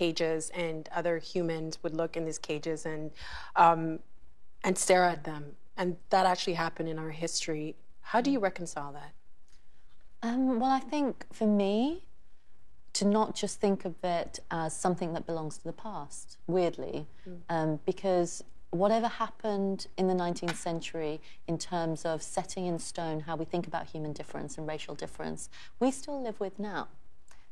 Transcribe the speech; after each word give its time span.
cages, 0.00 0.50
and 0.50 0.88
other 1.00 1.18
humans 1.18 1.72
would 1.82 1.94
look 1.94 2.16
in 2.16 2.24
these 2.24 2.38
cages 2.38 2.86
and 2.86 3.10
um, 3.56 3.98
and 4.64 4.74
stare 4.86 5.04
at 5.04 5.24
them. 5.24 5.44
And 5.76 5.96
that 6.10 6.24
actually 6.32 6.54
happened 6.66 6.88
in 6.88 6.98
our 6.98 7.10
history. 7.10 7.76
How 8.00 8.20
do 8.20 8.30
you 8.30 8.40
reconcile 8.40 8.92
that? 8.92 9.12
Um, 10.22 10.60
well, 10.60 10.70
I 10.70 10.80
think 10.80 11.26
for 11.32 11.46
me, 11.46 12.04
to 12.94 13.04
not 13.04 13.34
just 13.34 13.60
think 13.60 13.84
of 13.84 13.94
it 14.02 14.40
as 14.50 14.76
something 14.76 15.12
that 15.14 15.24
belongs 15.26 15.58
to 15.58 15.64
the 15.64 15.78
past, 15.88 16.38
weirdly, 16.46 17.06
mm. 17.28 17.38
um, 17.48 17.78
because 17.86 18.42
whatever 18.70 19.08
happened 19.08 19.86
in 19.96 20.06
the 20.08 20.14
19th 20.14 20.56
century 20.56 21.20
in 21.46 21.56
terms 21.58 22.04
of 22.04 22.22
setting 22.22 22.66
in 22.66 22.78
stone 22.78 23.20
how 23.20 23.36
we 23.36 23.44
think 23.44 23.66
about 23.66 23.86
human 23.86 24.12
difference 24.12 24.58
and 24.58 24.66
racial 24.66 24.94
difference, 24.94 25.48
we 25.78 25.90
still 25.90 26.22
live 26.22 26.38
with 26.40 26.58
now. 26.58 26.88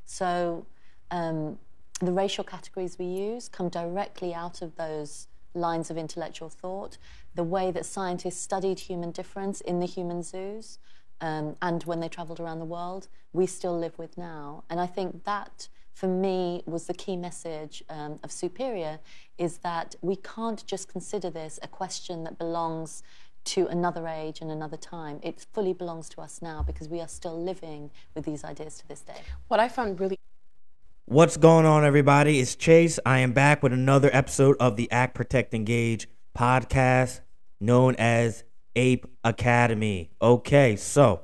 So 0.04 0.66
um, 1.10 1.58
the 2.00 2.12
racial 2.12 2.44
categories 2.44 2.98
we 2.98 3.06
use 3.06 3.48
come 3.48 3.68
directly 3.68 4.32
out 4.34 4.62
of 4.62 4.76
those 4.76 5.28
lines 5.54 5.90
of 5.90 5.96
intellectual 5.96 6.48
thought. 6.48 6.98
The 7.34 7.44
way 7.44 7.70
that 7.70 7.86
scientists 7.86 8.40
studied 8.40 8.80
human 8.80 9.10
difference 9.10 9.60
in 9.60 9.80
the 9.80 9.86
human 9.86 10.22
zoos 10.22 10.78
um, 11.20 11.56
and 11.60 11.82
when 11.84 12.00
they 12.00 12.08
traveled 12.08 12.40
around 12.40 12.60
the 12.60 12.64
world, 12.64 13.08
we 13.32 13.46
still 13.46 13.76
live 13.76 13.98
with 13.98 14.16
now. 14.16 14.64
And 14.70 14.80
I 14.80 14.86
think 14.86 15.24
that 15.24 15.68
for 15.92 16.06
me 16.06 16.62
was 16.64 16.86
the 16.86 16.94
key 16.94 17.16
message 17.16 17.82
um, 17.88 18.20
of 18.22 18.30
Superior 18.30 19.00
is 19.36 19.58
that 19.58 19.96
we 20.00 20.16
can't 20.16 20.64
just 20.66 20.88
consider 20.88 21.28
this 21.28 21.58
a 21.62 21.68
question 21.68 22.22
that 22.24 22.38
belongs 22.38 23.02
to 23.44 23.66
another 23.66 24.06
age 24.06 24.40
and 24.40 24.50
another 24.50 24.76
time. 24.76 25.18
It 25.22 25.44
fully 25.52 25.72
belongs 25.72 26.08
to 26.10 26.20
us 26.20 26.40
now 26.40 26.62
because 26.62 26.88
we 26.88 27.00
are 27.00 27.08
still 27.08 27.42
living 27.42 27.90
with 28.14 28.24
these 28.24 28.44
ideas 28.44 28.78
to 28.78 28.88
this 28.88 29.00
day. 29.00 29.20
What 29.48 29.58
I 29.58 29.68
found 29.68 29.98
really 29.98 30.18
What's 31.10 31.38
going 31.38 31.64
on, 31.64 31.86
everybody? 31.86 32.38
It's 32.38 32.54
Chase. 32.54 33.00
I 33.06 33.20
am 33.20 33.32
back 33.32 33.62
with 33.62 33.72
another 33.72 34.10
episode 34.12 34.58
of 34.60 34.76
the 34.76 34.92
Act 34.92 35.14
Protect 35.14 35.54
Engage 35.54 36.06
podcast 36.36 37.20
known 37.58 37.96
as 37.96 38.44
Ape 38.76 39.06
Academy. 39.24 40.10
Okay, 40.20 40.76
so 40.76 41.22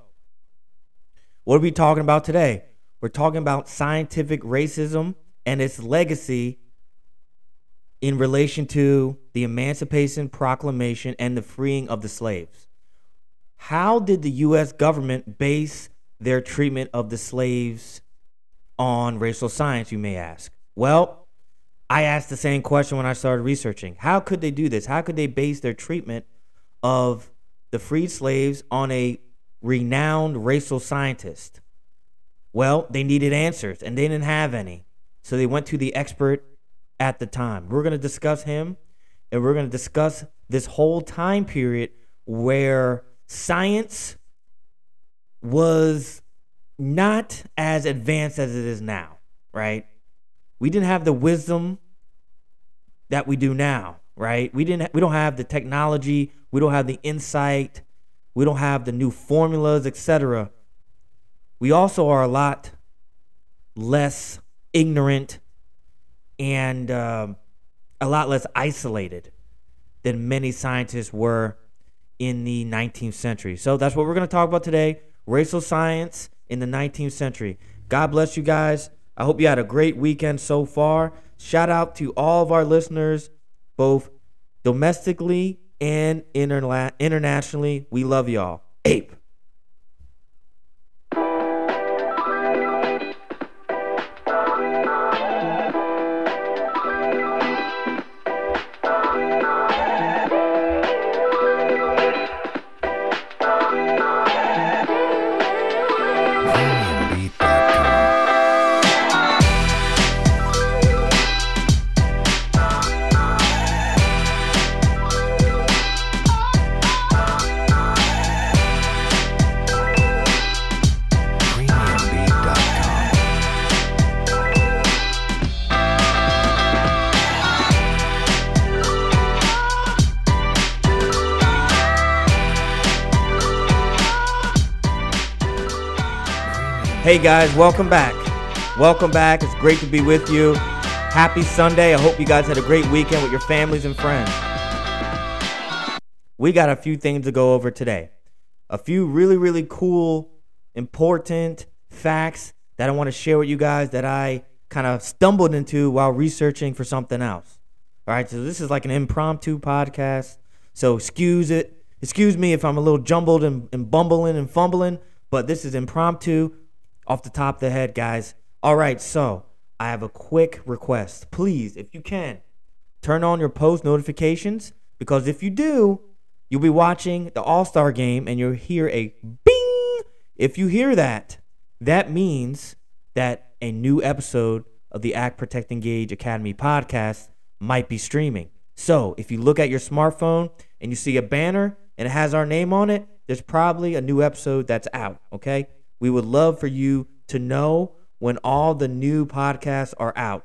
what 1.44 1.56
are 1.56 1.60
we 1.60 1.70
talking 1.70 2.00
about 2.00 2.24
today? 2.24 2.64
We're 3.02 3.10
talking 3.10 3.36
about 3.36 3.68
scientific 3.68 4.40
racism 4.40 5.16
and 5.44 5.60
its 5.60 5.78
legacy 5.78 6.60
in 8.00 8.16
relation 8.16 8.64
to 8.68 9.18
the 9.34 9.44
Emancipation 9.44 10.30
Proclamation 10.30 11.14
and 11.18 11.36
the 11.36 11.42
freeing 11.42 11.90
of 11.90 12.00
the 12.00 12.08
slaves. 12.08 12.68
How 13.56 13.98
did 13.98 14.22
the 14.22 14.30
US 14.30 14.72
government 14.72 15.36
base 15.36 15.90
their 16.18 16.40
treatment 16.40 16.88
of 16.94 17.10
the 17.10 17.18
slaves 17.18 18.00
on 18.78 19.18
racial 19.18 19.48
science, 19.48 19.92
you 19.92 19.98
may 19.98 20.16
ask? 20.16 20.52
Well, 20.74 21.28
I 21.88 22.02
asked 22.02 22.30
the 22.30 22.36
same 22.36 22.62
question 22.62 22.96
when 22.96 23.06
I 23.06 23.12
started 23.12 23.42
researching. 23.42 23.96
How 23.98 24.20
could 24.20 24.40
they 24.40 24.50
do 24.50 24.68
this? 24.68 24.86
How 24.86 25.02
could 25.02 25.16
they 25.16 25.26
base 25.26 25.60
their 25.60 25.74
treatment 25.74 26.24
of 26.82 27.30
the 27.70 27.78
freed 27.78 28.10
slaves 28.10 28.64
on 28.70 28.90
a 28.90 29.20
renowned 29.62 30.44
racial 30.44 30.80
scientist? 30.80 31.60
Well, 32.52 32.86
they 32.90 33.04
needed 33.04 33.32
answers 33.32 33.82
and 33.82 33.98
they 33.98 34.08
didn't 34.08 34.24
have 34.24 34.54
any. 34.54 34.86
So 35.22 35.36
they 35.36 35.46
went 35.46 35.66
to 35.66 35.78
the 35.78 35.94
expert 35.94 36.44
at 37.00 37.18
the 37.18 37.26
time. 37.26 37.68
We're 37.68 37.82
going 37.82 37.92
to 37.92 37.98
discuss 37.98 38.44
him 38.44 38.76
and 39.30 39.42
we're 39.42 39.54
going 39.54 39.66
to 39.66 39.70
discuss 39.70 40.24
this 40.48 40.66
whole 40.66 41.00
time 41.00 41.44
period 41.44 41.90
where 42.26 43.04
science 43.26 44.16
was 45.42 46.22
not 46.78 47.44
as 47.56 47.86
advanced 47.86 48.38
as 48.38 48.54
it 48.54 48.64
is 48.64 48.80
now, 48.80 49.18
right? 49.52 49.86
We 50.58 50.70
didn't 50.70 50.86
have 50.86 51.04
the 51.04 51.12
wisdom 51.12 51.78
that 53.10 53.26
we 53.26 53.36
do 53.36 53.54
now, 53.54 53.96
right? 54.16 54.52
We 54.54 54.64
didn't 54.64 54.92
we 54.94 55.00
don't 55.00 55.12
have 55.12 55.36
the 55.36 55.44
technology, 55.44 56.32
we 56.50 56.60
don't 56.60 56.72
have 56.72 56.86
the 56.86 56.98
insight, 57.02 57.82
we 58.34 58.44
don't 58.44 58.56
have 58.56 58.84
the 58.84 58.92
new 58.92 59.10
formulas, 59.10 59.86
etc 59.86 60.50
we 61.64 61.70
also 61.70 62.08
are 62.08 62.22
a 62.22 62.28
lot 62.28 62.72
less 63.74 64.38
ignorant 64.74 65.38
and 66.38 66.90
uh, 66.90 67.28
a 68.02 68.06
lot 68.06 68.28
less 68.28 68.46
isolated 68.54 69.32
than 70.02 70.28
many 70.28 70.52
scientists 70.52 71.10
were 71.10 71.56
in 72.18 72.44
the 72.44 72.66
19th 72.66 73.14
century. 73.14 73.56
So 73.56 73.78
that's 73.78 73.96
what 73.96 74.06
we're 74.06 74.14
going 74.14 74.26
to 74.26 74.30
talk 74.30 74.48
about 74.48 74.62
today 74.62 75.00
racial 75.26 75.62
science 75.62 76.28
in 76.48 76.60
the 76.60 76.66
19th 76.66 77.12
century. 77.12 77.58
God 77.88 78.10
bless 78.10 78.36
you 78.36 78.42
guys. 78.42 78.90
I 79.16 79.24
hope 79.24 79.40
you 79.40 79.46
had 79.46 79.58
a 79.58 79.64
great 79.64 79.96
weekend 79.96 80.40
so 80.40 80.64
far. 80.64 81.12
Shout 81.38 81.70
out 81.70 81.94
to 81.96 82.12
all 82.12 82.42
of 82.42 82.52
our 82.52 82.64
listeners, 82.64 83.30
both 83.76 84.10
domestically 84.62 85.60
and 85.80 86.22
interla- 86.34 86.92
internationally. 86.98 87.86
We 87.90 88.04
love 88.04 88.28
y'all. 88.28 88.62
Ape. 88.84 89.12
Hey 137.14 137.22
guys, 137.22 137.54
welcome 137.54 137.88
back. 137.88 138.12
Welcome 138.76 139.12
back. 139.12 139.44
It's 139.44 139.54
great 139.60 139.78
to 139.78 139.86
be 139.86 140.00
with 140.00 140.28
you. 140.30 140.54
Happy 140.54 141.42
Sunday. 141.42 141.94
I 141.94 142.00
hope 142.00 142.18
you 142.18 142.26
guys 142.26 142.48
had 142.48 142.58
a 142.58 142.60
great 142.60 142.84
weekend 142.88 143.22
with 143.22 143.30
your 143.30 143.40
families 143.42 143.84
and 143.84 143.94
friends. 143.94 144.28
We 146.38 146.50
got 146.50 146.70
a 146.70 146.74
few 146.74 146.96
things 146.96 147.24
to 147.26 147.30
go 147.30 147.54
over 147.54 147.70
today. 147.70 148.10
A 148.68 148.76
few 148.76 149.06
really, 149.06 149.36
really 149.36 149.64
cool, 149.70 150.32
important 150.74 151.66
facts 151.88 152.52
that 152.78 152.88
I 152.88 152.92
want 152.92 153.06
to 153.06 153.12
share 153.12 153.38
with 153.38 153.48
you 153.48 153.58
guys 153.58 153.90
that 153.90 154.04
I 154.04 154.42
kind 154.68 154.88
of 154.88 155.00
stumbled 155.00 155.54
into 155.54 155.92
while 155.92 156.10
researching 156.10 156.74
for 156.74 156.82
something 156.82 157.22
else. 157.22 157.60
All 158.08 158.14
right, 158.14 158.28
so 158.28 158.42
this 158.42 158.60
is 158.60 158.70
like 158.70 158.84
an 158.86 158.90
impromptu 158.90 159.60
podcast. 159.60 160.38
So 160.72 160.96
excuse 160.96 161.52
it. 161.52 161.80
Excuse 162.02 162.36
me 162.36 162.54
if 162.54 162.64
I'm 162.64 162.76
a 162.76 162.80
little 162.80 162.98
jumbled 162.98 163.44
and, 163.44 163.68
and 163.72 163.88
bumbling 163.88 164.36
and 164.36 164.50
fumbling, 164.50 164.98
but 165.30 165.46
this 165.46 165.64
is 165.64 165.76
impromptu 165.76 166.50
off 167.06 167.22
the 167.22 167.30
top 167.30 167.56
of 167.56 167.60
the 167.60 167.70
head, 167.70 167.94
guys. 167.94 168.34
All 168.62 168.76
right, 168.76 169.00
so 169.00 169.44
I 169.78 169.90
have 169.90 170.02
a 170.02 170.08
quick 170.08 170.60
request. 170.64 171.30
Please, 171.30 171.76
if 171.76 171.94
you 171.94 172.00
can, 172.00 172.40
turn 173.02 173.24
on 173.24 173.40
your 173.40 173.48
post 173.48 173.84
notifications 173.84 174.72
because 174.98 175.26
if 175.26 175.42
you 175.42 175.50
do, 175.50 176.00
you'll 176.48 176.60
be 176.60 176.70
watching 176.70 177.30
the 177.34 177.42
All 177.42 177.64
Star 177.64 177.92
game 177.92 178.26
and 178.26 178.38
you'll 178.38 178.52
hear 178.52 178.88
a 178.88 179.14
bing. 179.22 180.00
If 180.36 180.58
you 180.58 180.66
hear 180.66 180.96
that, 180.96 181.38
that 181.80 182.10
means 182.10 182.76
that 183.14 183.52
a 183.60 183.72
new 183.72 184.02
episode 184.02 184.64
of 184.90 185.02
the 185.02 185.14
Act 185.14 185.36
Protect 185.36 185.70
Engage 185.70 186.12
Academy 186.12 186.54
podcast 186.54 187.28
might 187.60 187.88
be 187.88 187.98
streaming. 187.98 188.50
So 188.76 189.14
if 189.18 189.30
you 189.30 189.40
look 189.40 189.58
at 189.58 189.68
your 189.68 189.80
smartphone 189.80 190.50
and 190.80 190.90
you 190.90 190.96
see 190.96 191.16
a 191.16 191.22
banner 191.22 191.76
and 191.96 192.06
it 192.06 192.10
has 192.10 192.34
our 192.34 192.46
name 192.46 192.72
on 192.72 192.90
it, 192.90 193.06
there's 193.26 193.40
probably 193.40 193.94
a 193.94 194.00
new 194.00 194.22
episode 194.22 194.66
that's 194.66 194.88
out, 194.92 195.20
okay? 195.32 195.68
We 196.00 196.10
would 196.10 196.24
love 196.24 196.58
for 196.58 196.66
you 196.66 197.06
to 197.28 197.38
know 197.38 197.92
when 198.18 198.36
all 198.38 198.74
the 198.74 198.88
new 198.88 199.26
podcasts 199.26 199.94
are 199.98 200.12
out. 200.16 200.44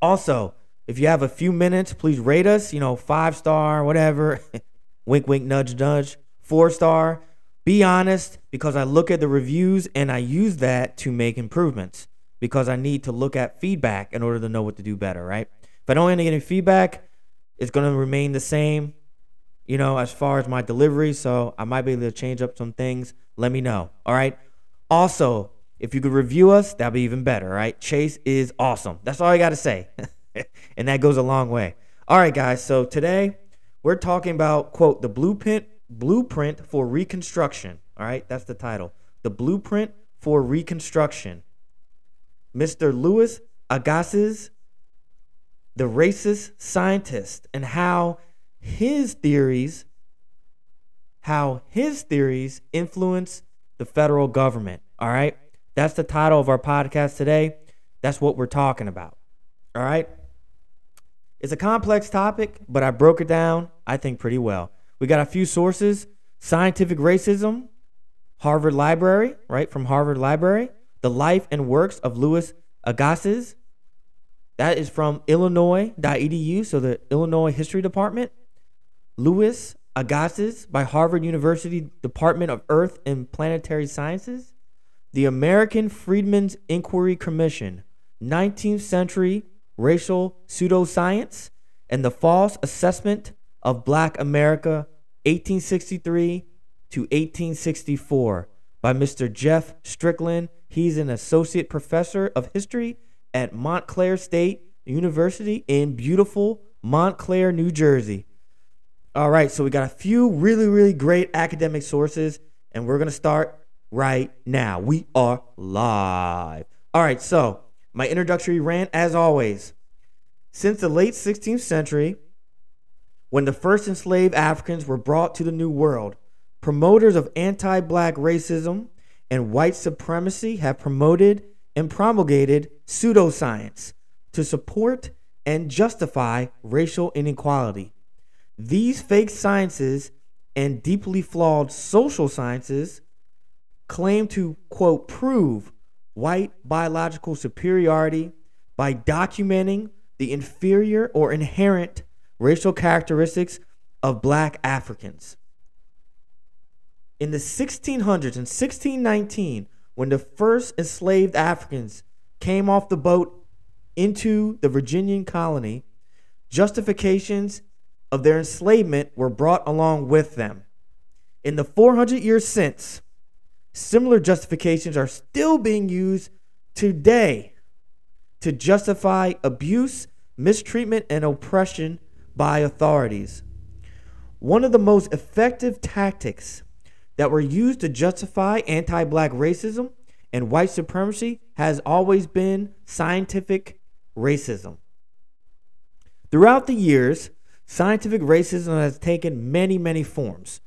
Also, 0.00 0.54
if 0.86 0.98
you 0.98 1.06
have 1.06 1.22
a 1.22 1.28
few 1.28 1.52
minutes, 1.52 1.92
please 1.92 2.18
rate 2.18 2.46
us, 2.46 2.72
you 2.72 2.80
know, 2.80 2.96
five 2.96 3.36
star, 3.36 3.84
whatever. 3.84 4.40
wink, 5.06 5.28
wink, 5.28 5.44
nudge, 5.44 5.78
nudge. 5.78 6.16
Four 6.40 6.70
star. 6.70 7.22
Be 7.64 7.82
honest 7.84 8.38
because 8.50 8.74
I 8.74 8.82
look 8.82 9.10
at 9.10 9.20
the 9.20 9.28
reviews 9.28 9.88
and 9.94 10.10
I 10.10 10.18
use 10.18 10.56
that 10.56 10.96
to 10.98 11.12
make 11.12 11.38
improvements 11.38 12.08
because 12.40 12.68
I 12.68 12.74
need 12.74 13.04
to 13.04 13.12
look 13.12 13.36
at 13.36 13.60
feedback 13.60 14.12
in 14.12 14.22
order 14.22 14.40
to 14.40 14.48
know 14.48 14.62
what 14.62 14.76
to 14.76 14.82
do 14.82 14.96
better, 14.96 15.24
right? 15.24 15.48
If 15.62 15.88
I 15.88 15.94
don't 15.94 16.16
get 16.16 16.26
any 16.26 16.40
feedback, 16.40 17.08
it's 17.56 17.70
going 17.70 17.90
to 17.90 17.96
remain 17.96 18.32
the 18.32 18.40
same, 18.40 18.94
you 19.66 19.78
know, 19.78 19.98
as 19.98 20.12
far 20.12 20.38
as 20.38 20.48
my 20.48 20.62
delivery. 20.62 21.12
So 21.12 21.54
I 21.58 21.64
might 21.64 21.82
be 21.82 21.92
able 21.92 22.02
to 22.02 22.12
change 22.12 22.42
up 22.42 22.56
some 22.58 22.72
things 22.72 23.14
let 23.36 23.52
me 23.52 23.60
know. 23.60 23.90
All 24.06 24.14
right. 24.14 24.38
Also, 24.90 25.50
If 25.78 25.96
you 25.96 26.00
could 26.00 26.12
review 26.12 26.50
us, 26.50 26.74
that'd 26.74 26.94
be 26.94 27.00
even 27.00 27.24
better, 27.24 27.48
All 27.48 27.54
right. 27.54 27.80
Chase 27.80 28.16
is 28.24 28.52
awesome. 28.56 29.00
That's 29.02 29.20
all 29.20 29.26
I 29.26 29.36
got 29.36 29.48
to 29.48 29.56
say. 29.56 29.88
and 30.76 30.86
that 30.86 31.00
goes 31.00 31.16
a 31.16 31.22
long 31.22 31.50
way. 31.50 31.74
All 32.06 32.18
right, 32.18 32.32
guys. 32.32 32.62
So 32.62 32.84
today 32.84 33.36
we're 33.82 33.96
talking 33.96 34.36
about, 34.36 34.72
quote, 34.72 35.02
the 35.02 35.08
blueprint, 35.08 35.66
blueprint 35.90 36.64
for 36.64 36.86
reconstruction. 36.86 37.80
All 37.96 38.06
right, 38.06 38.28
that's 38.28 38.44
the 38.44 38.54
title. 38.54 38.92
The 39.22 39.30
blueprint 39.30 39.90
for 40.20 40.40
reconstruction. 40.40 41.42
Mr. 42.54 42.96
Louis 42.96 43.40
Agassiz, 43.68 44.50
the 45.74 45.88
racist 45.88 46.52
scientist, 46.58 47.48
and 47.52 47.64
how 47.64 48.18
his 48.62 49.14
theories, 49.14 49.84
how 51.20 51.62
his 51.68 52.02
theories 52.02 52.62
influence 52.72 53.42
the 53.76 53.84
federal 53.84 54.28
government. 54.28 54.80
All 54.98 55.08
right. 55.08 55.36
That's 55.74 55.94
the 55.94 56.04
title 56.04 56.38
of 56.38 56.48
our 56.48 56.58
podcast 56.58 57.16
today. 57.16 57.56
That's 58.00 58.20
what 58.20 58.36
we're 58.36 58.46
talking 58.46 58.88
about. 58.88 59.18
All 59.74 59.82
right. 59.82 60.08
It's 61.40 61.52
a 61.52 61.56
complex 61.56 62.08
topic, 62.08 62.60
but 62.68 62.84
I 62.84 62.92
broke 62.92 63.20
it 63.20 63.26
down, 63.26 63.68
I 63.84 63.96
think, 63.96 64.20
pretty 64.20 64.38
well. 64.38 64.70
We 65.00 65.08
got 65.08 65.20
a 65.20 65.26
few 65.26 65.44
sources 65.44 66.06
Scientific 66.38 66.98
Racism, 66.98 67.68
Harvard 68.38 68.74
Library, 68.74 69.34
right, 69.48 69.70
from 69.70 69.86
Harvard 69.86 70.18
Library, 70.18 70.70
The 71.00 71.10
Life 71.10 71.48
and 71.50 71.66
Works 71.68 71.98
of 71.98 72.16
Louis 72.16 72.52
Agassiz. 72.84 73.56
That 74.56 74.78
is 74.78 74.88
from 74.88 75.22
Illinois.edu, 75.26 76.64
so 76.64 76.78
the 76.78 77.00
Illinois 77.10 77.50
History 77.50 77.82
Department. 77.82 78.30
Louis 79.16 79.76
Agassiz 79.94 80.64
by 80.64 80.84
Harvard 80.84 81.24
University 81.24 81.90
Department 82.00 82.50
of 82.50 82.62
Earth 82.70 82.98
and 83.04 83.30
Planetary 83.30 83.86
Sciences. 83.86 84.54
The 85.12 85.26
American 85.26 85.90
Freedmen's 85.90 86.56
Inquiry 86.68 87.16
Commission, 87.16 87.84
19th 88.22 88.80
Century 88.80 89.44
Racial 89.76 90.38
Pseudoscience 90.46 91.50
and 91.90 92.02
the 92.02 92.10
False 92.10 92.56
Assessment 92.62 93.32
of 93.62 93.84
Black 93.84 94.18
America, 94.18 94.86
1863 95.26 96.46
to 96.90 97.00
1864, 97.00 98.48
by 98.80 98.94
Mr. 98.94 99.30
Jeff 99.30 99.74
Strickland. 99.82 100.48
He's 100.68 100.96
an 100.96 101.10
associate 101.10 101.68
professor 101.68 102.32
of 102.34 102.50
history 102.54 102.96
at 103.34 103.54
Montclair 103.54 104.16
State 104.16 104.62
University 104.86 105.64
in 105.68 105.96
beautiful 105.96 106.62
Montclair, 106.82 107.52
New 107.52 107.70
Jersey. 107.70 108.24
All 109.14 109.30
right, 109.30 109.50
so 109.50 109.62
we 109.62 109.68
got 109.68 109.84
a 109.84 109.94
few 109.94 110.30
really, 110.30 110.66
really 110.66 110.94
great 110.94 111.28
academic 111.34 111.82
sources, 111.82 112.38
and 112.70 112.86
we're 112.86 112.96
going 112.96 113.08
to 113.08 113.12
start 113.12 113.58
right 113.90 114.32
now. 114.46 114.80
We 114.80 115.06
are 115.14 115.42
live. 115.58 116.64
All 116.94 117.02
right, 117.02 117.20
so 117.20 117.60
my 117.92 118.08
introductory 118.08 118.58
rant, 118.58 118.88
as 118.94 119.14
always. 119.14 119.74
Since 120.50 120.80
the 120.80 120.88
late 120.88 121.12
16th 121.12 121.60
century, 121.60 122.16
when 123.28 123.44
the 123.44 123.52
first 123.52 123.86
enslaved 123.86 124.34
Africans 124.34 124.86
were 124.86 124.96
brought 124.96 125.34
to 125.34 125.44
the 125.44 125.52
New 125.52 125.68
World, 125.68 126.16
promoters 126.62 127.14
of 127.14 127.30
anti 127.36 127.80
black 127.80 128.14
racism 128.14 128.86
and 129.30 129.52
white 129.52 129.74
supremacy 129.74 130.56
have 130.56 130.78
promoted 130.78 131.44
and 131.76 131.90
promulgated 131.90 132.70
pseudoscience 132.86 133.92
to 134.32 134.42
support 134.42 135.10
and 135.44 135.70
justify 135.70 136.46
racial 136.62 137.12
inequality. 137.14 137.91
These 138.64 139.02
fake 139.02 139.28
sciences 139.28 140.12
and 140.54 140.84
deeply 140.84 141.20
flawed 141.20 141.72
social 141.72 142.28
sciences 142.28 143.00
claim 143.88 144.28
to, 144.28 144.56
quote, 144.68 145.08
prove 145.08 145.72
white 146.14 146.52
biological 146.64 147.34
superiority 147.34 148.30
by 148.76 148.94
documenting 148.94 149.90
the 150.18 150.30
inferior 150.30 151.10
or 151.12 151.32
inherent 151.32 152.04
racial 152.38 152.72
characteristics 152.72 153.58
of 154.00 154.22
black 154.22 154.60
Africans. 154.62 155.36
In 157.18 157.32
the 157.32 157.38
1600s, 157.38 158.36
in 158.36 158.46
1619, 158.46 159.66
when 159.96 160.10
the 160.10 160.20
first 160.20 160.72
enslaved 160.78 161.34
Africans 161.34 162.04
came 162.38 162.70
off 162.70 162.88
the 162.88 162.96
boat 162.96 163.44
into 163.96 164.60
the 164.62 164.68
Virginian 164.68 165.24
colony, 165.24 165.82
justifications 166.48 167.62
of 168.12 168.22
their 168.22 168.38
enslavement 168.38 169.10
were 169.16 169.30
brought 169.30 169.66
along 169.66 170.06
with 170.06 170.36
them. 170.36 170.64
In 171.42 171.56
the 171.56 171.64
400 171.64 172.22
years 172.22 172.46
since, 172.46 173.00
similar 173.72 174.20
justifications 174.20 174.98
are 174.98 175.08
still 175.08 175.56
being 175.56 175.88
used 175.88 176.30
today 176.74 177.54
to 178.40 178.52
justify 178.52 179.32
abuse, 179.42 180.06
mistreatment, 180.36 181.06
and 181.08 181.24
oppression 181.24 181.98
by 182.36 182.58
authorities. 182.58 183.42
One 184.38 184.62
of 184.62 184.72
the 184.72 184.78
most 184.78 185.12
effective 185.12 185.80
tactics 185.80 186.62
that 187.16 187.30
were 187.30 187.40
used 187.40 187.80
to 187.80 187.88
justify 187.88 188.58
anti 188.68 189.04
black 189.04 189.30
racism 189.32 189.90
and 190.32 190.50
white 190.50 190.70
supremacy 190.70 191.40
has 191.54 191.80
always 191.80 192.26
been 192.26 192.74
scientific 192.84 193.80
racism. 194.16 194.78
Throughout 196.30 196.66
the 196.66 196.74
years, 196.74 197.30
Scientific 197.72 198.20
racism 198.20 198.78
has 198.78 198.98
taken 198.98 199.50
many, 199.50 199.78
many 199.78 200.02
forms. 200.02 200.60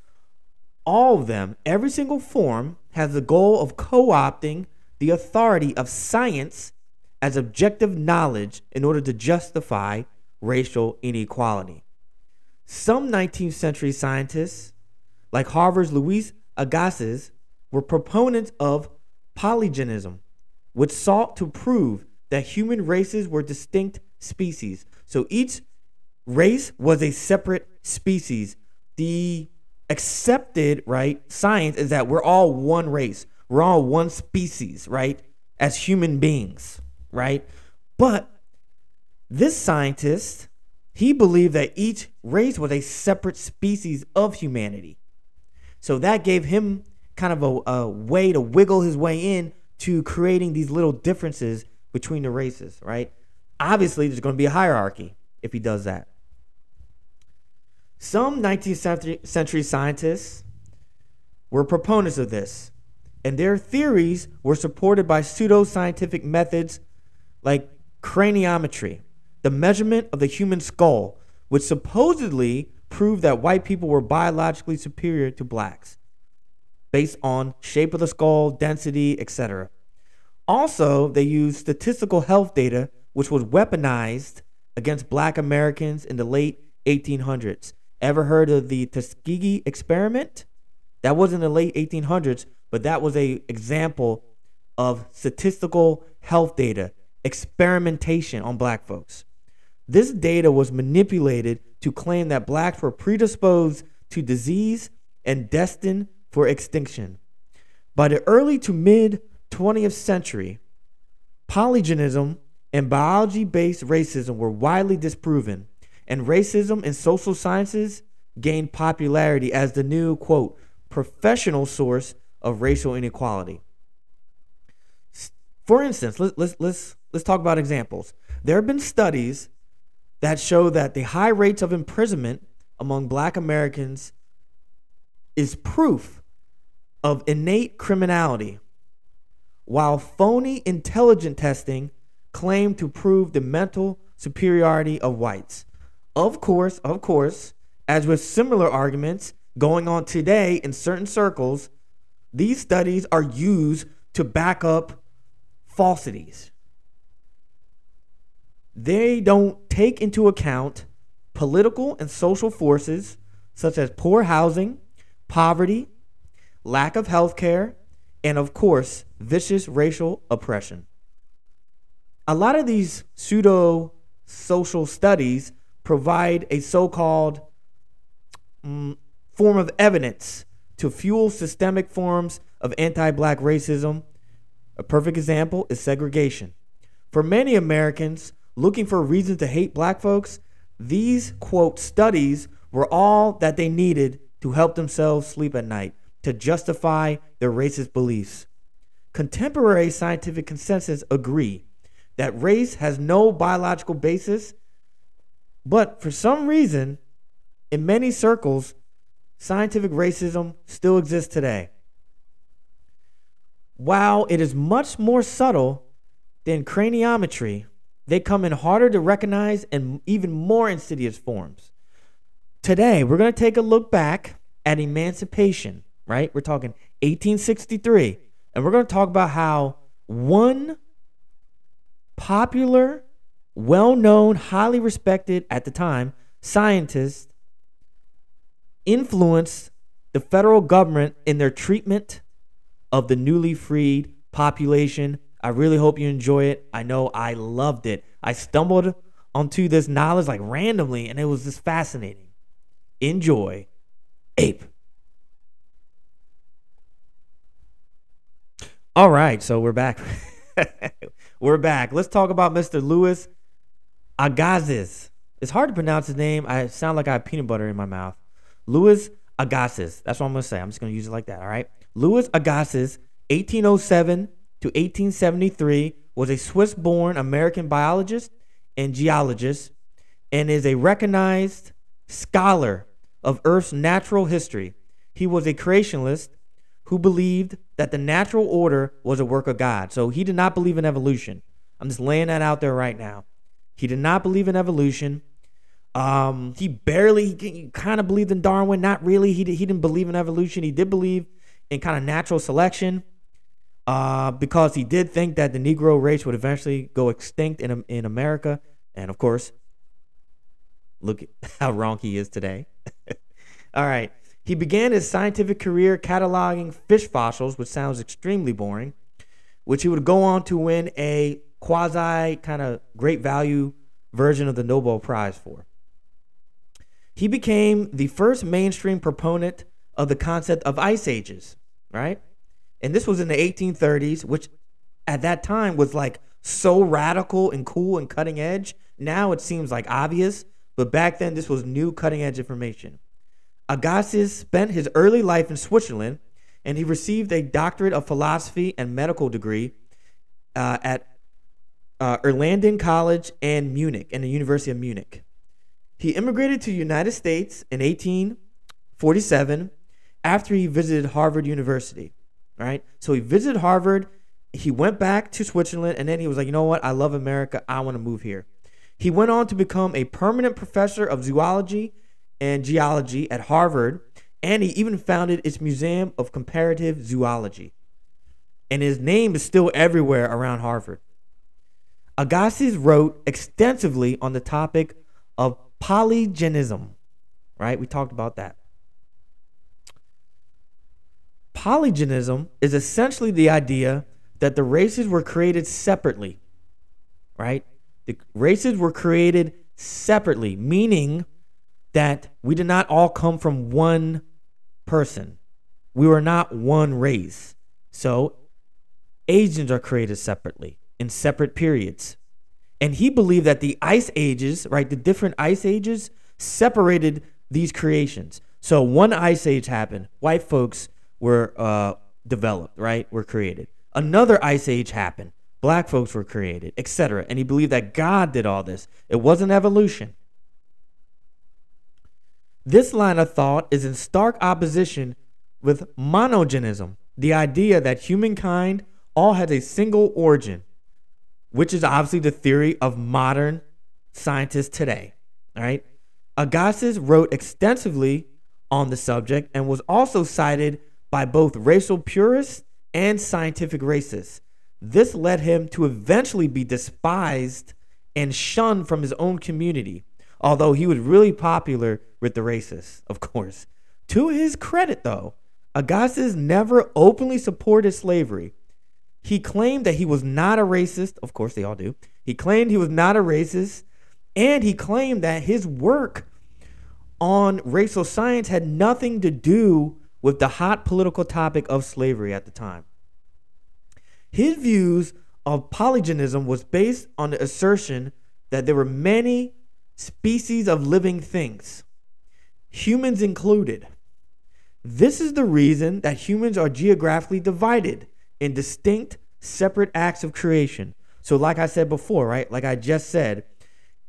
All 0.87 1.19
of 1.19 1.27
them, 1.27 1.55
every 1.63 1.91
single 1.91 2.19
form, 2.19 2.77
has 2.93 3.13
the 3.13 3.21
goal 3.21 3.61
of 3.61 3.77
co 3.77 4.07
opting 4.07 4.65
the 4.97 5.11
authority 5.11 5.77
of 5.77 5.87
science 5.87 6.71
as 7.21 7.37
objective 7.37 7.95
knowledge 7.95 8.63
in 8.71 8.83
order 8.83 9.01
to 9.01 9.13
justify 9.13 10.01
racial 10.41 10.97
inequality. 11.03 11.83
Some 12.65 13.11
19th 13.11 13.53
century 13.53 13.91
scientists, 13.91 14.73
like 15.31 15.49
Harvard's 15.49 15.93
Louis 15.93 16.33
Agassiz, 16.57 17.31
were 17.69 17.83
proponents 17.83 18.51
of 18.59 18.89
polygenism, 19.37 20.21
which 20.73 20.91
sought 20.91 21.37
to 21.37 21.45
prove 21.45 22.07
that 22.31 22.47
human 22.47 22.87
races 22.87 23.27
were 23.27 23.43
distinct 23.43 23.99
species. 24.17 24.87
So 25.05 25.27
each 25.29 25.61
race 26.25 26.71
was 26.77 27.01
a 27.01 27.11
separate 27.11 27.67
species. 27.81 28.55
The 28.97 29.49
accepted, 29.89 30.83
right, 30.85 31.21
science 31.31 31.77
is 31.77 31.89
that 31.89 32.07
we're 32.07 32.23
all 32.23 32.53
one 32.53 32.89
race. 32.89 33.25
We're 33.49 33.61
all 33.61 33.83
one 33.83 34.09
species, 34.09 34.87
right? 34.87 35.19
As 35.59 35.87
human 35.87 36.19
beings, 36.19 36.81
right? 37.11 37.47
But 37.97 38.29
this 39.29 39.55
scientist, 39.57 40.47
he 40.93 41.13
believed 41.13 41.53
that 41.53 41.73
each 41.75 42.09
race 42.23 42.57
was 42.57 42.71
a 42.71 42.81
separate 42.81 43.37
species 43.37 44.05
of 44.15 44.35
humanity. 44.35 44.97
So 45.79 45.99
that 45.99 46.23
gave 46.23 46.45
him 46.45 46.83
kind 47.15 47.31
of 47.31 47.43
a, 47.43 47.71
a 47.71 47.87
way 47.87 48.31
to 48.31 48.41
wiggle 48.41 48.81
his 48.81 48.97
way 48.97 49.37
in 49.37 49.53
to 49.79 50.03
creating 50.03 50.53
these 50.53 50.69
little 50.69 50.91
differences 50.91 51.65
between 51.91 52.23
the 52.23 52.29
races, 52.29 52.79
right? 52.81 53.11
Obviously, 53.59 54.07
there's 54.07 54.19
going 54.19 54.33
to 54.33 54.37
be 54.37 54.45
a 54.45 54.51
hierarchy 54.51 55.15
if 55.41 55.53
he 55.53 55.59
does 55.59 55.83
that. 55.85 56.07
Some 58.07 58.39
19th 58.39 59.25
century 59.25 59.63
scientists 59.63 60.43
were 61.49 61.63
proponents 61.63 62.19
of 62.19 62.29
this, 62.29 62.71
and 63.23 63.35
their 63.35 63.57
theories 63.57 64.27
were 64.43 64.53
supported 64.53 65.07
by 65.07 65.21
pseudoscientific 65.21 66.23
methods 66.23 66.79
like 67.41 67.67
craniometry, 68.03 69.01
the 69.41 69.49
measurement 69.49 70.07
of 70.13 70.19
the 70.19 70.27
human 70.27 70.59
skull, 70.59 71.17
which 71.47 71.63
supposedly 71.63 72.69
proved 72.89 73.23
that 73.23 73.41
white 73.41 73.65
people 73.65 73.89
were 73.89 74.01
biologically 74.01 74.77
superior 74.77 75.31
to 75.31 75.43
blacks 75.43 75.97
based 76.91 77.17
on 77.23 77.55
shape 77.59 77.95
of 77.95 78.01
the 78.01 78.07
skull, 78.07 78.51
density, 78.51 79.19
etc. 79.19 79.71
Also, 80.47 81.07
they 81.07 81.23
used 81.23 81.57
statistical 81.57 82.21
health 82.21 82.53
data, 82.53 82.91
which 83.13 83.31
was 83.31 83.43
weaponized 83.43 84.43
against 84.77 85.09
black 85.09 85.39
Americans 85.39 86.05
in 86.05 86.17
the 86.17 86.23
late 86.23 86.61
1800s 86.85 87.73
Ever 88.01 88.25
heard 88.25 88.49
of 88.49 88.69
the 88.69 88.85
Tuskegee 88.87 89.63
experiment? 89.65 90.45
That 91.01 91.15
was 91.15 91.33
in 91.33 91.39
the 91.39 91.49
late 91.49 91.75
1800s, 91.75 92.45
but 92.71 92.83
that 92.83 93.01
was 93.01 93.15
a 93.15 93.41
example 93.47 94.23
of 94.77 95.05
statistical 95.11 96.03
health 96.19 96.55
data, 96.55 96.91
experimentation 97.23 98.41
on 98.41 98.57
black 98.57 98.85
folks. 98.87 99.23
This 99.87 100.11
data 100.11 100.51
was 100.51 100.71
manipulated 100.71 101.59
to 101.81 101.91
claim 101.91 102.29
that 102.29 102.47
blacks 102.47 102.81
were 102.81 102.91
predisposed 102.91 103.85
to 104.09 104.21
disease 104.21 104.89
and 105.23 105.49
destined 105.49 106.07
for 106.31 106.47
extinction. 106.47 107.19
By 107.95 108.07
the 108.09 108.23
early 108.27 108.59
to 108.59 108.73
mid 108.73 109.21
20th 109.51 109.93
century, 109.93 110.59
polygenism 111.47 112.37
and 112.73 112.89
biology 112.89 113.45
based 113.45 113.85
racism 113.85 114.35
were 114.35 114.49
widely 114.49 114.97
disproven 114.97 115.67
and 116.07 116.27
racism 116.27 116.83
in 116.83 116.93
social 116.93 117.33
sciences 117.33 118.03
gained 118.39 118.71
popularity 118.71 119.53
as 119.53 119.73
the 119.73 119.83
new, 119.83 120.15
quote, 120.15 120.57
professional 120.89 121.65
source 121.65 122.15
of 122.41 122.61
racial 122.61 122.95
inequality. 122.95 123.61
For 125.65 125.81
instance, 125.81 126.19
let, 126.19 126.37
let's 126.37 126.55
let's 126.59 126.95
let's 127.11 127.23
talk 127.23 127.39
about 127.39 127.57
examples. 127.57 128.13
There 128.43 128.55
have 128.57 128.67
been 128.67 128.79
studies 128.79 129.49
that 130.19 130.39
show 130.39 130.69
that 130.69 130.93
the 130.93 131.01
high 131.01 131.29
rates 131.29 131.61
of 131.61 131.73
imprisonment 131.73 132.47
among 132.79 133.07
Black 133.07 133.35
Americans 133.35 134.13
is 135.35 135.55
proof 135.55 136.21
of 137.03 137.23
innate 137.27 137.77
criminality, 137.77 138.59
while 139.65 139.97
phony 139.97 140.61
intelligent 140.65 141.37
testing 141.37 141.91
claimed 142.31 142.77
to 142.77 142.87
prove 142.87 143.33
the 143.33 143.41
mental 143.41 143.99
superiority 144.15 144.99
of 145.01 145.15
whites. 145.15 145.65
Of 146.15 146.39
course, 146.39 146.77
of 146.79 147.01
course, 147.01 147.53
as 147.87 148.07
with 148.07 148.23
similar 148.23 148.69
arguments 148.69 149.33
going 149.57 149.87
on 149.87 150.05
today 150.05 150.55
in 150.55 150.71
certain 150.73 151.05
circles, 151.05 151.69
these 152.33 152.59
studies 152.59 153.05
are 153.11 153.21
used 153.21 153.87
to 154.13 154.23
back 154.23 154.63
up 154.63 155.03
falsities. 155.67 156.51
They 158.75 159.21
don't 159.21 159.69
take 159.69 160.01
into 160.01 160.27
account 160.27 160.85
political 161.33 161.97
and 161.99 162.09
social 162.09 162.49
forces 162.49 163.17
such 163.53 163.77
as 163.77 163.91
poor 163.91 164.23
housing, 164.23 164.79
poverty, 165.27 165.87
lack 166.63 166.95
of 166.95 167.07
health 167.07 167.35
care, 167.35 167.75
and 168.23 168.37
of 168.37 168.53
course, 168.53 169.05
vicious 169.19 169.67
racial 169.67 170.23
oppression. 170.29 170.85
A 172.27 172.35
lot 172.35 172.57
of 172.57 172.65
these 172.65 173.03
pseudo 173.15 173.93
social 174.25 174.85
studies 174.85 175.51
provide 175.85 176.45
a 176.49 176.59
so 176.59 176.89
called 176.89 177.39
um, 178.65 178.97
form 179.33 179.55
of 179.55 179.71
evidence 179.79 180.43
to 180.75 180.89
fuel 180.89 181.29
systemic 181.29 181.89
forms 181.89 182.41
of 182.59 182.73
anti 182.77 183.11
black 183.11 183.39
racism. 183.39 184.03
A 184.75 184.83
perfect 184.83 185.15
example 185.15 185.65
is 185.69 185.79
segregation. 185.79 186.53
For 187.13 187.23
many 187.23 187.55
Americans 187.55 188.33
looking 188.57 188.85
for 188.85 188.97
a 188.97 189.03
reason 189.03 189.37
to 189.37 189.47
hate 189.47 189.73
black 189.73 190.01
folks, 190.01 190.41
these 190.77 191.33
quote 191.39 191.79
studies 191.79 192.49
were 192.71 192.91
all 192.93 193.33
that 193.33 193.55
they 193.55 193.69
needed 193.69 194.19
to 194.41 194.51
help 194.51 194.75
themselves 194.75 195.27
sleep 195.27 195.55
at 195.55 195.65
night, 195.65 195.93
to 196.23 196.33
justify 196.33 197.15
their 197.39 197.51
racist 197.51 197.93
beliefs. 197.93 198.47
Contemporary 199.13 199.89
scientific 199.89 200.45
consensus 200.45 201.03
agree 201.09 201.63
that 202.17 202.41
race 202.41 202.75
has 202.75 202.99
no 202.99 203.31
biological 203.31 203.95
basis, 203.95 204.53
but 205.65 206.01
for 206.01 206.11
some 206.11 206.47
reason, 206.47 206.97
in 207.71 207.85
many 207.85 208.11
circles, 208.11 208.73
scientific 209.37 209.91
racism 209.91 210.55
still 210.65 210.97
exists 210.97 211.33
today. 211.33 211.69
While 213.77 214.25
it 214.29 214.39
is 214.39 214.55
much 214.55 214.97
more 214.97 215.21
subtle 215.21 215.83
than 216.45 216.63
craniometry, 216.63 217.65
they 218.07 218.19
come 218.19 218.45
in 218.45 218.51
harder 218.51 218.89
to 218.89 218.99
recognize 218.99 219.65
and 219.71 220.01
even 220.05 220.31
more 220.31 220.69
insidious 220.69 221.17
forms. 221.17 221.71
Today, 222.61 223.03
we're 223.03 223.17
going 223.17 223.33
to 223.33 223.39
take 223.39 223.57
a 223.57 223.61
look 223.61 223.91
back 223.91 224.39
at 224.65 224.79
emancipation, 224.79 225.83
right? 226.05 226.33
We're 226.33 226.41
talking 226.41 226.71
1863. 227.01 228.19
And 228.53 228.63
we're 228.63 228.71
going 228.71 228.85
to 228.85 228.93
talk 228.93 229.09
about 229.09 229.31
how 229.31 229.77
one 230.07 230.77
popular, 232.15 233.03
well 233.55 233.95
known, 233.95 234.35
highly 234.35 234.79
respected 234.79 235.45
at 235.49 235.65
the 235.65 235.71
time 235.71 236.13
scientist 236.41 237.33
influenced 238.85 239.71
the 240.13 240.19
federal 240.19 240.61
government 240.61 241.15
in 241.25 241.39
their 241.39 241.49
treatment 241.49 242.21
of 242.91 243.07
the 243.07 243.15
newly 243.15 243.53
freed 243.53 244.13
population. 244.31 245.17
I 245.41 245.49
really 245.49 245.77
hope 245.77 245.97
you 245.97 246.07
enjoy 246.07 246.45
it. 246.45 246.67
I 246.73 246.83
know 246.83 247.09
I 247.09 247.33
loved 247.33 247.85
it. 247.85 248.05
I 248.21 248.33
stumbled 248.33 248.93
onto 249.33 249.67
this 249.67 249.87
knowledge 249.87 250.27
like 250.27 250.39
randomly, 250.43 251.09
and 251.09 251.19
it 251.19 251.25
was 251.25 251.43
just 251.43 251.61
fascinating 251.61 252.27
enjoy 253.01 253.67
ape. 254.37 254.63
All 258.95 259.09
right, 259.09 259.43
so 259.43 259.59
we're 259.59 259.73
back. 259.73 259.99
we're 261.39 261.57
back. 261.57 261.91
Let's 261.91 262.07
talk 262.07 262.29
about 262.29 262.53
Mr. 262.53 262.81
Louis 262.81 263.27
Agassiz. 264.17 265.11
It's 265.41 265.51
hard 265.51 265.69
to 265.69 265.73
pronounce 265.73 266.07
his 266.07 266.15
name. 266.15 266.45
I 266.47 266.67
sound 266.67 266.95
like 266.95 267.07
I 267.07 267.13
have 267.13 267.25
peanut 267.25 267.47
butter 267.47 267.67
in 267.67 267.75
my 267.75 267.85
mouth. 267.85 268.15
Louis 268.65 269.09
Agassiz. 269.37 270.01
That's 270.05 270.19
what 270.19 270.27
I'm 270.27 270.33
going 270.33 270.41
to 270.41 270.47
say. 270.47 270.59
I'm 270.59 270.69
just 270.69 270.79
going 270.79 270.91
to 270.91 270.95
use 270.95 271.07
it 271.07 271.11
like 271.11 271.25
that, 271.25 271.41
all 271.41 271.47
right? 271.47 271.69
Louis 271.93 272.29
Agassiz, 272.33 272.99
1807 273.29 274.27
to 274.61 274.67
1873, 274.67 275.93
was 276.15 276.29
a 276.29 276.37
Swiss 276.37 276.73
born 276.73 277.17
American 277.17 277.67
biologist 277.67 278.31
and 278.77 278.93
geologist 278.93 279.71
and 280.31 280.49
is 280.49 280.65
a 280.65 280.75
recognized 280.75 281.73
scholar 282.07 282.87
of 283.23 283.41
Earth's 283.43 283.73
natural 283.73 284.25
history. 284.25 284.73
He 285.13 285.27
was 285.27 285.45
a 285.45 285.53
creationist 285.53 286.29
who 286.85 286.99
believed 286.99 287.57
that 287.77 287.91
the 287.91 287.97
natural 287.97 288.47
order 288.47 288.93
was 289.03 289.19
a 289.19 289.25
work 289.25 289.47
of 289.47 289.57
God. 289.57 289.91
So 289.91 290.09
he 290.09 290.23
did 290.23 290.35
not 290.35 290.53
believe 290.53 290.77
in 290.77 290.85
evolution. 290.85 291.41
I'm 291.79 291.89
just 291.89 291.99
laying 291.99 292.27
that 292.27 292.41
out 292.41 292.61
there 292.61 292.73
right 292.73 292.97
now. 292.97 293.25
He 293.75 293.87
did 293.87 293.99
not 293.99 294.23
believe 294.23 294.47
in 294.47 294.55
evolution. 294.55 295.21
Um, 295.93 296.53
he 296.57 296.67
barely 296.67 297.35
he 297.39 297.69
kind 297.73 297.99
of 297.99 298.07
believed 298.07 298.31
in 298.31 298.41
Darwin, 298.41 298.81
not 298.81 299.03
really. 299.05 299.33
He 299.33 299.43
he 299.43 299.65
didn't 299.65 299.81
believe 299.81 300.09
in 300.09 300.15
evolution. 300.15 300.63
He 300.63 300.71
did 300.71 300.89
believe 300.89 301.25
in 301.69 301.79
kind 301.79 301.97
of 301.97 302.03
natural 302.03 302.39
selection. 302.39 303.03
Uh, 303.87 304.31
because 304.31 304.73
he 304.73 304.83
did 304.83 305.11
think 305.11 305.35
that 305.35 305.53
the 305.53 305.59
Negro 305.59 306.01
race 306.01 306.25
would 306.25 306.33
eventually 306.33 306.89
go 306.95 307.09
extinct 307.09 307.61
in 307.61 307.85
in 307.87 308.03
America, 308.03 308.59
and 308.95 309.11
of 309.11 309.19
course, 309.19 309.51
Look 311.05 311.23
how 311.59 311.71
wrong 311.71 311.99
he 311.99 312.17
is 312.17 312.29
today. 312.29 312.65
All 313.73 313.85
right. 313.85 314.11
He 314.43 314.55
began 314.55 314.91
his 314.91 315.09
scientific 315.09 315.59
career 315.59 315.97
cataloging 315.97 316.73
fish 316.87 317.07
fossils, 317.07 317.57
which 317.57 317.67
sounds 317.67 317.99
extremely 317.99 318.51
boring, 318.51 318.93
which 319.63 319.81
he 319.81 319.87
would 319.87 320.05
go 320.05 320.21
on 320.23 320.43
to 320.45 320.57
win 320.57 320.91
a 320.97 321.41
quasi 321.65 322.35
kind 322.35 322.61
of 322.61 322.79
great 322.95 323.21
value 323.21 323.73
version 324.13 324.47
of 324.47 324.53
the 324.53 324.63
Nobel 324.63 324.99
Prize 324.99 325.35
for. 325.35 325.65
He 327.15 327.27
became 327.27 327.89
the 327.91 328.05
first 328.05 328.45
mainstream 328.45 328.99
proponent 328.99 329.63
of 329.97 330.07
the 330.07 330.15
concept 330.15 330.61
of 330.61 330.77
ice 330.77 331.07
ages, 331.07 331.55
right? 331.91 332.21
And 332.81 332.93
this 332.93 333.07
was 333.07 333.19
in 333.19 333.29
the 333.29 333.35
1830s, 333.35 334.23
which 334.23 334.49
at 335.07 335.23
that 335.23 335.41
time 335.41 335.75
was 335.75 335.95
like 335.95 336.19
so 336.43 336.81
radical 336.81 337.49
and 337.49 337.65
cool 337.65 337.97
and 337.97 338.07
cutting 338.07 338.39
edge. 338.39 338.75
Now 338.99 339.31
it 339.31 339.41
seems 339.41 339.71
like 339.71 339.89
obvious, 339.89 340.45
but 340.75 340.91
back 340.91 341.17
then 341.17 341.33
this 341.33 341.49
was 341.49 341.65
new 341.65 341.91
cutting 341.91 342.21
edge 342.21 342.37
information. 342.37 342.99
Agassiz 343.67 344.35
spent 344.35 344.69
his 344.69 344.87
early 344.93 345.23
life 345.23 345.49
in 345.49 345.57
Switzerland 345.57 346.19
and 346.63 346.77
he 346.77 346.83
received 346.83 347.31
a 347.31 347.41
doctorate 347.41 347.93
of 347.93 348.05
philosophy 348.05 348.75
and 348.77 348.95
medical 348.95 349.29
degree 349.29 349.71
uh, 350.55 350.77
at 350.83 351.14
uh, 351.99 352.17
College 352.79 353.31
and 353.41 353.73
Munich 353.73 354.09
and 354.11 354.23
the 354.23 354.29
University 354.29 354.71
of 354.71 354.77
Munich. 354.77 355.23
He 355.97 356.11
immigrated 356.11 356.61
to 356.61 356.71
the 356.71 356.77
United 356.77 357.11
States 357.11 357.63
in 357.71 357.79
1847 357.79 359.71
after 360.23 360.55
he 360.55 360.67
visited 360.67 361.11
Harvard 361.11 361.47
University. 361.47 362.13
Right? 362.57 362.83
So 362.99 363.13
he 363.13 363.19
visited 363.19 363.59
Harvard, 363.59 364.07
he 364.53 364.71
went 364.71 364.99
back 364.99 365.31
to 365.33 365.43
Switzerland, 365.43 365.97
and 365.97 366.07
then 366.07 366.19
he 366.19 366.27
was 366.27 366.37
like, 366.37 366.45
you 366.45 366.51
know 366.51 366.63
what? 366.63 366.83
I 366.83 366.91
love 366.91 367.13
America. 367.13 367.63
I 367.67 367.81
want 367.81 367.95
to 367.95 367.99
move 367.99 368.21
here. 368.21 368.45
He 368.97 369.11
went 369.11 369.29
on 369.29 369.47
to 369.47 369.55
become 369.55 369.95
a 369.95 370.05
permanent 370.05 370.55
professor 370.55 371.05
of 371.05 371.23
zoology 371.23 371.93
and 372.39 372.63
geology 372.63 373.29
at 373.29 373.41
Harvard, 373.41 373.99
and 374.41 374.63
he 374.63 374.69
even 374.69 374.97
founded 374.97 375.41
its 375.43 375.59
Museum 375.59 376.13
of 376.17 376.31
Comparative 376.31 377.05
Zoology. 377.05 377.73
And 378.71 378.81
his 378.81 378.99
name 378.99 379.35
is 379.35 379.43
still 379.43 379.69
everywhere 379.73 380.25
around 380.25 380.59
Harvard. 380.59 380.99
Agassiz 382.17 382.77
wrote 382.77 383.21
extensively 383.25 384.17
on 384.21 384.33
the 384.33 384.39
topic 384.39 384.95
of 385.37 385.57
polygenism, 385.81 386.89
right? 387.57 387.79
We 387.79 387.87
talked 387.87 388.11
about 388.11 388.37
that. 388.37 388.55
Polygenism 391.53 392.47
is 392.61 392.73
essentially 392.73 393.31
the 393.31 393.49
idea 393.49 394.05
that 394.39 394.55
the 394.55 394.63
races 394.63 395.07
were 395.07 395.21
created 395.21 395.67
separately, 395.67 396.39
right? 397.37 397.65
The 398.05 398.17
races 398.33 398.77
were 398.77 398.91
created 398.91 399.53
separately, 399.75 400.55
meaning 400.55 401.25
that 401.93 402.27
we 402.43 402.55
did 402.55 402.65
not 402.65 402.87
all 402.89 403.09
come 403.09 403.37
from 403.37 403.69
one 403.69 404.21
person. 404.85 405.37
We 405.93 406.07
were 406.07 406.21
not 406.21 406.53
one 406.53 406.93
race. 406.93 407.55
So 407.91 408.35
Asians 409.27 409.71
are 409.71 409.79
created 409.79 410.17
separately 410.17 410.77
in 410.99 411.09
separate 411.09 411.55
periods. 411.55 412.17
And 412.81 412.95
he 412.95 413.09
believed 413.09 413.45
that 413.45 413.61
the 413.61 413.77
ice 413.81 414.11
ages, 414.15 414.67
right, 414.69 414.89
the 414.89 414.95
different 414.95 415.35
ice 415.37 415.65
ages 415.65 416.09
separated 416.37 417.23
these 417.49 417.71
creations. 417.71 418.41
So 418.59 418.81
one 418.81 419.13
ice 419.13 419.47
age 419.47 419.67
happened, 419.67 420.07
white 420.19 420.43
folks 420.43 420.89
were 421.19 421.53
uh, 421.57 421.93
developed, 422.27 422.77
right, 422.77 423.07
were 423.11 423.23
created. 423.23 423.67
Another 423.93 424.43
ice 424.43 424.67
age 424.67 424.91
happened, 424.91 425.31
black 425.61 425.87
folks 425.87 426.13
were 426.13 426.23
created, 426.23 426.73
etc. 426.77 427.25
And 427.29 427.39
he 427.39 427.43
believed 427.43 427.71
that 427.71 427.93
God 427.93 428.31
did 428.31 428.45
all 428.45 428.63
this. 428.63 428.87
It 429.07 429.17
wasn't 429.17 429.51
evolution. 429.51 430.15
This 432.65 432.93
line 432.93 433.19
of 433.19 433.33
thought 433.33 433.67
is 433.69 433.85
in 433.85 433.93
stark 433.93 434.37
opposition 434.41 435.15
with 435.61 435.95
monogenism, 435.95 436.97
the 437.17 437.33
idea 437.33 437.79
that 437.79 438.01
humankind 438.01 438.83
all 439.15 439.33
has 439.33 439.51
a 439.51 439.59
single 439.59 440.11
origin, 440.15 440.63
which 441.55 441.73
is 441.73 441.85
obviously 441.85 442.19
the 442.19 442.31
theory 442.31 442.77
of 442.81 442.97
modern 442.97 443.61
scientists 444.11 444.77
today. 444.77 445.13
All 445.55 445.63
right. 445.63 445.85
Agassiz 446.35 446.99
wrote 446.99 447.33
extensively 447.33 448.27
on 448.69 448.89
the 448.89 448.97
subject 448.97 449.49
and 449.53 449.65
was 449.65 449.79
also 449.87 450.25
cited 450.25 450.81
by 451.09 451.23
both 451.23 451.55
racial 451.55 451.97
purists 451.97 452.63
and 452.93 453.21
scientific 453.21 453.79
racists. 453.79 454.41
This 454.81 455.15
led 455.15 455.39
him 455.39 455.69
to 455.69 455.85
eventually 455.85 456.49
be 456.49 456.65
despised 456.65 457.73
and 458.17 458.35
shunned 458.35 458.89
from 458.89 459.01
his 459.01 459.13
own 459.13 459.39
community, 459.39 460.03
although 460.41 460.73
he 460.73 460.85
was 460.85 460.99
really 460.99 461.31
popular 461.31 462.01
with 462.19 462.33
the 462.33 462.41
racists, 462.41 463.01
of 463.07 463.21
course. 463.21 463.65
To 464.09 464.27
his 464.27 464.57
credit, 464.57 465.05
though, 465.05 465.35
Agassiz 465.73 466.35
never 466.35 466.91
openly 466.97 467.37
supported 467.37 467.93
slavery. 467.93 468.53
He 469.25 469.39
claimed 469.39 469.87
that 469.87 469.95
he 469.95 470.05
was 470.05 470.23
not 470.23 470.59
a 470.59 470.61
racist. 470.61 471.17
Of 471.23 471.33
course, 471.33 471.55
they 471.55 471.63
all 471.63 471.73
do. 471.73 471.95
He 472.23 472.35
claimed 472.35 472.69
he 472.69 472.77
was 472.77 472.89
not 472.89 473.15
a 473.15 473.23
racist, 473.23 473.81
and 474.35 474.63
he 474.63 474.75
claimed 474.75 475.23
that 475.23 475.41
his 475.41 475.65
work 475.65 476.29
on 477.19 477.59
racial 477.65 478.03
science 478.03 478.49
had 478.49 478.67
nothing 478.67 479.21
to 479.21 479.31
do 479.31 479.97
with 480.21 480.37
the 480.37 480.47
hot 480.47 480.85
political 480.85 481.25
topic 481.25 481.65
of 481.69 481.83
slavery 481.83 482.35
at 482.35 482.45
the 482.45 482.51
time. 482.51 482.85
His 484.31 484.57
views 484.57 485.15
of 485.43 485.71
polygenism 485.71 486.45
was 486.45 486.63
based 486.63 487.07
on 487.17 487.31
the 487.31 487.41
assertion 487.41 488.11
that 488.51 488.67
there 488.67 488.75
were 488.75 488.85
many 488.85 489.55
species 489.95 490.67
of 490.67 490.85
living 490.85 491.19
things, 491.19 491.83
humans 492.69 493.23
included. 493.23 493.87
This 494.83 495.19
is 495.19 495.33
the 495.33 495.45
reason 495.45 496.01
that 496.01 496.29
humans 496.29 496.59
are 496.59 496.69
geographically 496.69 497.39
divided 497.39 498.05
in 498.39 498.53
distinct, 498.53 499.17
separate 499.39 499.91
acts 499.93 500.23
of 500.23 500.33
creation. 500.33 500.93
So, 501.21 501.35
like 501.35 501.59
I 501.59 501.65
said 501.65 501.89
before, 501.89 502.27
right? 502.27 502.51
Like 502.51 502.65
I 502.65 502.75
just 502.75 503.09
said, 503.09 503.43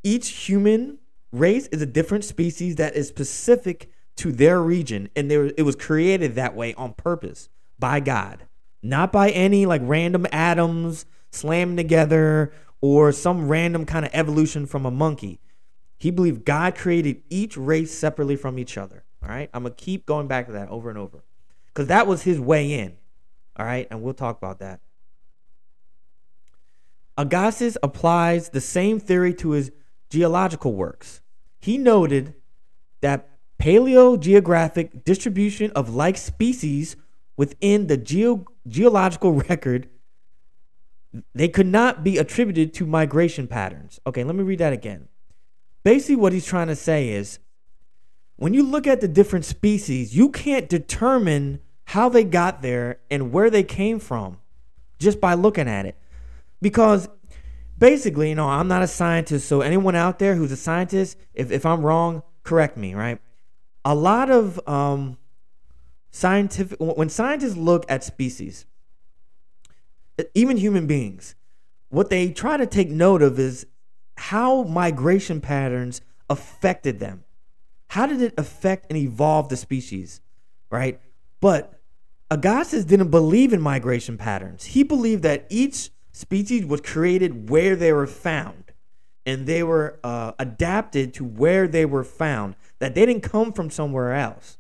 each 0.02 0.28
human 0.28 0.98
race 1.32 1.66
is 1.68 1.82
a 1.82 1.86
different 1.86 2.24
species 2.24 2.76
that 2.76 2.94
is 2.94 3.08
specific 3.08 3.90
to 4.16 4.32
their 4.32 4.62
region, 4.62 5.08
and 5.14 5.30
there, 5.30 5.52
it 5.56 5.62
was 5.62 5.76
created 5.76 6.34
that 6.34 6.54
way 6.54 6.74
on 6.74 6.94
purpose 6.94 7.48
by 7.78 8.00
God, 8.00 8.46
not 8.82 9.12
by 9.12 9.30
any 9.30 9.66
like 9.66 9.82
random 9.84 10.26
atoms 10.32 11.04
slammed 11.30 11.76
together 11.76 12.52
or 12.80 13.12
some 13.12 13.48
random 13.48 13.84
kind 13.84 14.04
of 14.04 14.10
evolution 14.14 14.66
from 14.66 14.86
a 14.86 14.90
monkey. 14.90 15.40
He 15.98 16.10
believed 16.10 16.44
God 16.44 16.74
created 16.74 17.22
each 17.30 17.56
race 17.56 17.96
separately 17.96 18.36
from 18.36 18.58
each 18.58 18.76
other. 18.76 19.04
All 19.22 19.28
right. 19.28 19.50
I'm 19.52 19.62
going 19.62 19.74
to 19.74 19.84
keep 19.84 20.06
going 20.06 20.28
back 20.28 20.46
to 20.46 20.52
that 20.52 20.68
over 20.68 20.88
and 20.88 20.98
over 20.98 21.24
because 21.68 21.88
that 21.88 22.06
was 22.06 22.22
his 22.22 22.38
way 22.38 22.72
in. 22.72 22.96
All 23.58 23.66
right. 23.66 23.86
And 23.90 24.02
we'll 24.02 24.14
talk 24.14 24.36
about 24.38 24.58
that. 24.60 24.80
Agassiz 27.18 27.78
applies 27.82 28.50
the 28.50 28.60
same 28.60 29.00
theory 29.00 29.32
to 29.34 29.50
his 29.50 29.72
geological 30.10 30.74
works. 30.74 31.22
He 31.58 31.78
noted 31.78 32.34
that 33.00 33.30
paleogeographic 33.58 35.04
distribution 35.04 35.70
of 35.70 35.94
like 35.94 36.18
species 36.18 36.96
within 37.36 37.86
the 37.86 37.96
geo- 37.96 38.44
geological 38.68 39.32
record 39.32 39.88
they 41.34 41.48
could 41.48 41.66
not 41.66 42.04
be 42.04 42.18
attributed 42.18 42.74
to 42.74 42.86
migration 42.86 43.46
patterns. 43.46 44.00
Okay, 44.06 44.24
let 44.24 44.34
me 44.34 44.42
read 44.42 44.58
that 44.58 44.72
again. 44.72 45.08
Basically 45.82 46.16
what 46.16 46.32
he's 46.32 46.46
trying 46.46 46.66
to 46.68 46.76
say 46.76 47.10
is 47.10 47.38
when 48.36 48.52
you 48.52 48.62
look 48.62 48.86
at 48.86 49.00
the 49.00 49.08
different 49.08 49.44
species, 49.44 50.16
you 50.16 50.28
can't 50.28 50.68
determine 50.68 51.60
how 51.86 52.08
they 52.08 52.24
got 52.24 52.62
there 52.62 52.98
and 53.10 53.32
where 53.32 53.48
they 53.48 53.62
came 53.62 53.98
from 53.98 54.38
just 54.98 55.20
by 55.20 55.34
looking 55.34 55.68
at 55.68 55.86
it. 55.86 55.96
Because 56.60 57.08
basically, 57.78 58.30
you 58.30 58.34
know, 58.34 58.48
I'm 58.48 58.68
not 58.68 58.82
a 58.82 58.88
scientist, 58.88 59.48
so 59.48 59.60
anyone 59.60 59.94
out 59.94 60.18
there 60.18 60.34
who's 60.34 60.50
a 60.50 60.56
scientist, 60.56 61.16
if, 61.32 61.50
if 61.52 61.64
I'm 61.64 61.82
wrong, 61.82 62.22
correct 62.42 62.76
me, 62.76 62.94
right? 62.94 63.20
A 63.84 63.94
lot 63.94 64.30
of 64.30 64.60
um, 64.68 65.16
scientific, 66.10 66.76
when 66.80 67.08
scientists 67.08 67.56
look 67.56 67.84
at 67.88 68.02
species, 68.02 68.66
even 70.34 70.56
human 70.56 70.88
beings, 70.88 71.36
what 71.88 72.10
they 72.10 72.30
try 72.30 72.56
to 72.56 72.66
take 72.66 72.88
note 72.88 73.22
of 73.22 73.38
is 73.38 73.64
how 74.16 74.64
migration 74.64 75.40
patterns 75.40 76.00
affected 76.28 76.98
them. 76.98 77.22
How 77.90 78.06
did 78.06 78.20
it 78.20 78.34
affect 78.36 78.86
and 78.90 78.98
evolve 78.98 79.50
the 79.50 79.56
species, 79.56 80.20
right? 80.68 81.00
But 81.40 81.75
Agassiz 82.30 82.84
didn't 82.84 83.10
believe 83.10 83.52
in 83.52 83.60
migration 83.60 84.18
patterns. 84.18 84.64
He 84.66 84.82
believed 84.82 85.22
that 85.22 85.46
each 85.48 85.90
species 86.12 86.64
was 86.64 86.80
created 86.80 87.50
where 87.50 87.76
they 87.76 87.92
were 87.92 88.06
found, 88.06 88.72
and 89.24 89.46
they 89.46 89.62
were 89.62 90.00
uh, 90.02 90.32
adapted 90.38 91.14
to 91.14 91.24
where 91.24 91.68
they 91.68 91.84
were 91.84 92.04
found. 92.04 92.56
That 92.78 92.94
they 92.94 93.06
didn't 93.06 93.22
come 93.22 93.52
from 93.52 93.70
somewhere 93.70 94.12
else. 94.12 94.58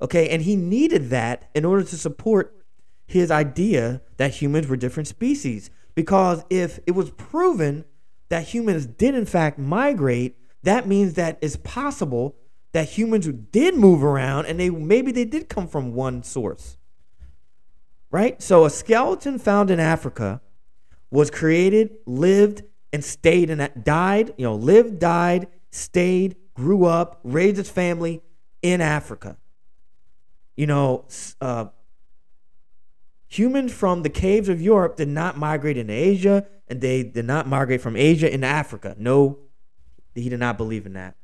Okay, 0.00 0.28
and 0.28 0.42
he 0.42 0.56
needed 0.56 1.10
that 1.10 1.50
in 1.54 1.64
order 1.64 1.84
to 1.84 1.96
support 1.96 2.54
his 3.06 3.30
idea 3.30 4.00
that 4.16 4.34
humans 4.34 4.66
were 4.66 4.76
different 4.76 5.06
species. 5.06 5.70
Because 5.94 6.44
if 6.50 6.80
it 6.86 6.92
was 6.92 7.10
proven 7.10 7.84
that 8.28 8.48
humans 8.48 8.86
did 8.86 9.14
in 9.14 9.26
fact 9.26 9.58
migrate, 9.58 10.36
that 10.62 10.88
means 10.88 11.14
that 11.14 11.38
it's 11.40 11.56
possible 11.56 12.34
that 12.74 12.88
humans 12.88 13.28
did 13.52 13.76
move 13.76 14.02
around 14.02 14.46
and 14.46 14.58
they 14.58 14.68
maybe 14.68 15.12
they 15.12 15.24
did 15.24 15.48
come 15.48 15.68
from 15.68 15.94
one 15.94 16.24
source. 16.24 16.76
Right? 18.10 18.42
So 18.42 18.64
a 18.64 18.70
skeleton 18.70 19.38
found 19.38 19.70
in 19.70 19.80
Africa 19.80 20.40
was 21.10 21.30
created, 21.30 21.90
lived, 22.04 22.64
and 22.92 23.04
stayed 23.04 23.48
and 23.48 23.84
died, 23.84 24.34
you 24.36 24.44
know, 24.44 24.56
lived, 24.56 24.98
died, 24.98 25.46
stayed, 25.70 26.36
grew 26.54 26.84
up, 26.84 27.20
raised 27.22 27.58
its 27.58 27.70
family 27.70 28.22
in 28.60 28.80
Africa. 28.80 29.36
You 30.56 30.66
know, 30.66 31.04
uh, 31.40 31.66
humans 33.28 33.72
from 33.72 34.02
the 34.02 34.10
caves 34.10 34.48
of 34.48 34.60
Europe 34.60 34.96
did 34.96 35.08
not 35.08 35.36
migrate 35.36 35.76
into 35.76 35.92
Asia, 35.92 36.46
and 36.68 36.80
they 36.80 37.04
did 37.04 37.24
not 37.24 37.46
migrate 37.46 37.80
from 37.80 37.96
Asia 37.96 38.32
into 38.32 38.46
Africa. 38.46 38.96
No, 38.98 39.38
he 40.14 40.28
did 40.28 40.40
not 40.40 40.56
believe 40.56 40.86
in 40.86 40.94
that. 40.94 41.16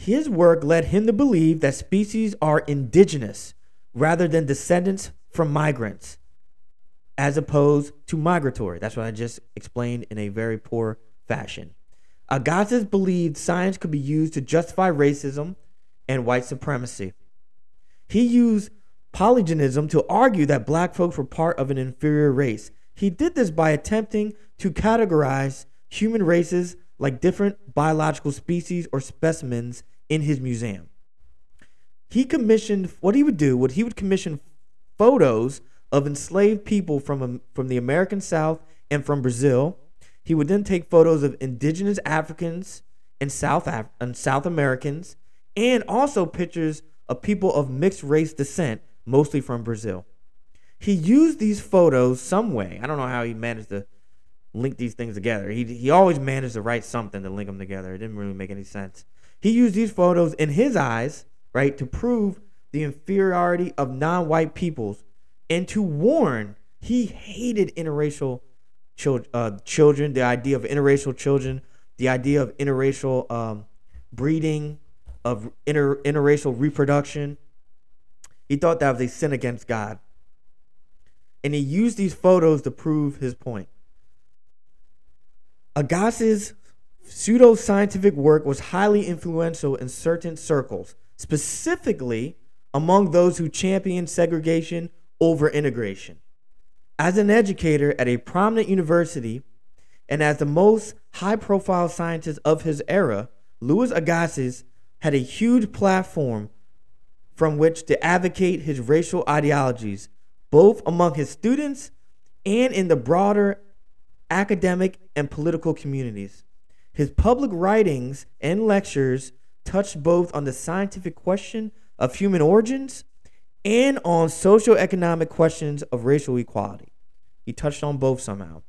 His 0.00 0.30
work 0.30 0.64
led 0.64 0.86
him 0.86 1.06
to 1.06 1.12
believe 1.12 1.60
that 1.60 1.74
species 1.74 2.34
are 2.40 2.60
indigenous 2.60 3.52
rather 3.92 4.26
than 4.26 4.46
descendants 4.46 5.10
from 5.30 5.52
migrants, 5.52 6.16
as 7.18 7.36
opposed 7.36 7.92
to 8.06 8.16
migratory. 8.16 8.78
That's 8.78 8.96
what 8.96 9.04
I 9.04 9.10
just 9.10 9.40
explained 9.54 10.06
in 10.10 10.16
a 10.16 10.28
very 10.28 10.56
poor 10.56 10.98
fashion. 11.28 11.74
Agassiz 12.30 12.86
believed 12.86 13.36
science 13.36 13.76
could 13.76 13.90
be 13.90 13.98
used 13.98 14.32
to 14.32 14.40
justify 14.40 14.90
racism 14.90 15.56
and 16.08 16.24
white 16.24 16.46
supremacy. 16.46 17.12
He 18.08 18.22
used 18.22 18.70
polygenism 19.12 19.90
to 19.90 20.06
argue 20.08 20.46
that 20.46 20.64
black 20.64 20.94
folks 20.94 21.18
were 21.18 21.24
part 21.24 21.58
of 21.58 21.70
an 21.70 21.76
inferior 21.76 22.32
race. 22.32 22.70
He 22.94 23.10
did 23.10 23.34
this 23.34 23.50
by 23.50 23.68
attempting 23.68 24.32
to 24.60 24.70
categorize 24.70 25.66
human 25.90 26.22
races 26.22 26.76
like 26.98 27.20
different 27.20 27.74
biological 27.74 28.32
species 28.32 28.88
or 28.92 29.00
specimens 29.00 29.82
in 30.10 30.22
his 30.22 30.40
museum. 30.40 30.90
He 32.10 32.24
commissioned 32.24 32.92
what 33.00 33.14
he 33.14 33.22
would 33.22 33.38
do, 33.38 33.56
what 33.56 33.72
he 33.72 33.84
would 33.84 33.96
commission 33.96 34.40
photos 34.98 35.62
of 35.90 36.06
enslaved 36.06 36.66
people 36.66 37.00
from, 37.00 37.22
um, 37.22 37.40
from 37.54 37.68
the 37.68 37.78
American 37.78 38.20
South 38.20 38.60
and 38.90 39.06
from 39.06 39.22
Brazil. 39.22 39.78
He 40.22 40.34
would 40.34 40.48
then 40.48 40.64
take 40.64 40.90
photos 40.90 41.22
of 41.22 41.36
indigenous 41.40 41.98
Africans 42.04 42.82
and 43.20 43.32
South 43.32 43.66
Af- 43.66 43.88
and 44.00 44.16
South 44.16 44.44
Americans 44.44 45.16
and 45.56 45.84
also 45.88 46.26
pictures 46.26 46.82
of 47.08 47.22
people 47.22 47.54
of 47.54 47.70
mixed 47.70 48.02
race 48.02 48.32
descent, 48.32 48.82
mostly 49.06 49.40
from 49.40 49.62
Brazil. 49.62 50.04
He 50.78 50.92
used 50.92 51.38
these 51.38 51.60
photos 51.60 52.20
some 52.20 52.52
way. 52.52 52.80
I 52.82 52.86
don't 52.86 52.96
know 52.96 53.06
how 53.06 53.22
he 53.22 53.34
managed 53.34 53.68
to 53.68 53.86
link 54.52 54.76
these 54.76 54.94
things 54.94 55.14
together. 55.14 55.50
He, 55.50 55.64
he 55.64 55.90
always 55.90 56.18
managed 56.18 56.54
to 56.54 56.62
write 56.62 56.84
something 56.84 57.22
to 57.22 57.30
link 57.30 57.46
them 57.46 57.58
together. 57.58 57.94
It 57.94 57.98
didn't 57.98 58.16
really 58.16 58.34
make 58.34 58.50
any 58.50 58.64
sense. 58.64 59.04
He 59.40 59.50
used 59.50 59.74
these 59.74 59.92
photos 59.92 60.34
in 60.34 60.50
his 60.50 60.76
eyes, 60.76 61.26
right, 61.52 61.76
to 61.78 61.86
prove 61.86 62.40
the 62.72 62.82
inferiority 62.82 63.72
of 63.78 63.90
non 63.90 64.28
white 64.28 64.54
peoples 64.54 65.04
and 65.48 65.66
to 65.68 65.82
warn 65.82 66.56
he 66.78 67.06
hated 67.06 67.74
interracial 67.76 68.40
children, 68.96 69.30
uh, 69.34 69.52
children, 69.64 70.12
the 70.12 70.22
idea 70.22 70.56
of 70.56 70.62
interracial 70.64 71.16
children, 71.16 71.62
the 71.98 72.08
idea 72.08 72.42
of 72.42 72.56
interracial 72.58 73.30
um, 73.30 73.66
breeding, 74.12 74.78
of 75.24 75.50
inter, 75.66 75.96
interracial 76.02 76.54
reproduction. 76.58 77.38
He 78.48 78.56
thought 78.56 78.80
that 78.80 78.92
was 78.92 79.00
a 79.00 79.08
sin 79.08 79.32
against 79.32 79.66
God. 79.66 79.98
and 81.42 81.54
he 81.54 81.60
used 81.60 81.96
these 81.96 82.14
photos 82.14 82.62
to 82.62 82.70
prove 82.70 83.16
his 83.16 83.34
point. 83.34 83.68
Agassiz 85.76 86.54
pseudoscientific 87.10 88.14
work 88.14 88.46
was 88.46 88.60
highly 88.60 89.06
influential 89.06 89.74
in 89.74 89.88
certain 89.88 90.36
circles, 90.36 90.94
specifically 91.16 92.36
among 92.72 93.10
those 93.10 93.38
who 93.38 93.48
championed 93.48 94.08
segregation 94.08 94.90
over 95.20 95.48
integration. 95.48 96.18
As 96.98 97.18
an 97.18 97.28
educator 97.28 97.94
at 97.98 98.08
a 98.08 98.18
prominent 98.18 98.68
university 98.68 99.42
and 100.08 100.22
as 100.22 100.38
the 100.38 100.46
most 100.46 100.94
high 101.14 101.36
profile 101.36 101.88
scientist 101.88 102.38
of 102.44 102.62
his 102.62 102.82
era, 102.86 103.28
Louis 103.60 103.90
Agassiz 103.90 104.64
had 105.00 105.14
a 105.14 105.18
huge 105.18 105.72
platform 105.72 106.50
from 107.34 107.58
which 107.58 107.86
to 107.86 108.02
advocate 108.04 108.62
his 108.62 108.80
racial 108.80 109.24
ideologies, 109.28 110.08
both 110.50 110.80
among 110.86 111.14
his 111.14 111.30
students 111.30 111.90
and 112.46 112.72
in 112.72 112.88
the 112.88 112.96
broader 112.96 113.60
academic 114.30 114.98
and 115.16 115.30
political 115.30 115.74
communities. 115.74 116.44
His 116.92 117.10
public 117.10 117.50
writings 117.52 118.26
and 118.40 118.66
lectures 118.66 119.32
touched 119.64 120.02
both 120.02 120.34
on 120.34 120.44
the 120.44 120.52
scientific 120.52 121.14
question 121.14 121.72
of 121.98 122.16
human 122.16 122.40
origins 122.40 123.04
and 123.64 123.98
on 124.04 124.28
socioeconomic 124.28 125.28
questions 125.28 125.82
of 125.84 126.04
racial 126.04 126.36
equality. 126.36 126.92
He 127.44 127.52
touched 127.52 127.84
on 127.84 127.98
both 127.98 128.20
somehow. 128.20 128.62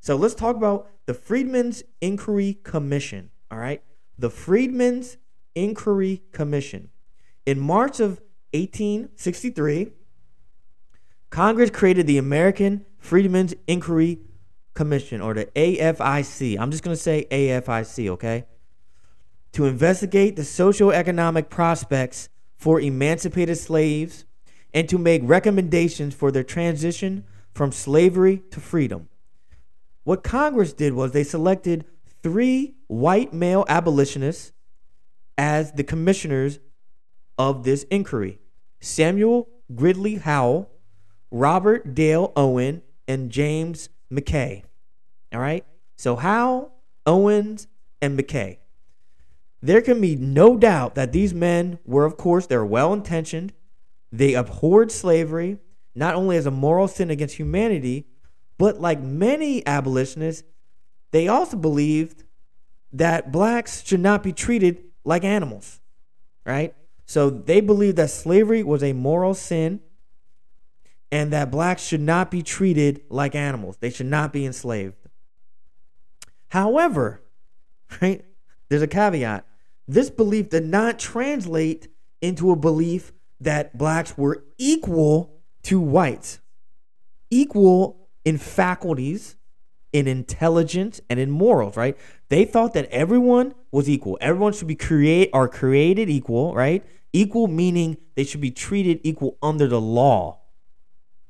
So 0.00 0.16
let's 0.16 0.34
talk 0.34 0.56
about 0.56 0.88
the 1.06 1.14
Freedmen's 1.14 1.82
Inquiry 2.00 2.58
Commission. 2.62 3.30
All 3.50 3.58
right. 3.58 3.82
The 4.18 4.30
Freedmen's 4.30 5.18
Inquiry 5.54 6.22
Commission. 6.32 6.90
In 7.44 7.60
March 7.60 8.00
of 8.00 8.20
1863, 8.52 9.88
Congress 11.30 11.70
created 11.70 12.06
the 12.06 12.18
American 12.18 12.86
Freedmen's 12.98 13.54
Inquiry 13.66 14.20
Commission, 14.74 15.20
or 15.20 15.34
the 15.34 15.46
AFIC. 15.46 16.58
I'm 16.58 16.70
just 16.70 16.82
going 16.82 16.96
to 16.96 17.02
say 17.02 17.26
AFIC, 17.30 18.08
okay? 18.10 18.44
To 19.52 19.66
investigate 19.66 20.36
the 20.36 20.42
socioeconomic 20.42 21.50
prospects 21.50 22.28
for 22.56 22.80
emancipated 22.80 23.58
slaves 23.58 24.24
and 24.72 24.88
to 24.88 24.98
make 24.98 25.22
recommendations 25.24 26.14
for 26.14 26.30
their 26.30 26.44
transition 26.44 27.24
from 27.52 27.72
slavery 27.72 28.42
to 28.50 28.60
freedom. 28.60 29.08
What 30.04 30.22
Congress 30.22 30.72
did 30.72 30.94
was 30.94 31.12
they 31.12 31.24
selected 31.24 31.84
three 32.22 32.74
white 32.86 33.32
male 33.32 33.64
abolitionists 33.68 34.52
as 35.36 35.72
the 35.72 35.84
commissioners 35.84 36.58
of 37.38 37.64
this 37.64 37.84
inquiry 37.84 38.38
Samuel 38.80 39.48
Gridley 39.74 40.16
Howell, 40.16 40.70
Robert 41.30 41.94
Dale 41.94 42.32
Owen, 42.36 42.82
and 43.06 43.30
James 43.30 43.88
McKaye. 44.12 44.64
All 45.32 45.40
right? 45.40 45.64
So, 45.96 46.16
Howell, 46.16 46.72
Owens, 47.06 47.66
and 48.00 48.18
McKay. 48.18 48.58
There 49.62 49.82
can 49.82 50.00
be 50.00 50.16
no 50.16 50.56
doubt 50.56 50.94
that 50.94 51.12
these 51.12 51.34
men 51.34 51.78
were, 51.84 52.04
of 52.04 52.16
course, 52.16 52.46
they're 52.46 52.64
well 52.64 52.92
intentioned. 52.92 53.52
They 54.10 54.34
abhorred 54.34 54.90
slavery, 54.90 55.58
not 55.94 56.14
only 56.14 56.36
as 56.36 56.46
a 56.46 56.50
moral 56.50 56.88
sin 56.88 57.10
against 57.10 57.36
humanity, 57.36 58.06
but 58.58 58.80
like 58.80 59.00
many 59.00 59.66
abolitionists, 59.66 60.46
they 61.12 61.28
also 61.28 61.56
believed 61.56 62.24
that 62.92 63.30
blacks 63.30 63.84
should 63.84 64.00
not 64.00 64.22
be 64.22 64.32
treated 64.32 64.84
like 65.04 65.24
animals, 65.24 65.80
right? 66.44 66.74
So 67.06 67.30
they 67.30 67.60
believed 67.60 67.96
that 67.96 68.10
slavery 68.10 68.62
was 68.62 68.82
a 68.82 68.92
moral 68.92 69.34
sin 69.34 69.80
and 71.12 71.32
that 71.32 71.50
blacks 71.50 71.82
should 71.82 72.00
not 72.00 72.30
be 72.30 72.42
treated 72.42 73.02
like 73.08 73.34
animals. 73.34 73.76
They 73.78 73.90
should 73.90 74.06
not 74.06 74.32
be 74.32 74.46
enslaved. 74.46 74.94
However, 76.48 77.22
right, 78.00 78.24
there's 78.68 78.82
a 78.82 78.86
caveat. 78.86 79.46
This 79.86 80.10
belief 80.10 80.50
did 80.50 80.64
not 80.64 80.98
translate 80.98 81.88
into 82.20 82.50
a 82.50 82.56
belief 82.56 83.12
that 83.40 83.76
blacks 83.76 84.16
were 84.16 84.44
equal 84.58 85.40
to 85.64 85.80
whites, 85.80 86.40
equal 87.30 88.08
in 88.24 88.38
faculties, 88.38 89.36
in 89.92 90.06
intelligence, 90.06 91.00
and 91.10 91.18
in 91.18 91.30
morals, 91.30 91.76
right? 91.76 91.96
They 92.28 92.44
thought 92.44 92.74
that 92.74 92.88
everyone 92.90 93.54
was 93.72 93.88
equal. 93.88 94.18
Everyone 94.20 94.52
should 94.52 94.68
be 94.68 94.76
create 94.76 95.30
are 95.32 95.48
created 95.48 96.08
equal, 96.08 96.54
right? 96.54 96.84
Equal 97.12 97.48
meaning 97.48 97.96
they 98.14 98.24
should 98.24 98.40
be 98.40 98.52
treated 98.52 99.00
equal 99.02 99.36
under 99.42 99.66
the 99.66 99.80
law, 99.80 100.39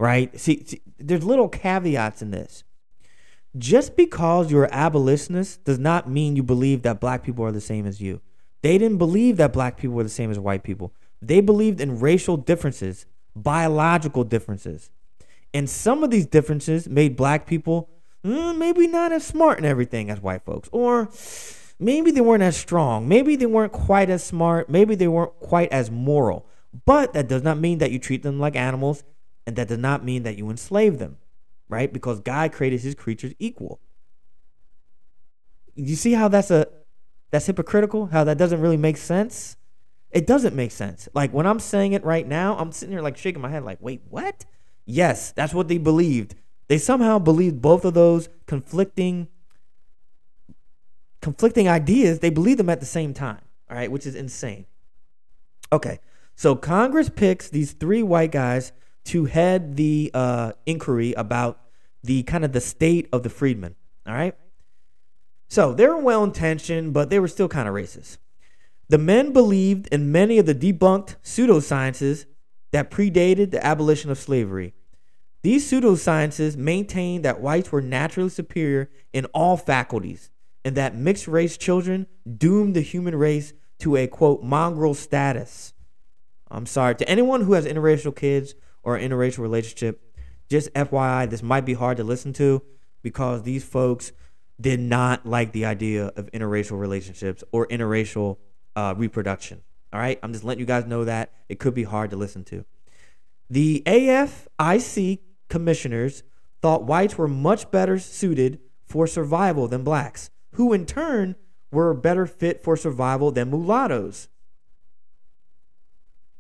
right? 0.01 0.41
See, 0.41 0.65
see 0.65 0.81
there's 0.99 1.23
little 1.23 1.49
caveats 1.49 2.23
in 2.23 2.31
this. 2.31 2.65
Just 3.59 3.97
because 3.97 4.51
you're 4.51 4.69
abolitionist 4.73 5.65
does 5.65 5.79
not 5.79 6.09
mean 6.09 6.37
you 6.37 6.43
believe 6.43 6.83
that 6.83 7.01
black 7.01 7.23
people 7.23 7.45
are 7.45 7.53
the 7.53 7.61
same 7.61 7.87
as 7.87 8.01
you. 8.01 8.21
They 8.63 8.79
didn't 8.79 8.99
believe 8.99 9.37
that 9.37 9.53
black 9.53 9.77
people 9.77 9.97
were 9.97 10.03
the 10.03 10.09
same 10.09 10.31
as 10.31 10.39
white 10.39 10.63
people. 10.63 10.93
They 11.21 11.41
believed 11.41 11.81
in 11.81 12.01
racial 12.01 12.37
differences, 12.37 13.07
biological 13.37 14.25
differences. 14.25 14.91
And 15.53 15.69
some 15.69 16.03
of 16.03 16.11
these 16.11 16.27
differences 16.27 16.89
made 16.89 17.17
black 17.17 17.47
people 17.47 17.91
mm, 18.25 18.57
maybe 18.57 18.87
not 18.87 19.13
as 19.13 19.27
smart 19.27 19.59
and 19.59 19.67
everything 19.67 20.11
as 20.11 20.21
white 20.21 20.45
folks. 20.45 20.69
Or 20.73 21.11
maybe 21.79 22.11
they 22.11 22.21
weren't 22.21 22.43
as 22.43 22.57
strong. 22.57 23.09
Maybe 23.09 23.37
they 23.37 23.47
weren't 23.47 23.73
quite 23.73 24.09
as 24.09 24.25
smart. 24.25 24.71
Maybe 24.71 24.95
they 24.95 25.09
weren't 25.09 25.39
quite 25.41 25.73
as 25.73 25.91
moral. 25.91 26.47
But 26.87 27.13
that 27.15 27.29
does 27.29 27.43
not 27.43 27.59
mean 27.59 27.79
that 27.79 27.91
you 27.91 27.99
treat 27.99 28.23
them 28.23 28.39
like 28.39 28.55
animals, 28.55 29.03
and 29.47 29.57
that 29.57 29.69
does 29.69 29.79
not 29.79 30.05
mean 30.05 30.23
that 30.23 30.37
you 30.37 30.51
enslave 30.51 30.99
them, 30.99 31.19
right? 31.69 31.93
Because 31.93 32.21
God 32.21 32.53
created 32.53 32.81
his 32.81 32.95
creatures 32.95 33.33
equal. 33.39 33.81
You 35.75 35.97
see 35.97 36.13
how 36.13 36.29
that's 36.29 36.51
a 36.51 36.67
that's 37.31 37.47
hypocritical? 37.47 38.07
How 38.07 38.25
that 38.25 38.39
doesn't 38.39 38.61
really 38.61 38.77
make 38.77 38.97
sense? 38.97 39.57
It 40.11 40.27
doesn't 40.27 40.57
make 40.57 40.73
sense. 40.73 41.09
Like 41.15 41.33
when 41.33 41.47
I'm 41.47 41.61
saying 41.61 41.93
it 41.93 42.05
right 42.05 42.27
now, 42.27 42.57
I'm 42.59 42.73
sitting 42.73 42.93
here 42.93 43.03
like 43.03 43.17
shaking 43.17 43.41
my 43.41 43.51
head, 43.51 43.65
like, 43.65 43.79
wait, 43.81 44.03
what? 44.09 44.45
Yes, 44.85 45.33
that's 45.33 45.55
what 45.55 45.69
they 45.69 45.79
believed. 45.79 46.35
They 46.69 46.79
somehow 46.79 47.19
believed 47.19 47.63
both 47.63 47.85
of 47.85 47.95
those 47.95 48.29
conflicting 48.47 49.29
conflicting 51.21 51.69
ideas. 51.69 52.19
They 52.19 52.31
believe 52.31 52.57
them 52.57 52.71
at 52.71 52.81
the 52.81 52.87
same 52.87 53.15
time. 53.15 53.41
All 53.71 53.77
right, 53.77 53.91
which 53.91 54.07
is 54.07 54.15
insane. 54.15 54.67
Okay, 55.73 56.01
so 56.35 56.57
Congress 56.57 57.09
picks 57.09 57.49
these 57.49 57.73
three 57.73 58.03
white 58.03 58.33
guys 58.33 58.73
to 59.05 59.25
head 59.25 59.77
the 59.77 60.11
uh, 60.15 60.53
inquiry 60.67 61.13
about 61.15 61.61
the 62.03 62.23
kind 62.25 62.45
of 62.45 62.53
the 62.53 62.61
state 62.61 63.09
of 63.13 63.23
the 63.23 63.29
freedmen. 63.29 63.75
All 64.07 64.15
right. 64.15 64.35
So 65.49 65.73
they 65.73 65.87
were 65.87 65.99
well 65.99 66.23
intentioned, 66.23 66.93
but 66.93 67.11
they 67.11 67.19
were 67.19 67.29
still 67.29 67.49
kind 67.49 67.69
of 67.69 67.75
racist. 67.75 68.19
The 68.89 68.99
men 68.99 69.33
believed 69.33 69.89
in 69.89 70.13
many 70.13 70.39
of 70.39 70.47
the 70.47 70.55
debunked 70.55 71.17
pseudosciences 71.23 72.27
that 72.73 72.91
predated 72.91 73.51
the 73.51 73.65
abolition 73.65 74.11
of 74.11 74.19
slavery. 74.19 74.75
These 75.43 75.71
pseudosciences 75.71 76.57
maintained 76.57 77.25
that 77.25 77.41
whites 77.41 77.73
were 77.73 77.81
naturally 77.81 78.29
superior 78.29 78.91
in 79.13 79.25
all 79.27 79.57
faculties 79.57 80.31
and 80.65 80.77
that 80.77 80.95
mixed 80.95 81.27
race 81.27 81.57
children 81.57 82.07
doomed 82.37 82.75
the 82.75 82.81
human 82.81 83.15
race 83.15 83.53
to 83.79 83.97
a 83.97 84.07
quote 84.07 84.43
mongrel 84.43 84.95
status. 84.95 85.73
I'm 86.51 86.67
sorry 86.67 86.95
to 86.97 87.09
anyone 87.09 87.43
who 87.43 87.55
has 87.55 87.65
interracial 87.67 88.15
kids 88.15 88.55
or 88.83 88.99
interracial 88.99 89.39
relationship. 89.39 90.03
Just 90.49 90.73
FYI, 90.75 91.29
this 91.31 91.43
might 91.43 91.65
be 91.65 91.75
hard 91.75 91.97
to 91.99 92.05
listen 92.05 92.33
to 92.35 92.63
because 93.03 93.43
these 93.43 93.65
folks 93.65 94.13
did 94.61 94.81
not 94.81 95.25
like 95.25 95.53
the 95.53 95.65
idea 95.65 96.07
of 96.17 96.31
interracial 96.33 96.79
relationships 96.79 97.43
or 97.53 97.67
interracial 97.69 98.39
uh, 98.77 98.95
reproduction. 98.97 99.63
All 99.93 100.01
right, 100.01 100.19
I'm 100.23 100.33
just 100.33 100.45
letting 100.45 100.61
you 100.61 100.67
guys 100.67 100.87
know 100.87 101.05
that 101.05 101.33
it 101.49 101.59
could 101.59 101.75
be 101.75 101.85
hard 101.85 102.11
to 102.11 102.17
listen 102.17 102.45
to. 102.45 102.65
The 103.49 103.83
AFIC 103.87 105.21
commissioners 105.49 106.23
thought 106.63 106.85
whites 106.85 107.19
were 107.19 107.27
much 107.29 107.71
better 107.71 107.99
suited 107.99 108.61
for 108.85 109.07
survival 109.07 109.67
than 109.67 109.83
blacks, 109.83 110.31
who 110.55 110.73
in 110.73 110.87
turn 110.87 111.37
were 111.73 111.95
better 111.95 112.27
fit 112.27 112.63
for 112.63 112.77
survival 112.77 113.31
than 113.33 113.51
mulattoes. 113.51 114.29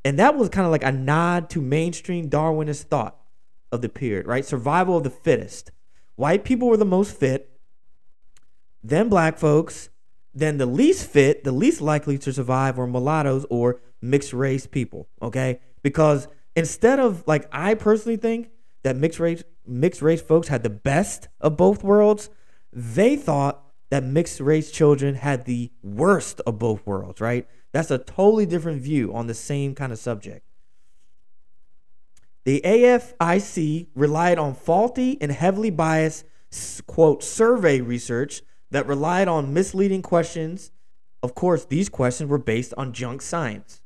And 0.05 0.19
that 0.19 0.37
was 0.37 0.49
kind 0.49 0.65
of 0.65 0.73
like 0.73 0.85
a 0.85 0.93
nod 0.93 1.51
to 1.51 1.61
mainstream 1.61 2.31
Darwinist 2.31 2.85
thought 2.85 3.19
of 3.71 3.83
the 3.83 3.89
period, 3.89 4.27
right? 4.27 4.45
Survival 4.45 4.97
of 4.97 5.05
the 5.05 5.11
fittest. 5.11 5.71
White 6.17 6.45
people 6.45 6.69
were 6.69 6.77
the 6.77 6.85
most 6.85 7.17
fit, 7.17 7.51
then 8.83 9.09
black 9.09 9.39
folks, 9.39 9.91
then 10.35 10.59
the 10.59 10.67
least 10.67 11.07
fit, 11.07 11.45
the 11.45 11.53
least 11.53 11.81
likely 11.81 12.19
to 12.19 12.33
survive 12.33 12.79
were 12.79 12.87
mulattoes 12.87 13.45
or 13.51 13.81
mixed 14.01 14.33
race 14.33 14.67
people, 14.67 15.09
okay? 15.21 15.61
Because 15.83 16.29
instead 16.57 16.99
of 16.99 17.25
like 17.27 17.49
I 17.53 17.75
personally 17.75 18.17
think 18.17 18.51
that 18.83 18.97
mixed 18.97 19.21
race 19.21 19.43
mixed 19.67 20.03
race 20.03 20.23
folks 20.23 20.49
had 20.49 20.63
the 20.63 20.71
best 20.71 21.29
of 21.41 21.57
both 21.57 21.85
worlds, 21.85 22.31
they 22.73 23.17
thought 23.17 23.63
that 23.91 24.05
mixed 24.05 24.41
race 24.41 24.71
children 24.71 25.17
had 25.17 25.45
the 25.45 25.71
worst 25.83 26.41
of 26.47 26.59
both 26.59 26.87
worlds, 26.87 27.21
right? 27.21 27.47
That's 27.73 27.91
a 27.91 27.99
totally 27.99 28.47
different 28.47 28.83
view 28.83 29.15
on 29.15 29.27
the 29.27 29.35
same 29.35 29.75
kind 29.75 29.93
of 29.93 29.99
subject. 29.99 30.45
The 32.45 32.61
AFIC 32.65 33.89
relied 33.95 34.39
on 34.39 34.55
faulty 34.55 35.19
and 35.21 35.31
heavily 35.31 35.71
biased, 35.71 36.25
quote, 36.87 37.23
survey 37.23 37.81
research 37.81 38.43
that 38.71 38.87
relied 38.87 39.29
on 39.29 39.53
misleading 39.53 40.03
questions. 40.03 40.73
Of 41.23 41.35
course, 41.35 41.67
these 41.67 41.89
questions 41.89 42.31
were 42.31 42.39
based 42.39 42.73
on 42.77 42.93
junk 42.93 43.21
science. 43.21 43.83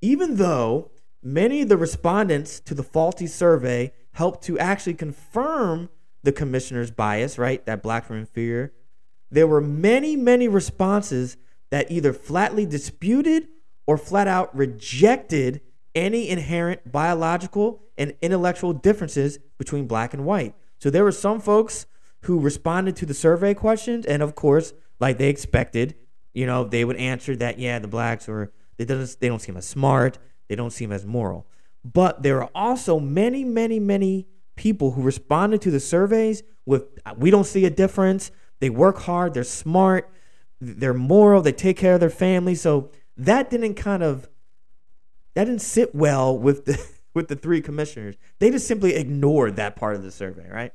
Even 0.00 0.36
though 0.36 0.90
many 1.22 1.62
of 1.62 1.68
the 1.68 1.76
respondents 1.76 2.60
to 2.60 2.74
the 2.74 2.82
faulty 2.82 3.26
survey 3.26 3.92
helped 4.12 4.44
to 4.44 4.58
actually 4.58 4.94
confirm 4.94 5.88
the 6.22 6.32
commissioner's 6.32 6.90
bias, 6.90 7.38
right? 7.38 7.64
That 7.66 7.82
blacks 7.82 8.08
were 8.08 8.16
inferior. 8.16 8.72
There 9.30 9.46
were 9.46 9.60
many, 9.60 10.16
many 10.16 10.48
responses 10.48 11.36
that 11.74 11.90
either 11.90 12.12
flatly 12.12 12.64
disputed 12.64 13.48
or 13.84 13.98
flat 13.98 14.28
out 14.28 14.56
rejected 14.56 15.60
any 15.92 16.28
inherent 16.28 16.92
biological 16.92 17.82
and 17.98 18.14
intellectual 18.22 18.72
differences 18.72 19.40
between 19.58 19.88
black 19.88 20.14
and 20.14 20.24
white. 20.24 20.54
So 20.78 20.88
there 20.88 21.02
were 21.02 21.10
some 21.10 21.40
folks 21.40 21.86
who 22.20 22.38
responded 22.38 22.94
to 22.94 23.06
the 23.06 23.12
survey 23.12 23.54
questions, 23.54 24.06
and 24.06 24.22
of 24.22 24.36
course, 24.36 24.72
like 25.00 25.18
they 25.18 25.28
expected, 25.28 25.96
you 26.32 26.46
know, 26.46 26.62
they 26.62 26.84
would 26.84 26.94
answer 26.94 27.34
that 27.34 27.58
yeah, 27.58 27.80
the 27.80 27.88
blacks 27.88 28.28
are 28.28 28.52
they 28.76 28.84
doesn't 28.84 29.18
they 29.18 29.26
don't 29.26 29.42
seem 29.42 29.56
as 29.56 29.66
smart, 29.66 30.18
they 30.46 30.54
don't 30.54 30.70
seem 30.70 30.92
as 30.92 31.04
moral. 31.04 31.44
But 31.84 32.22
there 32.22 32.40
are 32.40 32.50
also 32.54 33.00
many, 33.00 33.42
many, 33.42 33.80
many 33.80 34.28
people 34.54 34.92
who 34.92 35.02
responded 35.02 35.60
to 35.62 35.72
the 35.72 35.80
surveys 35.80 36.44
with 36.66 36.84
we 37.16 37.32
don't 37.32 37.48
see 37.48 37.64
a 37.64 37.70
difference. 37.70 38.30
They 38.60 38.70
work 38.70 38.98
hard, 38.98 39.34
they're 39.34 39.42
smart, 39.42 40.08
they're 40.64 40.94
moral, 40.94 41.42
they 41.42 41.52
take 41.52 41.76
care 41.76 41.94
of 41.94 42.00
their 42.00 42.10
family. 42.10 42.54
So 42.54 42.90
that 43.16 43.50
didn't 43.50 43.74
kind 43.74 44.02
of 44.02 44.28
that 45.34 45.44
didn't 45.44 45.62
sit 45.62 45.94
well 45.94 46.36
with 46.36 46.64
the 46.64 46.84
with 47.14 47.28
the 47.28 47.36
three 47.36 47.60
commissioners. 47.60 48.16
They 48.38 48.50
just 48.50 48.66
simply 48.66 48.94
ignored 48.94 49.56
that 49.56 49.76
part 49.76 49.94
of 49.94 50.02
the 50.02 50.10
survey, 50.10 50.48
right? 50.50 50.72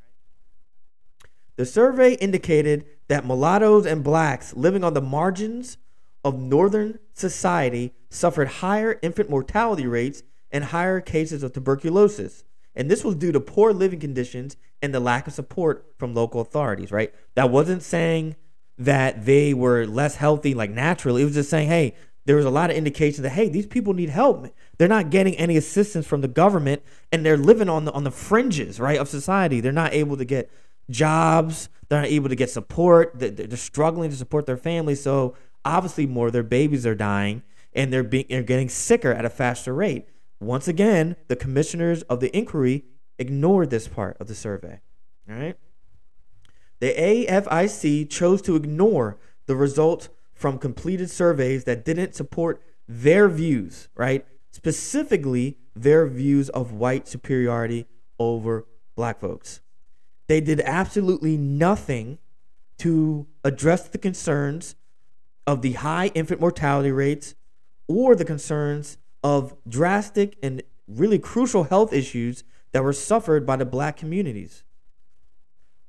The 1.58 1.66
survey 1.66 2.14
indicated 2.14 2.86
that 3.10 3.26
mulattoes 3.26 3.86
and 3.86 4.04
blacks 4.04 4.56
living 4.56 4.84
on 4.84 4.94
the 4.94 5.02
margins 5.02 5.78
of 6.24 6.40
northern 6.40 7.00
society 7.14 7.94
suffered 8.10 8.48
higher 8.48 8.98
infant 9.02 9.30
mortality 9.30 9.86
rates 9.86 10.24
and 10.52 10.66
higher 10.66 11.02
cases 11.02 11.44
of 11.44 11.52
tuberculosis. 11.52 12.46
And 12.76 12.90
this 12.90 13.04
was 13.04 13.16
due 13.16 13.34
to 13.34 13.40
poor 13.40 13.74
living 13.74 14.00
conditions 14.00 14.56
and 14.82 14.94
the 14.94 15.00
lack 15.00 15.28
of 15.28 15.34
support 15.34 15.94
from 15.98 16.14
local 16.14 16.40
authorities, 16.40 16.92
right? 16.92 17.14
That 17.36 17.50
wasn't 17.50 17.84
saying 17.84 18.38
that 18.80 19.26
they 19.26 19.54
were 19.54 19.86
less 19.86 20.16
healthy 20.16 20.54
like 20.56 20.72
naturally. 20.72 21.22
It 21.22 21.26
was 21.26 21.36
just 21.36 21.50
saying, 21.50 21.68
hey, 21.68 21.96
there 22.26 22.36
was 22.36 22.46
a 22.46 22.50
lot 22.50 22.70
of 22.70 22.78
indication 22.78 23.24
that 23.24 23.32
hey, 23.32 23.50
these 23.50 23.66
people 23.66 23.94
need 23.94 24.10
help. 24.10 24.48
They're 24.78 24.88
not 24.88 25.10
getting 25.10 25.36
any 25.36 25.58
assistance 25.58 26.06
from 26.08 26.22
the 26.22 26.28
government, 26.28 26.82
and 27.12 27.26
they're 27.26 27.38
living 27.38 27.70
on 27.70 27.86
the 27.86 27.92
on 27.92 28.04
the 28.04 28.12
fringes, 28.12 28.80
right, 28.80 29.00
of 29.00 29.10
society. 29.10 29.60
They're 29.62 29.72
not 29.72 29.94
able 29.94 30.16
to 30.18 30.26
get 30.26 30.50
jobs. 30.90 31.70
They're 31.88 32.02
not 32.02 32.10
able 32.10 32.30
to 32.30 32.36
get 32.36 32.50
support. 32.50 33.14
They're, 33.16 33.58
struggling 33.58 34.12
to 34.12 34.16
support 34.16 34.46
their 34.46 34.58
families. 34.58 35.02
So 35.02 35.36
obviously, 35.66 36.06
more 36.06 36.28
of 36.28 36.34
their 36.34 36.44
babies 36.44 36.86
are 36.86 36.96
dying, 36.96 37.42
and 37.74 37.92
they're 37.92 38.04
being 38.04 38.26
they're 38.30 38.44
getting 38.44 38.70
sicker 38.70 39.12
at 39.12 39.26
a 39.26 39.30
faster 39.30 39.74
rate. 39.74 40.08
Once 40.40 40.68
again, 40.68 41.16
the 41.28 41.36
commissioners 41.36 42.04
of 42.04 42.20
the 42.20 42.36
inquiry 42.38 42.86
ignored 43.18 43.70
this 43.72 43.88
part 43.88 44.16
of 44.20 44.28
the 44.28 44.36
survey. 44.36 44.80
All 45.30 45.36
right. 45.36 45.58
The 46.80 46.94
AFIC 46.94 48.10
chose 48.10 48.42
to 48.44 48.56
ignore 48.56 49.18
the 49.46 49.56
results 49.56 50.10
from 50.34 50.58
completed 50.58 51.10
surveys 51.10 51.66
that 51.66 51.84
didn't 51.84 52.16
support 52.16 52.62
their 52.88 53.28
views, 53.28 53.90
right? 53.96 54.26
Specifically, 54.52 55.58
their 55.76 56.08
views 56.08 56.50
of 56.50 56.72
white 56.72 57.08
superiority 57.08 57.86
over 58.18 58.66
black 58.96 59.20
folks. 59.20 59.62
They 60.28 60.42
did 60.42 60.62
absolutely 60.62 61.38
nothing 61.38 62.20
to 62.80 63.28
address 63.44 63.88
the 63.88 63.98
concerns 63.98 64.76
of 65.46 65.62
the 65.62 65.74
high 65.74 66.12
infant 66.16 66.40
mortality 66.40 66.92
rates 66.92 67.36
or 67.88 68.16
the 68.16 68.26
concerns 68.26 68.98
of 69.24 69.56
drastic 69.68 70.38
and 70.42 70.64
really 70.88 71.20
crucial 71.20 71.66
health 71.66 71.92
issues 71.92 72.44
that 72.72 72.84
were 72.84 72.94
suffered 72.94 73.46
by 73.46 73.56
the 73.56 73.66
black 73.66 73.98
communities. 73.98 74.64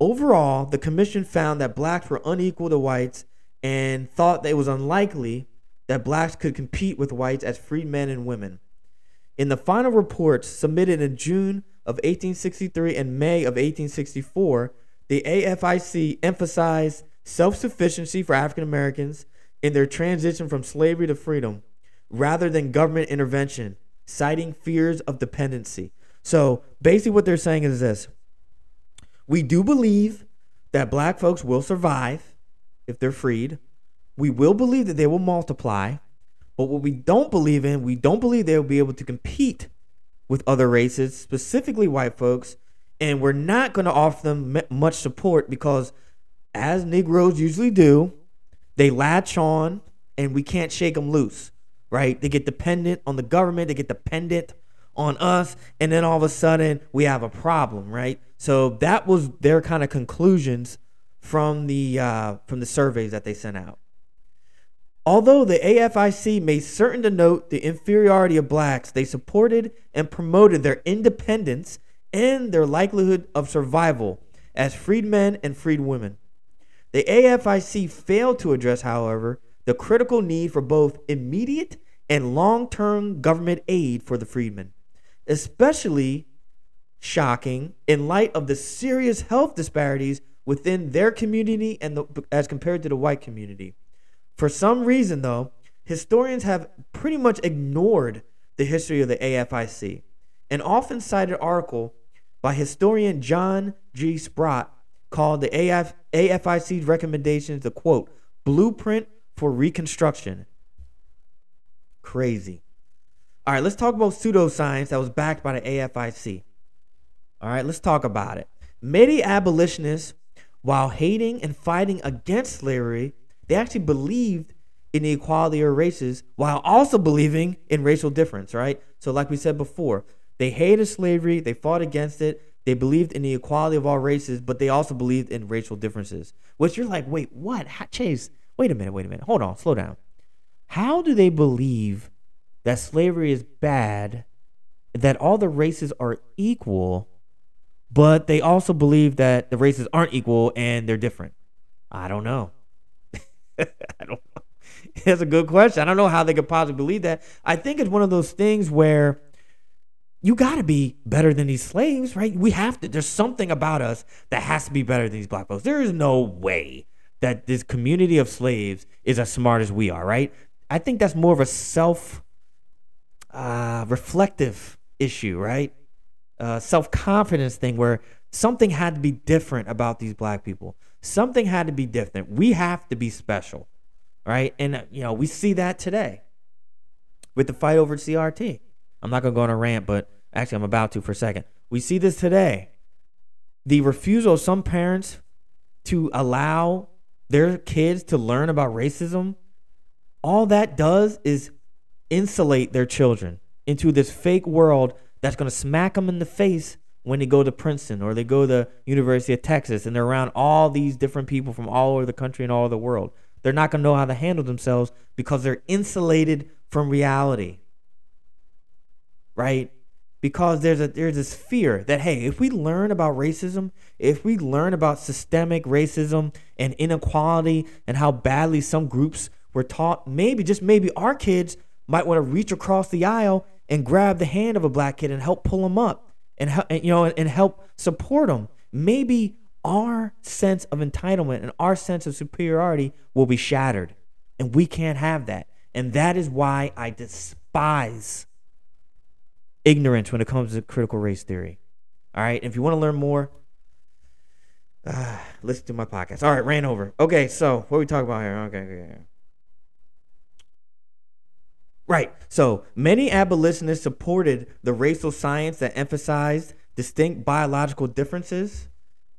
Overall, 0.00 0.64
the 0.64 0.78
commission 0.78 1.24
found 1.24 1.60
that 1.60 1.76
blacks 1.76 2.08
were 2.08 2.22
unequal 2.24 2.70
to 2.70 2.78
whites 2.78 3.26
and 3.62 4.10
thought 4.10 4.42
that 4.42 4.48
it 4.48 4.56
was 4.56 4.66
unlikely 4.66 5.46
that 5.88 6.04
blacks 6.04 6.36
could 6.36 6.54
compete 6.54 6.98
with 6.98 7.12
whites 7.12 7.44
as 7.44 7.58
free 7.58 7.84
men 7.84 8.08
and 8.08 8.24
women. 8.24 8.60
In 9.36 9.50
the 9.50 9.58
final 9.58 9.92
reports 9.92 10.48
submitted 10.48 11.02
in 11.02 11.16
June 11.16 11.64
of 11.84 11.96
1863 11.96 12.96
and 12.96 13.18
May 13.18 13.42
of 13.42 13.54
1864, 13.54 14.72
the 15.08 15.22
AFIC 15.26 16.18
emphasized 16.22 17.04
self 17.24 17.56
sufficiency 17.56 18.22
for 18.22 18.34
African 18.34 18.64
Americans 18.64 19.26
in 19.62 19.72
their 19.74 19.86
transition 19.86 20.48
from 20.48 20.62
slavery 20.62 21.06
to 21.08 21.14
freedom 21.14 21.62
rather 22.08 22.48
than 22.48 22.72
government 22.72 23.10
intervention, 23.10 23.76
citing 24.06 24.52
fears 24.52 25.00
of 25.00 25.18
dependency. 25.18 25.92
So 26.22 26.62
basically, 26.80 27.12
what 27.12 27.24
they're 27.24 27.36
saying 27.36 27.64
is 27.64 27.80
this 27.80 28.08
We 29.30 29.44
do 29.44 29.62
believe 29.62 30.24
that 30.72 30.90
black 30.90 31.20
folks 31.20 31.44
will 31.44 31.62
survive 31.62 32.34
if 32.88 32.98
they're 32.98 33.12
freed. 33.12 33.60
We 34.16 34.28
will 34.28 34.54
believe 34.54 34.88
that 34.88 34.96
they 34.96 35.06
will 35.06 35.20
multiply. 35.20 35.98
But 36.56 36.64
what 36.64 36.82
we 36.82 36.90
don't 36.90 37.30
believe 37.30 37.64
in, 37.64 37.84
we 37.84 37.94
don't 37.94 38.18
believe 38.18 38.46
they 38.46 38.58
will 38.58 38.64
be 38.64 38.80
able 38.80 38.92
to 38.94 39.04
compete 39.04 39.68
with 40.26 40.42
other 40.48 40.68
races, 40.68 41.16
specifically 41.16 41.86
white 41.86 42.18
folks. 42.18 42.56
And 42.98 43.20
we're 43.20 43.30
not 43.30 43.72
going 43.72 43.84
to 43.84 43.92
offer 43.92 44.24
them 44.24 44.62
much 44.68 44.94
support 44.94 45.48
because, 45.48 45.92
as 46.52 46.84
Negroes 46.84 47.38
usually 47.38 47.70
do, 47.70 48.12
they 48.74 48.90
latch 48.90 49.38
on 49.38 49.80
and 50.18 50.34
we 50.34 50.42
can't 50.42 50.72
shake 50.72 50.94
them 50.94 51.12
loose, 51.12 51.52
right? 51.88 52.20
They 52.20 52.28
get 52.28 52.46
dependent 52.46 53.00
on 53.06 53.14
the 53.14 53.22
government, 53.22 53.68
they 53.68 53.74
get 53.74 53.86
dependent 53.86 54.54
on 55.00 55.16
us, 55.16 55.56
and 55.80 55.90
then 55.90 56.04
all 56.04 56.18
of 56.18 56.22
a 56.22 56.28
sudden 56.28 56.80
we 56.92 57.04
have 57.04 57.22
a 57.22 57.28
problem, 57.28 57.90
right? 57.90 58.20
So 58.36 58.70
that 58.80 59.06
was 59.06 59.30
their 59.40 59.62
kind 59.62 59.82
of 59.82 59.88
conclusions 59.88 60.78
from 61.18 61.66
the 61.66 61.98
uh, 61.98 62.36
from 62.46 62.60
the 62.60 62.66
surveys 62.66 63.10
that 63.10 63.24
they 63.24 63.34
sent 63.34 63.56
out. 63.56 63.78
Although 65.06 65.46
the 65.46 65.58
AFIC 65.58 66.42
made 66.42 66.60
certain 66.60 67.02
to 67.02 67.10
note 67.10 67.48
the 67.48 67.64
inferiority 67.64 68.36
of 68.36 68.48
blacks, 68.48 68.90
they 68.90 69.04
supported 69.04 69.72
and 69.94 70.10
promoted 70.10 70.62
their 70.62 70.82
independence 70.84 71.78
and 72.12 72.52
their 72.52 72.66
likelihood 72.66 73.26
of 73.34 73.48
survival 73.48 74.20
as 74.54 74.74
freedmen 74.74 75.38
and 75.42 75.56
freed 75.56 75.80
women. 75.80 76.18
The 76.92 77.04
AFIC 77.04 77.90
failed 77.90 78.38
to 78.40 78.52
address, 78.52 78.82
however, 78.82 79.40
the 79.64 79.74
critical 79.74 80.20
need 80.20 80.52
for 80.52 80.60
both 80.60 80.98
immediate 81.08 81.76
and 82.08 82.34
long 82.34 82.68
term 82.68 83.22
government 83.22 83.62
aid 83.68 84.02
for 84.02 84.18
the 84.18 84.26
freedmen, 84.26 84.72
especially 85.30 86.26
shocking 86.98 87.72
in 87.86 88.08
light 88.08 88.34
of 88.34 88.46
the 88.46 88.56
serious 88.56 89.22
health 89.22 89.54
disparities 89.54 90.20
within 90.44 90.90
their 90.90 91.10
community 91.10 91.78
and 91.80 91.96
the, 91.96 92.04
as 92.32 92.46
compared 92.46 92.82
to 92.82 92.88
the 92.88 92.96
white 92.96 93.20
community. 93.20 93.74
For 94.36 94.48
some 94.48 94.84
reason, 94.84 95.22
though, 95.22 95.52
historians 95.84 96.42
have 96.42 96.68
pretty 96.92 97.16
much 97.16 97.40
ignored 97.44 98.22
the 98.56 98.64
history 98.64 99.00
of 99.00 99.08
the 99.08 99.16
AFIC. 99.16 100.02
An 100.50 100.60
often 100.60 101.00
cited 101.00 101.38
article 101.40 101.94
by 102.42 102.54
historian 102.54 103.22
John 103.22 103.74
G. 103.94 104.18
Sproat 104.18 104.66
called 105.10 105.40
the 105.40 105.70
AF, 105.70 105.94
AFIC's 106.12 106.84
recommendations 106.84 107.62
the 107.62 107.70
quote, 107.70 108.10
blueprint 108.44 109.08
for 109.36 109.52
reconstruction. 109.52 110.46
Crazy. 112.02 112.62
All 113.50 113.54
right, 113.54 113.64
let's 113.64 113.74
talk 113.74 113.96
about 113.96 114.12
pseudoscience 114.12 114.90
that 114.90 115.00
was 115.00 115.10
backed 115.10 115.42
by 115.42 115.58
the 115.58 115.60
AFIC. 115.60 116.44
All 117.40 117.50
right, 117.50 117.66
let's 117.66 117.80
talk 117.80 118.04
about 118.04 118.38
it. 118.38 118.48
Many 118.80 119.24
abolitionists 119.24 120.14
while 120.62 120.90
hating 120.90 121.42
and 121.42 121.56
fighting 121.56 122.00
against 122.04 122.60
slavery, 122.60 123.12
they 123.48 123.56
actually 123.56 123.80
believed 123.80 124.54
in 124.92 125.02
the 125.02 125.10
equality 125.10 125.62
of 125.62 125.76
races 125.76 126.22
while 126.36 126.58
also 126.58 126.96
believing 126.96 127.56
in 127.68 127.82
racial 127.82 128.08
difference, 128.08 128.54
right? 128.54 128.80
So, 129.00 129.10
like 129.10 129.30
we 129.30 129.36
said 129.36 129.58
before, 129.58 130.04
they 130.38 130.50
hated 130.50 130.86
slavery, 130.86 131.40
they 131.40 131.54
fought 131.54 131.82
against 131.82 132.20
it, 132.20 132.54
they 132.66 132.74
believed 132.74 133.10
in 133.10 133.22
the 133.22 133.34
equality 133.34 133.76
of 133.76 133.84
all 133.84 133.98
races, 133.98 134.40
but 134.40 134.60
they 134.60 134.68
also 134.68 134.94
believed 134.94 135.28
in 135.28 135.48
racial 135.48 135.74
differences. 135.74 136.34
Which 136.56 136.76
you're 136.76 136.86
like, 136.86 137.08
wait, 137.08 137.32
what? 137.32 137.66
Chase, 137.90 138.30
wait 138.56 138.70
a 138.70 138.76
minute, 138.76 138.92
wait 138.92 139.06
a 139.06 139.08
minute. 139.08 139.24
Hold 139.24 139.42
on, 139.42 139.56
slow 139.56 139.74
down. 139.74 139.96
How 140.66 141.02
do 141.02 141.16
they 141.16 141.30
believe 141.30 142.12
that 142.64 142.78
slavery 142.78 143.32
is 143.32 143.42
bad, 143.42 144.24
that 144.94 145.16
all 145.16 145.38
the 145.38 145.48
races 145.48 145.92
are 146.00 146.18
equal, 146.36 147.08
but 147.90 148.26
they 148.26 148.40
also 148.40 148.72
believe 148.72 149.16
that 149.16 149.50
the 149.50 149.56
races 149.56 149.88
aren't 149.92 150.14
equal 150.14 150.52
and 150.56 150.88
they're 150.88 150.96
different. 150.96 151.34
I 151.90 152.08
don't 152.08 152.24
know. 152.24 152.52
I 153.58 153.66
don't 154.00 154.10
know. 154.10 154.42
That's 155.04 155.20
a 155.20 155.26
good 155.26 155.46
question. 155.46 155.82
I 155.82 155.84
don't 155.84 155.96
know 155.96 156.08
how 156.08 156.24
they 156.24 156.34
could 156.34 156.48
possibly 156.48 156.76
believe 156.76 157.02
that. 157.02 157.22
I 157.44 157.56
think 157.56 157.80
it's 157.80 157.90
one 157.90 158.02
of 158.02 158.10
those 158.10 158.32
things 158.32 158.70
where 158.70 159.20
you 160.22 160.34
got 160.34 160.56
to 160.56 160.62
be 160.62 160.96
better 161.06 161.32
than 161.32 161.46
these 161.46 161.62
slaves, 161.62 162.14
right? 162.14 162.34
We 162.34 162.50
have 162.50 162.78
to. 162.80 162.88
There's 162.88 163.06
something 163.06 163.50
about 163.50 163.80
us 163.82 164.04
that 164.30 164.42
has 164.42 164.66
to 164.66 164.72
be 164.72 164.82
better 164.82 165.04
than 165.04 165.12
these 165.12 165.26
black 165.26 165.48
folks. 165.48 165.62
There 165.62 165.80
is 165.80 165.92
no 165.92 166.20
way 166.20 166.86
that 167.20 167.46
this 167.46 167.62
community 167.62 168.18
of 168.18 168.28
slaves 168.28 168.86
is 169.04 169.18
as 169.18 169.32
smart 169.32 169.62
as 169.62 169.72
we 169.72 169.90
are, 169.90 170.04
right? 170.04 170.32
I 170.68 170.78
think 170.78 171.00
that's 171.00 171.14
more 171.14 171.32
of 171.32 171.40
a 171.40 171.46
self 171.46 172.22
uh, 173.32 173.84
reflective 173.88 174.78
issue, 174.98 175.38
right? 175.38 175.72
Uh, 176.38 176.58
self 176.58 176.90
confidence 176.90 177.56
thing 177.56 177.76
where 177.76 178.00
something 178.32 178.70
had 178.70 178.94
to 178.94 179.00
be 179.00 179.12
different 179.12 179.68
about 179.68 179.98
these 179.98 180.14
black 180.14 180.44
people. 180.44 180.76
Something 181.02 181.46
had 181.46 181.66
to 181.66 181.72
be 181.72 181.86
different. 181.86 182.30
We 182.30 182.52
have 182.52 182.86
to 182.88 182.96
be 182.96 183.10
special, 183.10 183.68
right? 184.26 184.54
And, 184.58 184.76
uh, 184.76 184.82
you 184.90 185.02
know, 185.02 185.12
we 185.12 185.26
see 185.26 185.52
that 185.54 185.78
today 185.78 186.22
with 187.34 187.46
the 187.46 187.52
fight 187.52 187.78
over 187.78 187.96
CRT. 187.96 188.60
I'm 189.02 189.10
not 189.10 189.22
going 189.22 189.34
to 189.34 189.36
go 189.36 189.42
on 189.42 189.50
a 189.50 189.56
rant, 189.56 189.86
but 189.86 190.10
actually, 190.32 190.56
I'm 190.56 190.62
about 190.62 190.92
to 190.92 191.00
for 191.00 191.12
a 191.12 191.14
second. 191.16 191.44
We 191.70 191.80
see 191.80 191.98
this 191.98 192.16
today. 192.16 192.70
The 193.64 193.80
refusal 193.80 194.34
of 194.34 194.40
some 194.40 194.62
parents 194.62 195.18
to 195.84 196.10
allow 196.12 196.88
their 197.28 197.58
kids 197.58 198.02
to 198.04 198.18
learn 198.18 198.48
about 198.48 198.74
racism, 198.74 199.36
all 200.22 200.46
that 200.46 200.76
does 200.76 201.18
is 201.24 201.50
insulate 202.10 202.72
their 202.72 202.86
children 202.86 203.40
into 203.66 203.92
this 203.92 204.10
fake 204.10 204.46
world 204.46 204.92
that's 205.20 205.36
going 205.36 205.48
to 205.48 205.54
smack 205.54 205.94
them 205.94 206.08
in 206.08 206.18
the 206.18 206.26
face 206.26 206.76
when 207.02 207.20
they 207.20 207.26
go 207.26 207.42
to 207.42 207.52
Princeton 207.52 208.02
or 208.02 208.12
they 208.12 208.24
go 208.24 208.42
to 208.42 208.46
the 208.46 208.68
University 208.84 209.32
of 209.32 209.42
Texas 209.42 209.86
and 209.86 209.96
they're 209.96 210.04
around 210.04 210.32
all 210.34 210.68
these 210.68 210.96
different 210.96 211.28
people 211.28 211.52
from 211.52 211.68
all 211.68 211.96
over 211.96 212.06
the 212.06 212.12
country 212.12 212.44
and 212.44 212.52
all 212.52 212.60
over 212.60 212.68
the 212.68 212.78
world. 212.78 213.12
They're 213.42 213.52
not 213.52 213.70
going 213.70 213.80
to 213.80 213.88
know 213.88 213.96
how 213.96 214.04
to 214.04 214.14
handle 214.14 214.44
themselves 214.44 214.92
because 215.16 215.42
they're 215.42 215.62
insulated 215.66 216.50
from 216.68 216.90
reality 216.90 217.60
right? 219.40 219.72
Because 220.20 220.60
there's 220.60 220.80
a 220.80 220.88
there's 220.88 221.14
this 221.14 221.34
fear 221.34 221.82
that 221.84 222.02
hey, 222.02 222.26
if 222.26 222.38
we 222.38 222.50
learn 222.50 222.90
about 222.90 223.16
racism, 223.16 223.70
if 223.98 224.22
we 224.22 224.36
learn 224.36 224.74
about 224.74 224.98
systemic 224.98 225.64
racism 225.64 226.34
and 226.58 226.74
inequality 226.74 227.66
and 227.86 227.96
how 227.96 228.12
badly 228.12 228.60
some 228.60 228.86
groups 228.86 229.30
were 229.54 229.62
taught, 229.62 230.06
maybe 230.06 230.44
just 230.44 230.60
maybe 230.60 230.90
our 230.92 231.14
kids 231.14 231.56
might 231.90 232.06
want 232.06 232.18
to 232.18 232.22
reach 232.22 232.52
across 232.52 232.88
the 232.88 233.04
aisle 233.04 233.44
and 233.68 233.84
grab 233.84 234.18
the 234.18 234.24
hand 234.24 234.56
of 234.56 234.64
a 234.64 234.68
black 234.68 234.98
kid 234.98 235.10
and 235.10 235.20
help 235.20 235.44
pull 235.44 235.66
him 235.66 235.76
up 235.76 236.12
and, 236.38 236.64
and 236.70 236.84
you 236.84 236.90
know 236.90 237.04
and 237.04 237.28
help 237.28 237.68
support 237.76 238.30
him. 238.30 238.48
Maybe 238.72 239.36
our 239.64 240.14
sense 240.22 240.64
of 240.66 240.78
entitlement 240.78 241.42
and 241.42 241.52
our 241.58 241.76
sense 241.76 242.06
of 242.06 242.14
superiority 242.14 242.92
will 243.12 243.26
be 243.26 243.36
shattered. 243.36 243.94
And 244.38 244.54
we 244.54 244.66
can't 244.66 244.98
have 244.98 245.26
that. 245.26 245.48
And 245.74 245.92
that 245.92 246.16
is 246.16 246.30
why 246.30 246.72
I 246.76 246.90
despise 246.90 248.26
ignorance 249.64 250.12
when 250.12 250.20
it 250.20 250.26
comes 250.26 250.54
to 250.54 250.62
critical 250.62 250.98
race 250.98 251.22
theory. 251.22 251.58
All 252.14 252.22
right. 252.22 252.42
If 252.42 252.56
you 252.56 252.62
want 252.62 252.74
to 252.74 252.78
learn 252.78 252.94
more, 252.94 253.30
uh, 254.86 255.18
listen 255.42 255.66
to 255.66 255.72
my 255.74 255.84
podcast. 255.84 256.22
All 256.22 256.32
right, 256.32 256.44
ran 256.44 256.64
over. 256.64 256.94
Okay, 256.98 257.28
so 257.28 257.66
what 257.68 257.78
we 257.78 257.86
talking 257.86 258.08
about 258.08 258.22
here? 258.22 258.38
Okay, 258.38 258.58
okay. 258.58 259.00
Right. 261.90 262.14
So 262.28 262.64
many 262.76 263.10
abolitionists 263.10 263.82
supported 263.82 264.46
the 264.62 264.72
racial 264.72 265.10
science 265.10 265.58
that 265.58 265.76
emphasized 265.76 266.54
distinct 266.76 267.24
biological 267.24 267.88
differences 267.88 268.68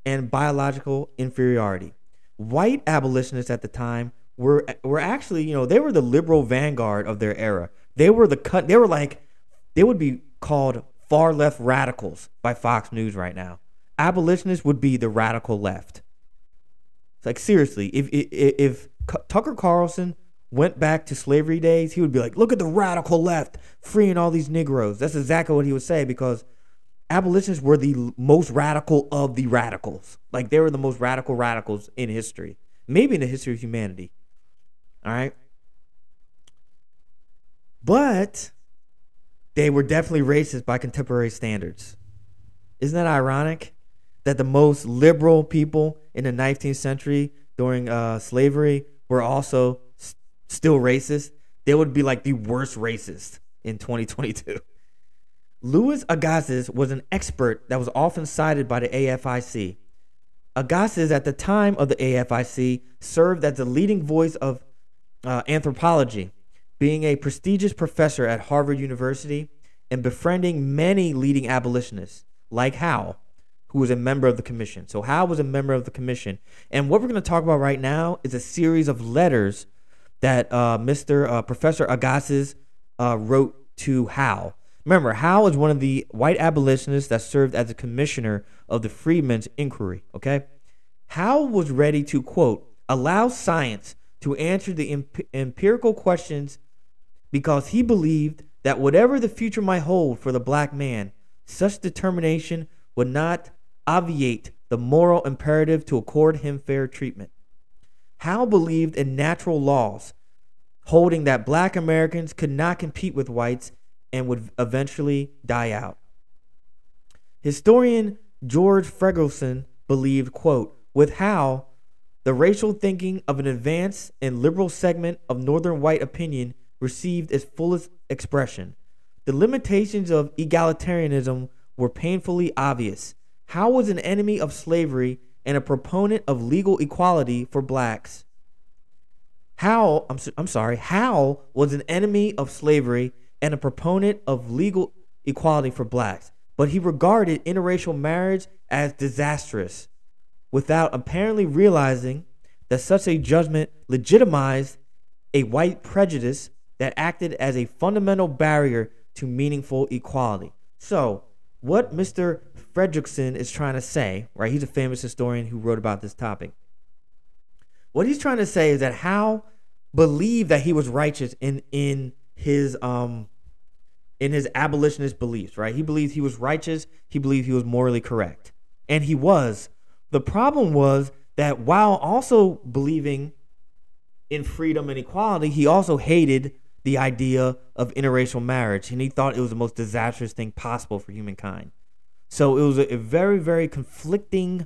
and 0.05 0.31
biological 0.31 1.10
inferiority. 1.17 1.93
White 2.38 2.81
abolitionists 2.88 3.51
at 3.51 3.62
the 3.62 3.67
time 3.67 4.13
were 4.38 4.65
were 4.86 5.01
actually, 5.01 5.43
you 5.43 5.53
know, 5.53 5.65
they 5.65 5.81
were 5.81 5.91
the 5.91 6.01
liberal 6.01 6.43
vanguard 6.43 7.07
of 7.07 7.19
their 7.19 7.36
era. 7.36 7.69
They 7.97 8.10
were 8.10 8.25
the 8.25 8.38
cut. 8.38 8.69
They 8.69 8.77
were 8.77 8.88
like, 8.88 9.21
they 9.73 9.84
would 9.84 9.99
be 9.99 10.21
called 10.39 10.81
far 11.10 11.34
left 11.34 11.60
radicals 11.60 12.29
by 12.41 12.53
Fox 12.53 12.93
News 12.93 13.17
right 13.17 13.36
now. 13.36 13.60
Abolitionists 13.99 14.63
would 14.63 14.79
be 14.79 14.95
the 14.95 15.10
radical 15.10 15.60
left. 15.60 16.03
It's 17.17 17.25
like 17.25 17.38
seriously, 17.38 17.88
if 17.89 18.07
if, 18.13 18.27
if 18.31 18.88
Tucker 19.27 19.55
Carlson 19.55 20.15
went 20.52 20.78
back 20.78 21.06
to 21.08 21.16
slavery 21.16 21.60
days, 21.60 21.94
he 21.94 22.02
would 22.02 22.12
be 22.12 22.20
like, 22.20 22.38
"Look 22.38 22.52
at 22.52 22.60
the 22.60 22.66
radical 22.66 23.24
left 23.24 23.58
freeing 23.82 24.18
all 24.18 24.30
these 24.30 24.50
Negroes." 24.50 25.00
That's 25.00 25.16
exactly 25.16 25.56
what 25.56 25.66
he 25.66 25.74
would 25.74 25.82
say 25.82 26.04
because 26.04 26.44
abolitionists 27.10 27.64
were 27.64 27.78
the 27.78 28.14
most 28.18 28.52
radical 28.52 29.08
of 29.12 29.36
the 29.36 29.48
radicals. 29.48 30.18
Like 30.32 30.50
they 30.50 30.60
were 30.60 30.70
the 30.70 30.78
most 30.78 31.00
radical 31.00 31.36
radicals 31.36 31.90
in 31.96 32.10
history, 32.10 32.58
maybe 32.88 33.16
in 33.16 33.22
the 33.22 33.28
history 33.28 33.54
of 33.54 33.60
humanity. 33.60 34.12
All 35.06 35.14
right, 35.14 35.34
but 37.84 38.52
they 39.56 39.70
were 39.70 39.84
definitely 39.84 40.22
racist 40.22 40.66
by 40.66 40.78
contemporary 40.78 41.30
standards. 41.30 41.98
Isn't 42.80 42.96
that 42.96 43.08
ironic? 43.08 43.74
That 44.24 44.38
the 44.38 44.44
most 44.44 44.86
liberal 44.86 45.44
people 45.44 45.98
in 46.14 46.26
the 46.26 46.32
19th 46.32 46.76
century 46.76 47.34
during 47.58 47.90
uh, 47.90 48.20
slavery 48.20 48.86
were 49.10 49.22
also 49.22 49.80
still 50.52 50.80
racist. 50.80 51.32
They 51.66 51.74
would 51.74 51.94
be 51.94 52.04
like 52.04 52.24
the 52.24 52.34
worst 52.34 52.78
racist 52.78 53.40
in 53.64 53.78
2022. 53.78 54.60
Louis 55.62 56.04
Agassiz 56.10 56.70
was 56.70 56.92
an 56.92 57.04
expert 57.12 57.70
that 57.70 57.80
was 57.80 57.90
often 57.94 58.26
cited 58.26 58.68
by 58.68 58.80
the 58.80 58.90
AFIC. 58.90 59.78
Agassiz, 60.56 61.12
at 61.12 61.24
the 61.24 61.34
time 61.34 61.76
of 61.78 61.88
the 61.88 61.96
AFIC, 61.96 62.82
served 63.00 63.46
as 63.46 63.58
the 63.58 63.66
leading 63.66 64.04
voice 64.04 64.36
of 64.36 64.64
uh, 65.24 65.44
anthropology 65.48 66.32
being 66.80 67.04
a 67.04 67.16
prestigious 67.16 67.74
professor 67.74 68.26
at 68.26 68.42
Harvard 68.42 68.80
University 68.80 69.50
and 69.92 70.02
befriending 70.02 70.76
many 70.76 71.14
leading 71.14 71.48
abolitionists, 71.48 72.26
like 72.50 72.76
Howe, 72.76 73.18
who 73.68 73.80
was 73.80 73.92
a 73.92 73.96
member 73.96 74.28
of 74.28 74.36
the 74.36 74.44
commission. 74.44 74.88
So, 74.88 75.04
Howe 75.04 75.26
was 75.26 75.40
a 75.40 75.44
member 75.44 75.74
of 75.74 75.86
the 75.86 75.92
commission. 75.92 76.40
And 76.72 76.90
what 76.90 77.02
we're 77.02 77.08
going 77.08 77.22
to 77.22 77.30
talk 77.30 77.44
about 77.44 77.60
right 77.60 77.80
now 77.80 78.20
is 78.24 78.34
a 78.34 78.40
series 78.40 78.88
of 78.88 79.08
letters 79.08 79.68
that 80.21 80.51
uh, 80.51 80.77
Mr. 80.79 81.27
Uh, 81.27 81.41
Professor 81.41 81.86
Agassiz 81.86 82.55
uh, 82.99 83.17
wrote 83.17 83.55
to 83.77 84.07
Howe. 84.07 84.53
Remember, 84.86 85.13
Howe 85.13 85.45
is 85.47 85.57
one 85.57 85.71
of 85.71 85.79
the 85.79 86.07
white 86.12 86.38
abolitionists 86.38 87.10
that 87.10 87.21
served 87.21 87.53
as 87.53 87.69
a 87.69 87.75
commissioner 87.75 88.45
of 88.67 88.81
the 88.81 88.89
Freedmen's 88.89 89.47
Inquiry. 89.57 90.03
Okay? 90.15 90.45
Howe 91.07 91.43
was 91.43 91.71
ready 91.71 92.03
to, 92.05 92.21
quote, 92.21 92.67
allow 92.88 93.27
science 93.27 93.95
to 94.21 94.36
answer 94.36 94.73
the 94.73 94.91
imp- 94.91 95.27
empirical 95.34 95.93
questions 95.93 96.57
because 97.31 97.69
he 97.69 97.81
believed 97.81 98.43
that 98.63 98.79
whatever 98.79 99.19
the 99.19 99.29
future 99.29 99.62
might 99.62 99.79
hold 99.79 100.19
for 100.19 100.31
the 100.31 100.39
black 100.39 100.73
man, 100.73 101.12
such 101.45 101.79
determination 101.79 102.67
would 102.95 103.07
not 103.07 103.49
obviate 103.88 104.51
the 104.69 104.77
moral 104.77 105.21
imperative 105.23 105.86
to 105.86 105.97
accord 105.97 106.38
him 106.38 106.60
fair 106.60 106.88
treatment. 106.88 107.31
Howe 108.21 108.45
believed 108.45 108.95
in 108.95 109.15
natural 109.15 109.60
laws, 109.60 110.13
holding 110.86 111.23
that 111.23 111.43
black 111.43 111.75
Americans 111.75 112.34
could 112.34 112.51
not 112.51 112.77
compete 112.77 113.15
with 113.15 113.29
whites 113.29 113.71
and 114.13 114.27
would 114.27 114.51
eventually 114.60 115.31
die 115.43 115.71
out. 115.71 115.97
Historian 117.39 118.19
George 118.45 118.86
Fredrickson 118.86 119.65
believed, 119.88 120.34
quote, 120.34 120.77
with 120.93 121.15
Howe, 121.15 121.65
the 122.23 122.36
racial 122.36 122.73
thinking 122.73 123.23
of 123.27 123.39
an 123.39 123.47
advanced 123.47 124.12
and 124.21 124.43
liberal 124.43 124.69
segment 124.69 125.19
of 125.27 125.43
northern 125.43 125.81
white 125.81 126.03
opinion 126.03 126.53
received 126.79 127.32
its 127.32 127.43
fullest 127.43 127.89
expression. 128.07 128.76
The 129.26 129.36
limitations 129.36 130.11
of 130.11 130.36
egalitarianism 130.36 131.49
were 131.76 131.89
painfully 131.89 132.55
obvious. 132.55 133.15
Howe 133.47 133.72
was 133.72 133.89
an 133.89 133.97
enemy 133.97 134.39
of 134.39 134.53
slavery 134.53 135.19
and 135.46 135.58
a 135.58 135.62
proponent 135.62 136.24
of 136.28 136.44
legal 136.44 136.78
equality 136.78 137.46
for 137.46 137.62
blacks. 137.62 138.26
Howe, 139.56 140.06
I'm, 140.10 140.18
I'm 140.38 140.48
sorry, 140.48 140.78
Howe 140.78 141.42
was 141.54 141.74
an 141.74 141.84
enemy 141.88 142.34
of 142.36 142.50
slavery 142.50 143.14
and 143.42 143.54
a 143.54 143.58
proponent 143.58 144.22
of 144.26 144.52
legal 144.52 144.94
equality 145.26 145.70
for 145.70 145.86
blacks, 145.86 146.32
but 146.58 146.70
he 146.70 146.80
regarded 146.80 147.44
interracial 147.46 147.98
marriage 147.98 148.48
as 148.70 148.94
disastrous 148.94 149.88
without 150.52 150.94
apparently 150.94 151.46
realizing 151.46 152.26
that 152.70 152.80
such 152.80 153.08
a 153.08 153.18
judgment 153.18 153.70
legitimized 153.88 154.78
a 155.34 155.44
white 155.44 155.84
prejudice 155.84 156.50
that 156.78 156.94
acted 156.98 157.34
as 157.34 157.56
a 157.56 157.66
fundamental 157.66 158.28
barrier 158.28 158.92
to 159.16 159.28
meaningful 159.28 159.88
equality. 159.92 160.52
So, 160.78 161.24
what 161.60 161.96
Mr. 161.96 162.42
Fredrickson 162.74 163.36
is 163.36 163.51
trying 163.51 163.74
to 163.74 163.82
say, 163.82 164.28
right? 164.36 164.51
He's 164.51 164.63
a 164.63 164.67
famous 164.67 165.01
historian 165.01 165.47
who 165.47 165.57
wrote 165.57 165.78
about 165.78 166.01
this 166.01 166.13
topic. 166.13 166.51
What 167.91 168.07
he's 168.07 168.19
trying 168.19 168.38
to 168.38 168.45
say 168.45 168.69
is 168.69 168.80
that 168.80 168.95
Howe 168.95 169.43
believed 169.93 170.49
that 170.49 170.61
he 170.61 170.74
was 170.74 170.88
righteous 170.88 171.36
in 171.41 171.61
in 171.72 172.13
his 172.36 172.78
um 172.82 173.28
in 174.19 174.32
his 174.32 174.47
abolitionist 174.55 175.19
beliefs, 175.19 175.57
right? 175.57 175.76
He 175.76 175.82
believed 175.82 176.13
he 176.13 176.22
was 176.22 176.38
righteous, 176.38 176.88
he 177.07 177.19
believed 177.19 177.47
he 177.47 177.53
was 177.53 177.65
morally 177.65 178.01
correct. 178.01 178.51
And 178.88 179.03
he 179.03 179.15
was. 179.15 179.69
The 180.11 180.22
problem 180.22 180.74
was 180.74 181.11
that 181.38 181.59
while 181.59 181.95
also 181.95 182.55
believing 182.72 183.34
in 184.30 184.43
freedom 184.43 184.89
and 184.89 184.99
equality, 184.99 185.49
he 185.49 185.65
also 185.65 185.97
hated 185.97 186.53
the 186.84 186.97
idea 186.97 187.57
of 187.76 187.93
interracial 187.93 188.43
marriage, 188.43 188.91
and 188.91 189.01
he 189.01 189.09
thought 189.09 189.36
it 189.36 189.41
was 189.41 189.49
the 189.49 189.55
most 189.55 189.76
disastrous 189.76 190.34
thing 190.34 190.51
possible 190.51 190.99
for 190.99 191.11
humankind. 191.11 191.72
So 192.32 192.57
it 192.57 192.61
was 192.61 192.77
a, 192.77 192.93
a 192.93 192.97
very, 192.97 193.39
very 193.39 193.67
conflicting 193.67 194.65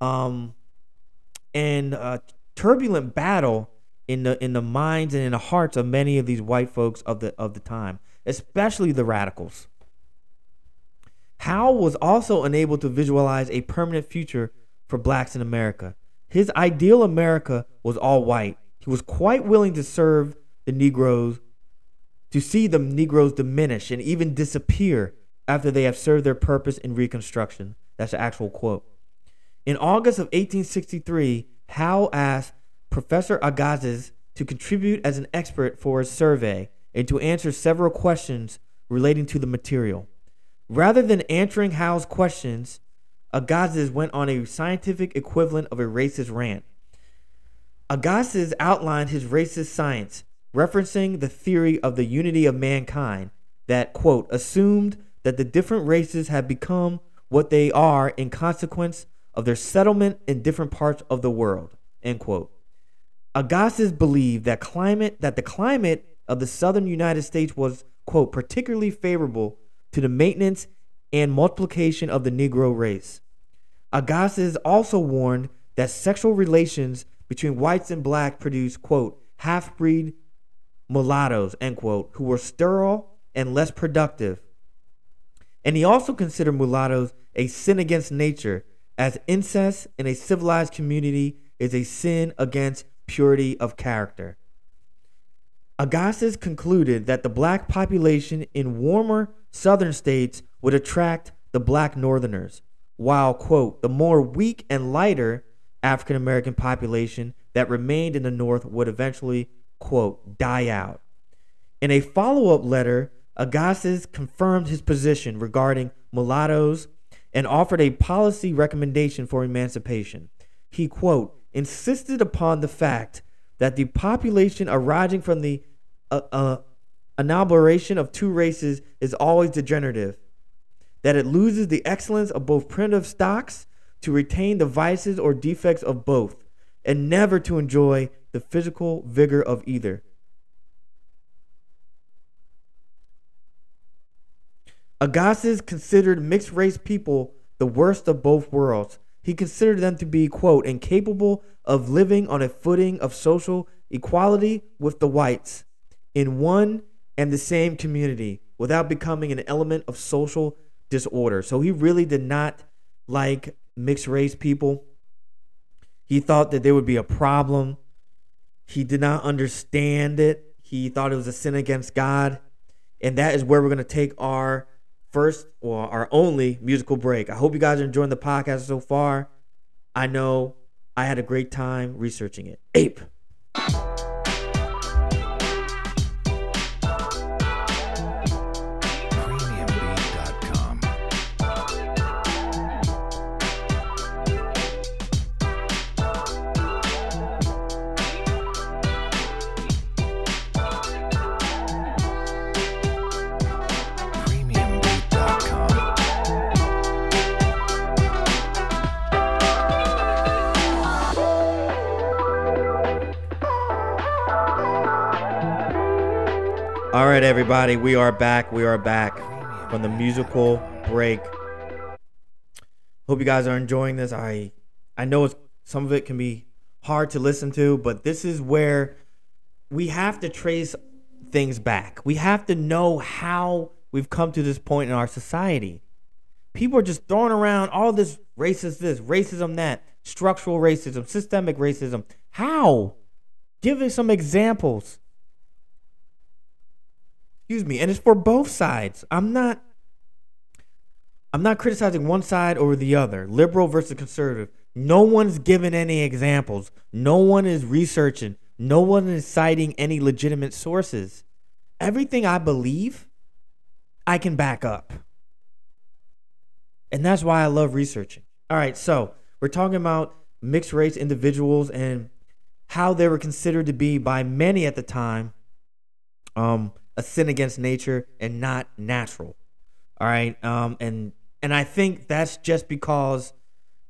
um, 0.00 0.54
and 1.54 1.94
uh, 1.94 2.18
turbulent 2.56 3.14
battle 3.14 3.70
in 4.08 4.24
the 4.24 4.42
in 4.42 4.54
the 4.54 4.60
minds 4.60 5.14
and 5.14 5.22
in 5.22 5.30
the 5.30 5.38
hearts 5.38 5.76
of 5.76 5.86
many 5.86 6.18
of 6.18 6.26
these 6.26 6.42
white 6.42 6.68
folks 6.68 7.00
of 7.02 7.20
the 7.20 7.32
of 7.38 7.54
the 7.54 7.60
time, 7.60 8.00
especially 8.26 8.90
the 8.90 9.04
radicals. 9.04 9.68
Howe 11.38 11.70
was 11.70 11.94
also 11.96 12.42
unable 12.42 12.76
to 12.78 12.88
visualize 12.88 13.48
a 13.50 13.60
permanent 13.62 14.06
future 14.10 14.52
for 14.88 14.98
blacks 14.98 15.36
in 15.36 15.40
America. 15.40 15.94
His 16.26 16.50
ideal 16.56 17.04
America 17.04 17.66
was 17.84 17.96
all 17.96 18.24
white. 18.24 18.58
He 18.80 18.90
was 18.90 19.00
quite 19.00 19.44
willing 19.44 19.74
to 19.74 19.84
serve 19.84 20.36
the 20.64 20.72
Negroes, 20.72 21.38
to 22.32 22.40
see 22.40 22.66
the 22.66 22.80
Negroes 22.80 23.32
diminish 23.32 23.92
and 23.92 24.02
even 24.02 24.34
disappear 24.34 25.14
after 25.50 25.72
they 25.72 25.82
have 25.82 25.98
served 25.98 26.24
their 26.24 26.36
purpose 26.36 26.78
in 26.78 26.94
Reconstruction. 26.94 27.74
That's 27.96 28.12
the 28.12 28.20
actual 28.20 28.50
quote. 28.50 28.86
In 29.66 29.76
August 29.76 30.20
of 30.20 30.26
1863, 30.26 31.48
Howe 31.70 32.08
asked 32.12 32.54
Professor 32.88 33.40
Agassiz 33.42 34.12
to 34.36 34.44
contribute 34.44 35.04
as 35.04 35.18
an 35.18 35.26
expert 35.34 35.80
for 35.80 35.98
his 35.98 36.08
survey 36.08 36.70
and 36.94 37.08
to 37.08 37.18
answer 37.18 37.50
several 37.50 37.90
questions 37.90 38.60
relating 38.88 39.26
to 39.26 39.40
the 39.40 39.46
material. 39.46 40.06
Rather 40.68 41.02
than 41.02 41.22
answering 41.22 41.72
Howe's 41.72 42.06
questions, 42.06 42.78
Agassiz 43.32 43.90
went 43.90 44.14
on 44.14 44.28
a 44.28 44.44
scientific 44.44 45.16
equivalent 45.16 45.66
of 45.72 45.80
a 45.80 45.84
racist 45.84 46.32
rant. 46.32 46.64
Agassiz 47.88 48.54
outlined 48.60 49.10
his 49.10 49.24
racist 49.24 49.66
science, 49.66 50.22
referencing 50.54 51.18
the 51.18 51.28
theory 51.28 51.80
of 51.80 51.96
the 51.96 52.04
unity 52.04 52.46
of 52.46 52.54
mankind 52.54 53.30
that, 53.66 53.92
quote, 53.92 54.28
assumed 54.30 54.96
that 55.22 55.36
the 55.36 55.44
different 55.44 55.86
races 55.86 56.28
have 56.28 56.48
become 56.48 57.00
what 57.28 57.50
they 57.50 57.70
are 57.72 58.10
in 58.10 58.30
consequence 58.30 59.06
of 59.34 59.44
their 59.44 59.56
settlement 59.56 60.18
in 60.26 60.42
different 60.42 60.70
parts 60.70 61.02
of 61.08 61.22
the 61.22 61.30
world, 61.30 61.76
end 62.02 62.20
quote. 62.20 62.50
Agassiz 63.34 63.92
believed 63.92 64.44
that 64.44 64.60
climate 64.60 65.16
that 65.20 65.36
the 65.36 65.42
climate 65.42 66.16
of 66.26 66.40
the 66.40 66.46
southern 66.46 66.86
United 66.86 67.22
States 67.22 67.56
was, 67.56 67.84
quote, 68.06 68.32
particularly 68.32 68.90
favorable 68.90 69.58
to 69.92 70.00
the 70.00 70.08
maintenance 70.08 70.66
and 71.12 71.32
multiplication 71.32 72.10
of 72.10 72.24
the 72.24 72.30
Negro 72.30 72.76
race. 72.76 73.20
Agassiz 73.92 74.56
also 74.56 74.98
warned 74.98 75.48
that 75.76 75.90
sexual 75.90 76.32
relations 76.32 77.04
between 77.28 77.56
whites 77.56 77.90
and 77.90 78.02
blacks 78.02 78.36
produced, 78.40 78.82
quote, 78.82 79.20
half 79.36 79.76
breed 79.76 80.14
mulattoes, 80.88 81.54
end 81.60 81.76
quote, 81.76 82.10
who 82.14 82.24
were 82.24 82.38
sterile 82.38 83.14
and 83.34 83.54
less 83.54 83.70
productive. 83.70 84.40
And 85.64 85.76
he 85.76 85.84
also 85.84 86.14
considered 86.14 86.52
mulattoes 86.52 87.12
a 87.34 87.46
sin 87.46 87.78
against 87.78 88.10
nature, 88.10 88.64
as 88.96 89.18
incest 89.26 89.86
in 89.98 90.06
a 90.06 90.14
civilized 90.14 90.72
community 90.72 91.38
is 91.58 91.74
a 91.74 91.84
sin 91.84 92.32
against 92.38 92.84
purity 93.06 93.58
of 93.60 93.76
character. 93.76 94.36
Agassiz 95.78 96.36
concluded 96.36 97.06
that 97.06 97.22
the 97.22 97.28
black 97.28 97.68
population 97.68 98.44
in 98.52 98.78
warmer 98.78 99.32
southern 99.50 99.92
states 99.92 100.42
would 100.60 100.74
attract 100.74 101.32
the 101.52 101.60
black 101.60 101.96
northerners, 101.96 102.62
while, 102.96 103.32
quote, 103.32 103.80
the 103.80 103.88
more 103.88 104.20
weak 104.20 104.66
and 104.68 104.92
lighter 104.92 105.44
African 105.82 106.16
American 106.16 106.54
population 106.54 107.34
that 107.54 107.70
remained 107.70 108.14
in 108.14 108.22
the 108.22 108.30
North 108.30 108.64
would 108.64 108.88
eventually, 108.88 109.48
quote, 109.78 110.38
die 110.38 110.68
out. 110.68 111.00
In 111.80 111.90
a 111.90 112.00
follow 112.00 112.54
up 112.54 112.62
letter, 112.62 113.12
Agassiz 113.40 114.04
confirmed 114.04 114.68
his 114.68 114.82
position 114.82 115.38
regarding 115.38 115.92
mulattoes 116.12 116.88
and 117.32 117.46
offered 117.46 117.80
a 117.80 117.88
policy 117.88 118.52
recommendation 118.52 119.26
for 119.26 119.42
emancipation. 119.42 120.28
He, 120.68 120.88
quote, 120.88 121.34
insisted 121.54 122.20
upon 122.20 122.60
the 122.60 122.68
fact 122.68 123.22
that 123.56 123.76
the 123.76 123.86
population 123.86 124.68
arising 124.68 125.22
from 125.22 125.40
the 125.40 125.62
uh, 126.10 126.20
uh, 126.30 126.56
of 127.96 128.12
two 128.12 128.30
races 128.30 128.82
is 129.00 129.14
always 129.14 129.50
degenerative, 129.50 130.18
that 131.00 131.16
it 131.16 131.24
loses 131.24 131.68
the 131.68 131.84
excellence 131.86 132.30
of 132.30 132.44
both 132.44 132.68
primitive 132.68 133.06
stocks 133.06 133.66
to 134.02 134.12
retain 134.12 134.58
the 134.58 134.66
vices 134.66 135.18
or 135.18 135.32
defects 135.32 135.82
of 135.82 136.04
both, 136.04 136.44
and 136.84 137.08
never 137.08 137.40
to 137.40 137.58
enjoy 137.58 138.10
the 138.32 138.40
physical 138.40 139.02
vigor 139.06 139.40
of 139.40 139.62
either. 139.66 140.02
Agassiz 145.00 145.60
considered 145.60 146.22
mixed 146.22 146.52
race 146.52 146.76
people 146.76 147.34
the 147.58 147.66
worst 147.66 148.06
of 148.08 148.22
both 148.22 148.52
worlds. 148.52 148.98
He 149.22 149.34
considered 149.34 149.80
them 149.80 149.96
to 149.96 150.06
be, 150.06 150.28
quote, 150.28 150.66
incapable 150.66 151.42
of 151.64 151.88
living 151.88 152.28
on 152.28 152.42
a 152.42 152.48
footing 152.48 153.00
of 153.00 153.14
social 153.14 153.68
equality 153.90 154.64
with 154.78 155.00
the 155.00 155.08
whites 155.08 155.64
in 156.14 156.38
one 156.38 156.82
and 157.16 157.32
the 157.32 157.38
same 157.38 157.76
community 157.76 158.40
without 158.58 158.88
becoming 158.88 159.32
an 159.32 159.42
element 159.46 159.84
of 159.86 159.96
social 159.96 160.56
disorder. 160.88 161.42
So 161.42 161.60
he 161.60 161.70
really 161.70 162.04
did 162.04 162.22
not 162.22 162.62
like 163.06 163.56
mixed 163.76 164.06
race 164.06 164.34
people. 164.34 164.84
He 166.04 166.20
thought 166.20 166.50
that 166.50 166.62
there 166.62 166.74
would 166.74 166.86
be 166.86 166.96
a 166.96 167.02
problem. 167.02 167.76
He 168.66 168.84
did 168.84 169.00
not 169.00 169.22
understand 169.22 170.18
it. 170.20 170.54
He 170.62 170.88
thought 170.88 171.12
it 171.12 171.16
was 171.16 171.26
a 171.26 171.32
sin 171.32 171.54
against 171.54 171.94
God. 171.94 172.38
And 173.00 173.16
that 173.16 173.34
is 173.34 173.44
where 173.44 173.62
we're 173.62 173.68
going 173.68 173.78
to 173.78 173.84
take 173.84 174.12
our 174.18 174.66
first 175.10 175.46
or 175.60 175.88
our 175.88 176.08
only 176.10 176.58
musical 176.60 176.96
break. 176.96 177.30
I 177.30 177.34
hope 177.34 177.54
you 177.54 177.60
guys 177.60 177.80
are 177.80 177.84
enjoying 177.84 178.10
the 178.10 178.16
podcast 178.16 178.60
so 178.60 178.80
far. 178.80 179.28
I 179.94 180.06
know 180.06 180.56
I 180.96 181.04
had 181.04 181.18
a 181.18 181.22
great 181.22 181.50
time 181.50 181.96
researching 181.96 182.46
it. 182.46 182.60
Ape. 182.74 183.00
All 217.00 217.06
right, 217.06 217.22
everybody, 217.22 217.78
we 217.78 217.94
are 217.94 218.12
back. 218.12 218.52
We 218.52 218.62
are 218.62 218.76
back 218.76 219.16
from 219.70 219.80
the 219.80 219.88
musical 219.88 220.62
break. 220.86 221.20
Hope 223.08 223.18
you 223.18 223.24
guys 223.24 223.46
are 223.46 223.56
enjoying 223.56 223.96
this. 223.96 224.12
I 224.12 224.52
I 224.98 225.06
know 225.06 225.24
it's, 225.24 225.34
some 225.64 225.86
of 225.86 225.94
it 225.94 226.04
can 226.04 226.18
be 226.18 226.44
hard 226.82 227.08
to 227.12 227.18
listen 227.18 227.52
to, 227.52 227.78
but 227.78 228.04
this 228.04 228.26
is 228.26 228.42
where 228.42 228.98
we 229.70 229.86
have 229.86 230.20
to 230.20 230.28
trace 230.28 230.74
things 231.32 231.58
back. 231.58 232.00
We 232.04 232.16
have 232.16 232.44
to 232.48 232.54
know 232.54 232.98
how 232.98 233.70
we've 233.92 234.10
come 234.10 234.30
to 234.32 234.42
this 234.42 234.58
point 234.58 234.90
in 234.90 234.94
our 234.94 235.06
society. 235.06 235.80
People 236.52 236.80
are 236.80 236.82
just 236.82 237.08
throwing 237.08 237.32
around 237.32 237.70
all 237.70 237.94
this 237.94 238.18
racist 238.38 238.76
this, 238.76 239.00
racism 239.00 239.56
that, 239.56 239.82
structural 240.02 240.58
racism, 240.58 241.08
systemic 241.08 241.56
racism. 241.56 242.04
How? 242.32 242.96
Give 243.62 243.80
us 243.80 243.94
some 243.94 244.10
examples. 244.10 244.99
Excuse 247.50 247.66
me, 247.66 247.80
and 247.80 247.90
it's 247.90 247.98
for 247.98 248.14
both 248.14 248.48
sides. 248.48 249.04
I'm 249.10 249.32
not 249.32 249.60
I'm 251.32 251.42
not 251.42 251.58
criticizing 251.58 252.06
one 252.06 252.22
side 252.22 252.56
over 252.56 252.76
the 252.76 252.94
other, 252.94 253.26
liberal 253.26 253.66
versus 253.66 253.96
conservative. 253.98 254.50
No 254.72 255.02
one's 255.02 255.40
given 255.40 255.74
any 255.74 256.02
examples. 256.02 256.70
No 256.92 257.16
one 257.16 257.46
is 257.46 257.64
researching. 257.64 258.36
No 258.56 258.80
one 258.82 259.08
is 259.08 259.26
citing 259.26 259.74
any 259.74 259.98
legitimate 259.98 260.54
sources. 260.54 261.24
Everything 261.80 262.24
I 262.24 262.38
believe, 262.38 263.08
I 264.06 264.18
can 264.18 264.36
back 264.36 264.64
up. 264.64 264.92
And 266.92 267.04
that's 267.04 267.24
why 267.24 267.42
I 267.42 267.46
love 267.46 267.74
researching. 267.74 268.22
All 268.48 268.56
right, 268.56 268.76
so 268.76 269.14
we're 269.40 269.48
talking 269.48 269.74
about 269.74 270.14
mixed 270.40 270.72
race 270.72 270.96
individuals 270.96 271.68
and 271.68 272.10
how 272.68 272.94
they 272.94 273.08
were 273.08 273.18
considered 273.18 273.66
to 273.66 273.72
be 273.72 273.98
by 273.98 274.22
many 274.22 274.66
at 274.66 274.76
the 274.76 274.84
time 274.84 275.32
um, 276.36 276.72
a 276.96 277.02
sin 277.02 277.28
against 277.28 277.58
nature 277.58 278.06
and 278.18 278.40
not 278.40 278.68
natural. 278.76 279.36
All 280.00 280.06
right, 280.06 280.42
um, 280.44 280.76
and 280.80 281.12
and 281.42 281.54
I 281.54 281.64
think 281.64 282.08
that's 282.08 282.36
just 282.38 282.68
because 282.68 283.32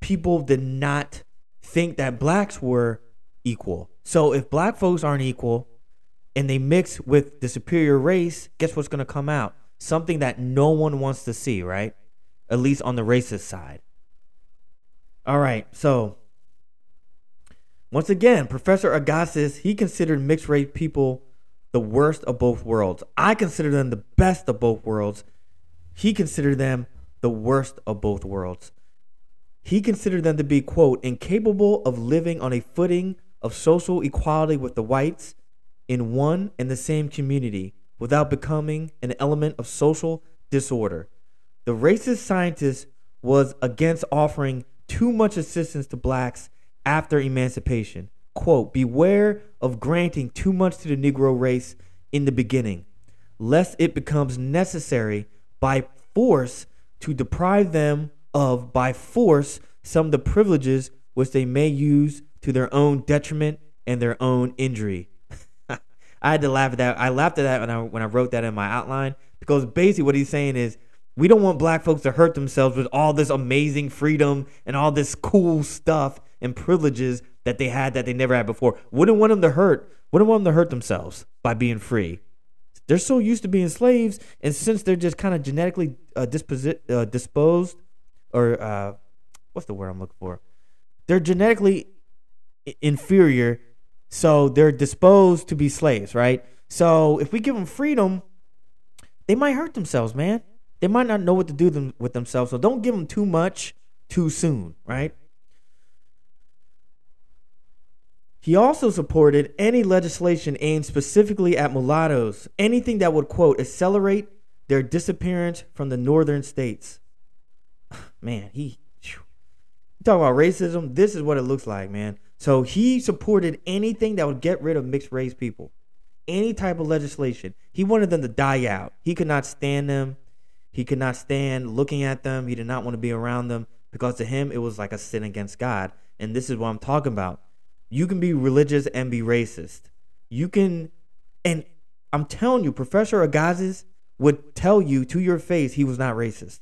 people 0.01 0.41
did 0.41 0.61
not 0.61 1.23
think 1.63 1.97
that 1.99 2.19
blacks 2.19 2.61
were 2.61 3.01
equal. 3.45 3.91
So 4.03 4.33
if 4.33 4.51
black 4.51 4.77
folks 4.77 5.05
aren't 5.05 5.23
equal, 5.23 5.69
and 6.35 6.49
they 6.49 6.59
mix 6.59 7.01
with 7.01 7.41
the 7.41 7.49
superior 7.49 7.99
race, 7.99 8.49
guess 8.59 8.77
what's 8.77 8.89
going 8.89 9.01
to 9.01 9.05
come 9.05 9.29
out? 9.29 9.55
Something 9.79 10.19
that 10.21 10.39
no 10.39 10.71
one 10.71 11.01
wants 11.01 11.25
to 11.25 11.35
see, 11.35 11.63
right? 11.63 11.95
At 12.49 12.59
least 12.59 12.83
on 12.83 12.97
the 12.97 13.03
racist 13.03 13.41
side. 13.41 13.81
All 15.27 15.39
right, 15.39 15.67
so 15.73 16.17
once 17.91 18.09
again, 18.09 18.47
Professor 18.47 18.93
Agassiz, 18.93 19.59
he 19.59 19.75
considered 19.75 20.21
mixed 20.21 20.49
race 20.49 20.69
people 20.73 21.23
the 21.73 21.81
worst 21.81 22.25
of 22.25 22.39
both 22.39 22.65
worlds. 22.65 23.03
I 23.17 23.35
consider 23.35 23.71
them 23.71 23.91
the 23.91 24.05
best 24.17 24.49
of 24.49 24.61
both 24.61 24.85
worlds. 24.85 25.25
He 25.95 26.13
considered 26.13 26.59
them 26.59 26.87
the 27.21 27.31
worst 27.31 27.79
of 27.87 28.01
both 28.01 28.25
worlds. 28.25 28.73
He 29.63 29.81
considered 29.81 30.25
them 30.25 30.37
to 30.37 30.45
be, 30.45 30.63
quote, 30.63 31.05
incapable 31.05 31.83
of 31.85 31.99
living 31.99 32.41
on 32.41 32.53
a 32.53 32.61
footing 32.61 33.17
of 33.43 33.55
social 33.55 34.01
equality 34.01 34.57
with 34.57 34.75
the 34.75 34.83
whites 34.83 35.35
in 35.87 36.13
one 36.13 36.51
and 36.59 36.71
the 36.71 36.77
same 36.77 37.09
community 37.09 37.75
without 37.99 38.31
becoming 38.31 38.91
an 39.03 39.15
element 39.19 39.55
of 39.59 39.67
social 39.67 40.25
disorder. 40.51 41.09
The 41.67 41.75
racist 41.75 42.19
scientist 42.19 42.87
was 43.23 43.55
against 43.61 44.05
offering 44.11 44.65
too 44.89 45.13
much 45.13 45.37
assistance 45.37 45.87
to 45.89 45.97
blacks 45.97 46.49
after 46.87 47.21
emancipation. 47.21 48.09
Quote, 48.35 48.73
beware 48.73 49.43
of 49.61 49.81
granting 49.81 50.31
too 50.31 50.53
much 50.53 50.79
to 50.79 50.89
the 50.89 50.97
Negro 50.97 51.39
race 51.39 51.77
in 52.13 52.25
the 52.25 52.33
beginning, 52.33 52.87
lest 53.39 53.77
it 53.79 53.95
becomes 53.95 54.39
necessary 54.39 55.27
by 55.59 55.87
force 56.15 56.67
to 57.01 57.15
deprive 57.15 57.73
them 57.73 58.11
of, 58.33 58.73
by 58.73 58.93
force, 58.93 59.61
some 59.83 60.07
of 60.07 60.13
the 60.13 60.19
privileges 60.19 60.91
which 61.15 61.33
they 61.33 61.45
may 61.45 61.67
use 61.67 62.23
to 62.43 62.53
their 62.53 62.73
own 62.73 63.01
detriment 63.01 63.59
and 63.87 64.01
their 64.01 64.21
own 64.23 64.55
injury. 64.57 65.09
I 65.69 66.31
had 66.33 66.43
to 66.43 66.49
laugh 66.49 66.73
at 66.73 66.79
that. 66.79 66.99
I 66.99 67.09
laughed 67.09 67.39
at 67.39 67.43
that 67.43 67.61
when 67.61 67.71
I 67.71 67.83
when 67.83 68.03
I 68.03 68.07
wrote 68.07 68.31
that 68.33 68.45
in 68.45 68.55
my 68.55 68.69
outline 68.69 69.15
because 69.39 69.67
basically 69.67 70.05
what 70.05 70.15
he's 70.15 70.29
saying 70.29 70.57
is 70.57 70.79
we 71.17 71.29
don't 71.29 71.43
want 71.43 71.59
black 71.59 71.83
folks 71.83 72.03
to 72.03 72.13
hurt 72.13 72.35
themselves 72.35 72.77
with 72.77 72.87
all 72.93 73.13
this 73.13 73.31
amazing 73.31 73.89
freedom 73.89 74.47
and 74.65 74.77
all 74.77 74.93
this 74.93 75.15
cool 75.15 75.63
stuff 75.63 76.21
and 76.41 76.55
privileges 76.55 77.23
that 77.45 77.59
they 77.59 77.69
had 77.69 77.95
that 77.95 78.07
they 78.07 78.13
never 78.13 78.35
had 78.35 78.47
before. 78.47 78.79
Wouldn't 78.91 79.19
want 79.19 79.31
them 79.31 79.43
to 79.43 79.51
hurt. 79.51 79.93
Wouldn't 80.13 80.29
want 80.29 80.45
them 80.45 80.53
to 80.53 80.57
hurt 80.57 80.71
themselves 80.71 81.27
by 81.43 81.55
being 81.55 81.79
free. 81.79 82.21
They're 82.87 82.99
so 82.99 83.19
used 83.19 83.43
to 83.43 83.49
being 83.49 83.69
slaves, 83.69 84.19
and 84.41 84.55
since 84.55 84.83
they're 84.83 84.97
just 84.97 85.17
kind 85.17 85.35
of 85.35 85.43
genetically 85.43 85.95
uh, 86.17 86.27
disposi- 86.27 86.81
uh, 86.91 87.05
disposed, 87.05 87.77
or 88.33 88.61
uh, 88.61 88.95
what's 89.53 89.67
the 89.67 89.75
word 89.75 89.91
I'm 89.91 90.01
looking 90.01 90.17
for? 90.19 90.41
They're 91.07 91.21
genetically 91.21 91.87
inferior, 92.83 93.61
so 94.09 94.49
they're 94.49 94.73
disposed 94.73 95.47
to 95.49 95.55
be 95.55 95.69
slaves, 95.69 96.17
right? 96.17 96.45
So 96.69 97.19
if 97.19 97.33
we 97.33 97.39
give 97.39 97.55
them 97.55 97.67
freedom, 97.67 98.23
they 99.29 99.37
might 99.37 99.53
hurt 99.53 99.75
themselves, 99.75 100.15
man. 100.15 100.43
They 100.81 100.89
might 100.89 101.07
not 101.07 101.21
know 101.21 101.35
what 101.35 101.47
to 101.47 101.53
do 101.53 101.71
them, 101.71 101.95
with 101.99 102.13
themselves. 102.13 102.51
So 102.51 102.59
don't 102.59 102.83
give 102.83 102.95
them 102.95 103.07
too 103.07 103.27
much 103.27 103.75
too 104.09 104.31
soon, 104.31 104.75
right? 104.85 105.15
He 108.41 108.57
also 108.57 108.91
supported 108.91 109.53
any 109.59 109.83
legislation 109.83 110.57
aimed 110.61 110.87
specifically 110.87 111.57
at 111.57 111.73
mulattoes, 111.73 112.49
anything 112.59 112.99
that 112.99 113.13
would, 113.13 113.29
quote, 113.29 113.61
accelerate 113.61 114.29
their 114.69 114.83
disappearance 114.83 115.65
from 115.75 115.91
the 115.91 115.97
northern 115.97 116.43
states. 116.43 117.01
Man, 118.21 118.51
he. 118.53 118.81
Talk 120.03 120.17
about 120.17 120.37
racism, 120.37 120.95
this 120.95 121.15
is 121.15 121.23
what 121.23 121.37
it 121.37 121.43
looks 121.43 121.67
like, 121.67 121.91
man. 121.91 122.19
So 122.39 122.63
he 122.63 123.01
supported 123.01 123.61
anything 123.67 124.17
that 124.17 124.27
would 124.27 124.41
get 124.41 124.63
rid 124.63 124.79
of 124.79 124.87
mixed 124.87 125.13
race 125.13 125.35
people, 125.35 125.73
any 126.27 126.55
type 126.55 126.81
of 126.81 126.87
legislation. 126.87 127.55
He 127.71 127.85
wanted 127.85 128.09
them 128.09 128.23
to 128.23 128.29
die 128.29 128.67
out. 128.67 128.95
He 129.03 129.15
could 129.15 129.27
not 129.27 129.45
stand 129.45 129.91
them. 129.91 130.17
He 130.73 130.85
could 130.85 130.99
not 130.99 131.17
stand 131.17 131.77
looking 131.77 132.03
at 132.03 132.23
them. 132.23 132.47
He 132.47 132.55
did 132.55 132.67
not 132.67 132.83
want 132.83 132.95
to 132.95 132.99
be 132.99 133.13
around 133.13 133.49
them 133.49 133.67
because 133.91 134.15
to 134.15 134.25
him 134.25 134.51
it 134.51 134.59
was 134.59 134.79
like 134.79 134.93
a 134.93 134.99
sin 134.99 135.23
against 135.23 135.59
God. 135.59 135.93
And 136.19 136.35
this 136.35 136.49
is 136.49 136.57
what 136.57 136.69
I'm 136.69 136.79
talking 136.79 137.13
about. 137.13 137.43
You 137.91 138.07
can 138.07 138.21
be 138.21 138.33
religious 138.33 138.87
and 138.87 139.11
be 139.11 139.21
racist. 139.21 139.83
You 140.29 140.49
can, 140.49 140.93
and 141.45 141.65
I'm 142.13 142.25
telling 142.25 142.65
you, 142.65 142.73
Professor 142.73 143.23
Agassiz 143.23 143.85
would 144.19 144.55
tell 144.55 144.81
you 144.81 145.05
to 145.07 145.19
your 145.19 145.39
face 145.39 145.73
he 145.73 145.85
was 145.85 145.99
not 145.99 146.15
racist. 146.15 146.61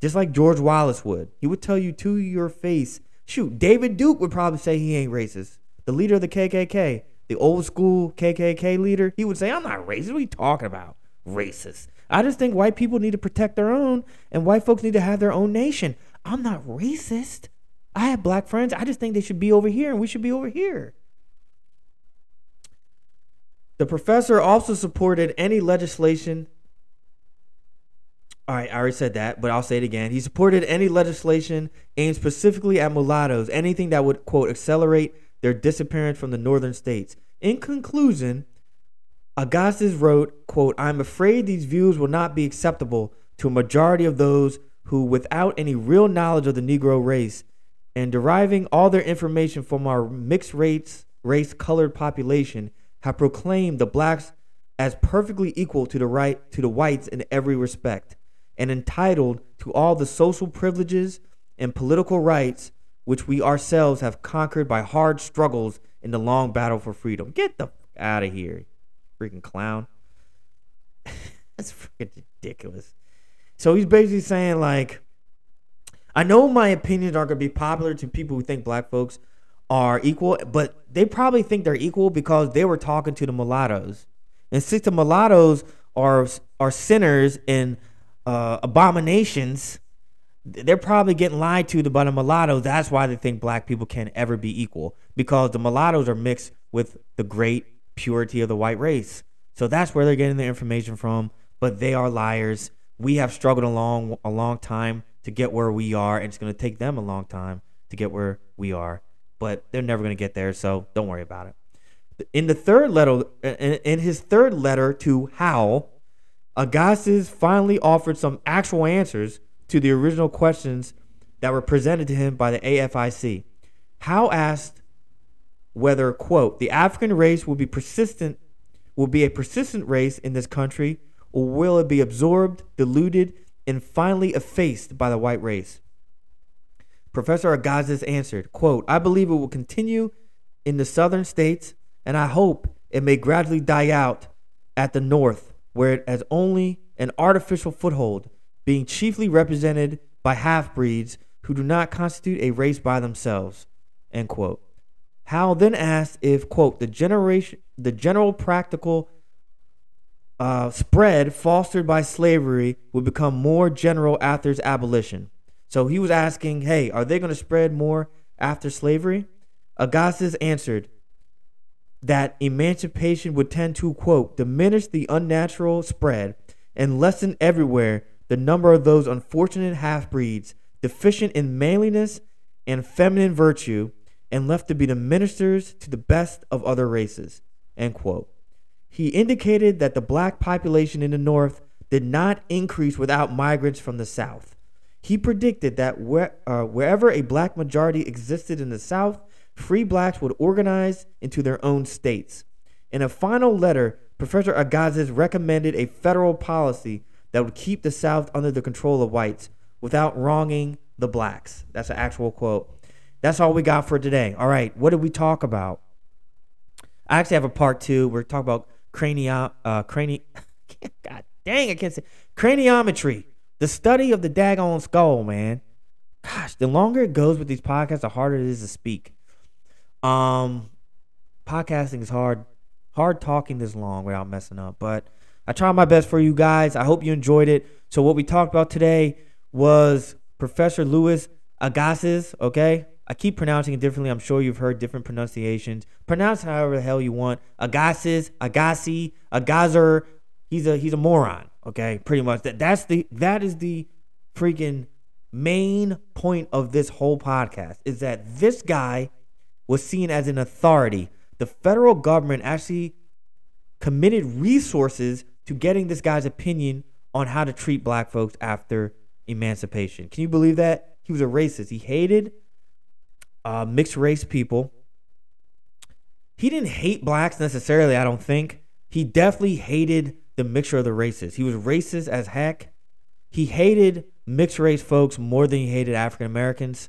Just 0.00 0.14
like 0.14 0.32
George 0.32 0.58
Wallace 0.58 1.04
would. 1.04 1.30
He 1.38 1.46
would 1.46 1.60
tell 1.60 1.76
you 1.76 1.92
to 1.92 2.16
your 2.16 2.48
face. 2.48 3.00
Shoot, 3.26 3.58
David 3.58 3.98
Duke 3.98 4.20
would 4.20 4.30
probably 4.30 4.58
say 4.58 4.78
he 4.78 4.96
ain't 4.96 5.12
racist. 5.12 5.58
The 5.84 5.92
leader 5.92 6.14
of 6.14 6.22
the 6.22 6.28
KKK, 6.28 7.02
the 7.28 7.36
old 7.36 7.66
school 7.66 8.12
KKK 8.12 8.78
leader, 8.78 9.12
he 9.16 9.26
would 9.26 9.36
say, 9.36 9.50
I'm 9.50 9.62
not 9.62 9.86
racist. 9.86 10.08
What 10.08 10.16
are 10.16 10.20
you 10.20 10.26
talking 10.26 10.66
about? 10.66 10.96
Racist. 11.26 11.88
I 12.08 12.22
just 12.22 12.38
think 12.38 12.54
white 12.54 12.74
people 12.74 12.98
need 12.98 13.12
to 13.12 13.18
protect 13.18 13.56
their 13.56 13.70
own 13.70 14.04
and 14.32 14.46
white 14.46 14.64
folks 14.64 14.82
need 14.82 14.94
to 14.94 15.00
have 15.00 15.20
their 15.20 15.32
own 15.32 15.52
nation. 15.52 15.94
I'm 16.24 16.42
not 16.42 16.66
racist. 16.66 17.48
I 18.00 18.06
have 18.06 18.22
black 18.22 18.48
friends. 18.48 18.72
I 18.72 18.86
just 18.86 18.98
think 18.98 19.12
they 19.12 19.20
should 19.20 19.38
be 19.38 19.52
over 19.52 19.68
here 19.68 19.90
and 19.90 20.00
we 20.00 20.06
should 20.06 20.22
be 20.22 20.32
over 20.32 20.48
here. 20.48 20.94
The 23.76 23.84
professor 23.84 24.40
also 24.40 24.72
supported 24.72 25.34
any 25.36 25.60
legislation. 25.60 26.46
All 28.48 28.54
right, 28.54 28.72
I 28.72 28.74
already 28.74 28.94
said 28.94 29.12
that, 29.14 29.42
but 29.42 29.50
I'll 29.50 29.62
say 29.62 29.76
it 29.76 29.82
again. 29.82 30.12
He 30.12 30.20
supported 30.20 30.64
any 30.64 30.88
legislation 30.88 31.68
aimed 31.98 32.16
specifically 32.16 32.80
at 32.80 32.90
mulattoes, 32.90 33.50
anything 33.50 33.90
that 33.90 34.02
would, 34.02 34.24
quote, 34.24 34.48
accelerate 34.48 35.14
their 35.42 35.52
disappearance 35.52 36.18
from 36.18 36.30
the 36.30 36.38
northern 36.38 36.72
states. 36.72 37.16
In 37.42 37.58
conclusion, 37.58 38.46
Agassiz 39.36 39.94
wrote, 39.94 40.46
quote, 40.46 40.74
I'm 40.78 41.02
afraid 41.02 41.44
these 41.44 41.66
views 41.66 41.98
will 41.98 42.08
not 42.08 42.34
be 42.34 42.46
acceptable 42.46 43.12
to 43.36 43.48
a 43.48 43.50
majority 43.50 44.06
of 44.06 44.16
those 44.16 44.58
who, 44.84 45.04
without 45.04 45.52
any 45.58 45.74
real 45.74 46.08
knowledge 46.08 46.46
of 46.46 46.54
the 46.54 46.62
Negro 46.62 47.04
race 47.04 47.44
and 47.94 48.12
deriving 48.12 48.66
all 48.66 48.90
their 48.90 49.02
information 49.02 49.62
from 49.62 49.86
our 49.86 50.08
mixed 50.08 50.54
race, 50.54 51.04
race 51.22 51.52
colored 51.52 51.94
population, 51.94 52.70
have 53.00 53.18
proclaimed 53.18 53.78
the 53.78 53.86
blacks 53.86 54.32
as 54.78 54.96
perfectly 55.02 55.52
equal 55.56 55.86
to 55.86 55.98
the 55.98 56.06
right 56.06 56.50
to 56.52 56.60
the 56.60 56.68
whites 56.68 57.08
in 57.08 57.24
every 57.30 57.56
respect, 57.56 58.16
and 58.56 58.70
entitled 58.70 59.40
to 59.58 59.72
all 59.72 59.94
the 59.94 60.06
social 60.06 60.46
privileges 60.46 61.20
and 61.58 61.74
political 61.74 62.20
rights 62.20 62.72
which 63.04 63.26
we 63.26 63.42
ourselves 63.42 64.00
have 64.00 64.22
conquered 64.22 64.68
by 64.68 64.82
hard 64.82 65.20
struggles 65.20 65.80
in 66.00 66.10
the 66.10 66.18
long 66.18 66.52
battle 66.52 66.78
for 66.78 66.92
freedom. 66.92 67.30
Get 67.30 67.58
the 67.58 67.70
out 67.98 68.22
of 68.22 68.32
here, 68.32 68.66
freaking 69.20 69.42
clown. 69.42 69.86
That's 71.56 71.72
freaking 71.72 72.22
ridiculous. 72.42 72.94
So 73.56 73.74
he's 73.74 73.86
basically 73.86 74.20
saying 74.20 74.60
like, 74.60 75.02
I 76.14 76.24
know 76.24 76.48
my 76.48 76.68
opinions 76.68 77.16
aren't 77.16 77.28
gonna 77.28 77.38
be 77.38 77.48
popular 77.48 77.94
to 77.94 78.08
people 78.08 78.36
who 78.36 78.42
think 78.42 78.64
black 78.64 78.90
folks 78.90 79.18
are 79.68 80.00
equal, 80.02 80.38
but 80.50 80.84
they 80.92 81.04
probably 81.04 81.42
think 81.42 81.64
they're 81.64 81.74
equal 81.74 82.10
because 82.10 82.52
they 82.52 82.64
were 82.64 82.76
talking 82.76 83.14
to 83.14 83.26
the 83.26 83.32
mulattoes, 83.32 84.06
and 84.50 84.62
since 84.62 84.82
the 84.82 84.90
mulattoes 84.90 85.64
are 85.96 86.26
are 86.58 86.70
sinners 86.70 87.38
and 87.46 87.76
uh, 88.26 88.58
abominations, 88.62 89.78
they're 90.44 90.76
probably 90.76 91.14
getting 91.14 91.38
lied 91.38 91.68
to 91.68 91.82
by 91.84 92.04
the 92.04 92.12
mulattoes. 92.12 92.62
That's 92.62 92.90
why 92.90 93.06
they 93.06 93.16
think 93.16 93.40
black 93.40 93.66
people 93.66 93.86
can 93.86 94.10
ever 94.14 94.36
be 94.36 94.62
equal 94.62 94.96
because 95.16 95.50
the 95.50 95.58
mulattoes 95.58 96.08
are 96.08 96.14
mixed 96.14 96.52
with 96.72 96.96
the 97.16 97.24
great 97.24 97.66
purity 97.94 98.40
of 98.40 98.48
the 98.48 98.56
white 98.56 98.78
race. 98.78 99.22
So 99.54 99.68
that's 99.68 99.94
where 99.94 100.04
they're 100.04 100.16
getting 100.16 100.36
their 100.36 100.48
information 100.48 100.96
from. 100.96 101.30
But 101.58 101.80
they 101.80 101.92
are 101.92 102.08
liars. 102.08 102.70
We 102.98 103.16
have 103.16 103.32
struggled 103.32 103.64
a 103.64 103.68
long, 103.68 104.16
a 104.24 104.30
long 104.30 104.58
time 104.58 105.02
to 105.24 105.30
get 105.30 105.52
where 105.52 105.70
we 105.70 105.94
are, 105.94 106.16
and 106.16 106.26
it's 106.26 106.38
going 106.38 106.52
to 106.52 106.58
take 106.58 106.78
them 106.78 106.96
a 106.96 107.00
long 107.00 107.24
time 107.24 107.62
to 107.90 107.96
get 107.96 108.10
where 108.10 108.38
we 108.56 108.72
are. 108.72 109.02
But 109.38 109.64
they're 109.70 109.82
never 109.82 110.02
going 110.02 110.16
to 110.16 110.18
get 110.18 110.34
there, 110.34 110.52
so 110.52 110.86
don't 110.94 111.08
worry 111.08 111.22
about 111.22 111.46
it. 111.46 112.28
In 112.32 112.46
the 112.46 112.54
third 112.54 112.90
letter, 112.90 113.22
in 113.42 113.98
his 114.00 114.20
third 114.20 114.52
letter 114.52 114.92
to 114.92 115.30
Howe, 115.34 115.88
Agassiz 116.56 117.30
finally 117.30 117.78
offered 117.78 118.18
some 118.18 118.40
actual 118.44 118.84
answers 118.84 119.40
to 119.68 119.80
the 119.80 119.90
original 119.90 120.28
questions 120.28 120.92
that 121.40 121.52
were 121.52 121.62
presented 121.62 122.06
to 122.08 122.14
him 122.14 122.36
by 122.36 122.50
the 122.50 122.60
AFIC. 122.60 123.44
Howe 124.00 124.30
asked 124.30 124.82
whether, 125.72 126.12
quote, 126.12 126.58
the 126.58 126.70
African 126.70 127.16
race 127.16 127.46
will 127.46 127.54
be 127.54 127.66
persistent, 127.66 128.38
will 128.96 129.06
be 129.06 129.24
a 129.24 129.30
persistent 129.30 129.88
race 129.88 130.18
in 130.18 130.34
this 130.34 130.46
country, 130.46 130.98
or 131.32 131.46
will 131.46 131.78
it 131.78 131.88
be 131.88 132.00
absorbed, 132.00 132.62
diluted, 132.76 133.32
and 133.70 133.82
finally 133.82 134.34
effaced 134.34 134.98
by 134.98 135.08
the 135.08 135.16
white 135.16 135.42
race? 135.42 135.80
Professor 137.12 137.52
Agassiz 137.52 138.02
answered, 138.02 138.52
quote, 138.52 138.84
I 138.86 138.98
believe 138.98 139.30
it 139.30 139.34
will 139.34 139.48
continue 139.48 140.10
in 140.64 140.76
the 140.76 140.84
southern 140.84 141.24
states, 141.24 141.74
and 142.04 142.16
I 142.16 142.26
hope 142.26 142.76
it 142.90 143.02
may 143.02 143.16
gradually 143.16 143.60
die 143.60 143.90
out 143.90 144.26
at 144.76 144.92
the 144.92 145.00
north, 145.00 145.54
where 145.72 145.94
it 145.94 146.04
has 146.08 146.22
only 146.30 146.80
an 146.98 147.12
artificial 147.16 147.72
foothold, 147.72 148.28
being 148.64 148.84
chiefly 148.84 149.28
represented 149.28 150.00
by 150.22 150.34
half 150.34 150.74
breeds 150.74 151.16
who 151.42 151.54
do 151.54 151.62
not 151.62 151.90
constitute 151.90 152.42
a 152.42 152.50
race 152.50 152.78
by 152.78 153.00
themselves. 153.00 153.66
End 154.12 154.28
quote. 154.28 154.62
Howell 155.24 155.54
then 155.54 155.74
asked 155.74 156.18
if, 156.20 156.48
quote, 156.48 156.80
the 156.80 156.86
generation, 156.86 157.60
the 157.78 157.92
general 157.92 158.32
practical 158.32 159.08
uh, 160.40 160.70
spread 160.70 161.34
fostered 161.34 161.86
by 161.86 162.00
slavery 162.00 162.76
would 162.94 163.04
become 163.04 163.34
more 163.34 163.68
general 163.68 164.16
after 164.22 164.50
its 164.50 164.60
abolition. 164.64 165.30
So 165.68 165.86
he 165.86 165.98
was 165.98 166.10
asking, 166.10 166.62
hey, 166.62 166.90
are 166.90 167.04
they 167.04 167.18
going 167.18 167.28
to 167.28 167.34
spread 167.36 167.74
more 167.74 168.08
after 168.38 168.70
slavery? 168.70 169.26
Agassiz 169.76 170.34
answered 170.36 170.88
that 172.02 172.36
emancipation 172.40 173.34
would 173.34 173.50
tend 173.50 173.76
to, 173.76 173.92
quote, 173.92 174.38
diminish 174.38 174.86
the 174.86 175.06
unnatural 175.10 175.82
spread 175.82 176.34
and 176.74 176.98
lessen 176.98 177.36
everywhere 177.38 178.04
the 178.28 178.36
number 178.38 178.72
of 178.72 178.84
those 178.84 179.06
unfortunate 179.06 179.74
half 179.74 180.10
breeds 180.10 180.54
deficient 180.80 181.32
in 181.32 181.58
manliness 181.58 182.22
and 182.66 182.86
feminine 182.86 183.34
virtue 183.34 183.90
and 184.30 184.48
left 184.48 184.68
to 184.68 184.74
be 184.74 184.86
the 184.86 184.94
ministers 184.94 185.74
to 185.74 185.90
the 185.90 185.98
best 185.98 186.44
of 186.50 186.64
other 186.64 186.88
races. 186.88 187.42
End 187.76 187.92
quote. 187.92 188.30
He 188.90 189.08
indicated 189.08 189.78
that 189.78 189.94
the 189.94 190.02
black 190.02 190.40
population 190.40 191.02
in 191.02 191.12
the 191.12 191.18
North 191.18 191.62
did 191.88 192.04
not 192.04 192.42
increase 192.48 192.98
without 192.98 193.32
migrants 193.32 193.80
from 193.80 193.96
the 193.96 194.04
South. 194.04 194.56
He 195.00 195.16
predicted 195.16 195.76
that 195.76 196.00
where, 196.00 196.34
uh, 196.46 196.64
wherever 196.64 197.10
a 197.10 197.22
black 197.22 197.56
majority 197.56 198.02
existed 198.02 198.60
in 198.60 198.68
the 198.68 198.78
South, 198.78 199.20
free 199.54 199.84
blacks 199.84 200.20
would 200.20 200.34
organize 200.38 201.06
into 201.20 201.42
their 201.42 201.64
own 201.64 201.86
states. 201.86 202.44
In 202.90 203.00
a 203.00 203.08
final 203.08 203.56
letter, 203.56 203.98
Professor 204.18 204.52
Agassiz 204.52 205.10
recommended 205.10 205.74
a 205.74 205.86
federal 205.86 206.34
policy 206.34 207.04
that 207.32 207.44
would 207.44 207.54
keep 207.54 207.82
the 207.82 207.90
South 207.90 208.30
under 208.34 208.50
the 208.50 208.60
control 208.60 209.02
of 209.02 209.12
whites 209.12 209.48
without 209.80 210.18
wronging 210.18 210.76
the 210.98 211.08
blacks. 211.08 211.64
That's 211.72 211.90
an 211.90 211.96
actual 211.96 212.30
quote. 212.30 212.70
That's 213.22 213.40
all 213.40 213.52
we 213.52 213.62
got 213.62 213.88
for 213.88 213.98
today. 213.98 214.34
All 214.36 214.48
right, 214.48 214.76
what 214.76 214.90
did 214.90 215.00
we 215.00 215.10
talk 215.10 215.42
about? 215.42 215.80
I 217.08 217.18
actually 217.18 217.36
have 217.36 217.44
a 217.44 217.48
part 217.48 217.80
two. 217.80 218.08
We're 218.08 218.22
talking 218.22 218.40
about 218.40 218.68
cranium, 218.92 219.50
uh, 219.64 219.82
crani. 219.84 220.22
God 221.02 221.24
dang, 221.44 221.70
I 221.70 221.74
can't 221.74 221.92
say 221.92 222.02
craniometry, 222.36 223.24
the 223.58 223.68
study 223.68 224.12
of 224.12 224.22
the 224.22 224.30
daggone 224.30 224.80
skull, 224.80 225.24
man. 225.24 225.60
Gosh, 226.22 226.54
the 226.54 226.66
longer 226.66 227.02
it 227.02 227.12
goes 227.12 227.38
with 227.38 227.48
these 227.48 227.60
podcasts, 227.60 228.00
the 228.00 228.10
harder 228.10 228.36
it 228.36 228.42
is 228.42 228.60
to 228.60 228.68
speak. 228.68 229.14
Um, 230.02 230.70
podcasting 231.46 232.02
is 232.02 232.10
hard, 232.10 232.44
hard 232.92 233.20
talking 233.20 233.58
this 233.58 233.74
long 233.74 234.04
without 234.04 234.28
messing 234.28 234.58
up, 234.58 234.76
but 234.78 235.06
I 235.46 235.52
tried 235.52 235.72
my 235.72 235.86
best 235.86 236.08
for 236.08 236.20
you 236.20 236.34
guys. 236.34 236.76
I 236.76 236.84
hope 236.84 237.02
you 237.02 237.12
enjoyed 237.12 237.48
it. 237.48 237.66
So 237.88 238.02
what 238.02 238.16
we 238.16 238.22
talked 238.22 238.52
about 238.52 238.70
today 238.70 239.18
was 239.52 240.14
Professor 240.38 240.84
Louis 240.84 241.28
Agassiz. 241.60 242.34
Okay, 242.40 242.86
I 243.10 243.14
keep 243.14 243.36
pronouncing 243.36 243.74
it 243.74 243.80
differently. 243.80 244.08
I'm 244.08 244.20
sure 244.20 244.40
you've 244.40 244.58
heard 244.58 244.78
different 244.78 245.04
pronunciations. 245.04 245.84
Pronounce 246.06 246.42
however 246.42 246.76
the 246.76 246.80
hell 246.80 247.00
you 247.00 247.10
want. 247.10 247.40
Agassiz, 247.58 248.30
Agassi, 248.40 249.14
Agazzer. 249.32 250.02
He's 250.48 250.64
a 250.64 250.76
he's 250.76 250.92
a 250.92 250.96
moron. 250.96 251.50
Okay, 251.66 252.00
pretty 252.04 252.22
much 252.22 252.42
that 252.42 252.60
that's 252.60 252.84
the 252.84 253.08
that 253.10 253.42
is 253.42 253.56
the 253.56 253.88
freaking 254.32 254.86
main 255.32 255.98
point 256.14 256.48
of 256.52 256.70
this 256.70 256.88
whole 256.88 257.18
podcast 257.18 257.78
is 257.84 257.98
that 257.98 258.38
this 258.38 258.62
guy 258.62 259.10
was 259.66 259.84
seen 259.84 260.08
as 260.08 260.28
an 260.28 260.38
authority. 260.38 261.08
The 261.38 261.46
federal 261.46 261.96
government 261.96 262.44
actually 262.44 262.94
committed 263.80 264.24
resources 264.24 265.24
to 265.46 265.54
getting 265.54 265.88
this 265.88 266.00
guy's 266.00 266.26
opinion 266.26 266.84
on 267.12 267.26
how 267.26 267.42
to 267.42 267.52
treat 267.52 267.82
black 267.82 268.08
folks 268.08 268.36
after 268.40 268.94
emancipation. 269.26 270.08
Can 270.10 270.22
you 270.22 270.28
believe 270.28 270.54
that? 270.56 270.94
He 271.02 271.10
was 271.10 271.20
a 271.20 271.24
racist. 271.24 271.70
He 271.70 271.78
hated 271.78 272.30
uh, 273.44 273.64
mixed 273.68 273.96
race 273.96 274.24
people. 274.24 274.72
He 276.36 276.48
didn't 276.48 276.68
hate 276.68 277.04
blacks 277.04 277.38
necessarily, 277.38 277.96
I 277.96 278.04
don't 278.04 278.22
think. 278.22 278.62
He 278.88 279.04
definitely 279.04 279.56
hated 279.56 280.16
the 280.36 280.44
mixture 280.44 280.78
of 280.78 280.84
the 280.84 280.92
races. 280.92 281.36
He 281.36 281.42
was 281.42 281.54
racist 281.54 282.08
as 282.08 282.28
heck. 282.28 282.72
He 283.30 283.46
hated 283.46 284.04
mixed 284.26 284.58
race 284.58 284.82
folks 284.82 285.18
more 285.18 285.46
than 285.46 285.58
he 285.58 285.68
hated 285.68 285.94
African 285.94 286.26
Americans. 286.26 286.88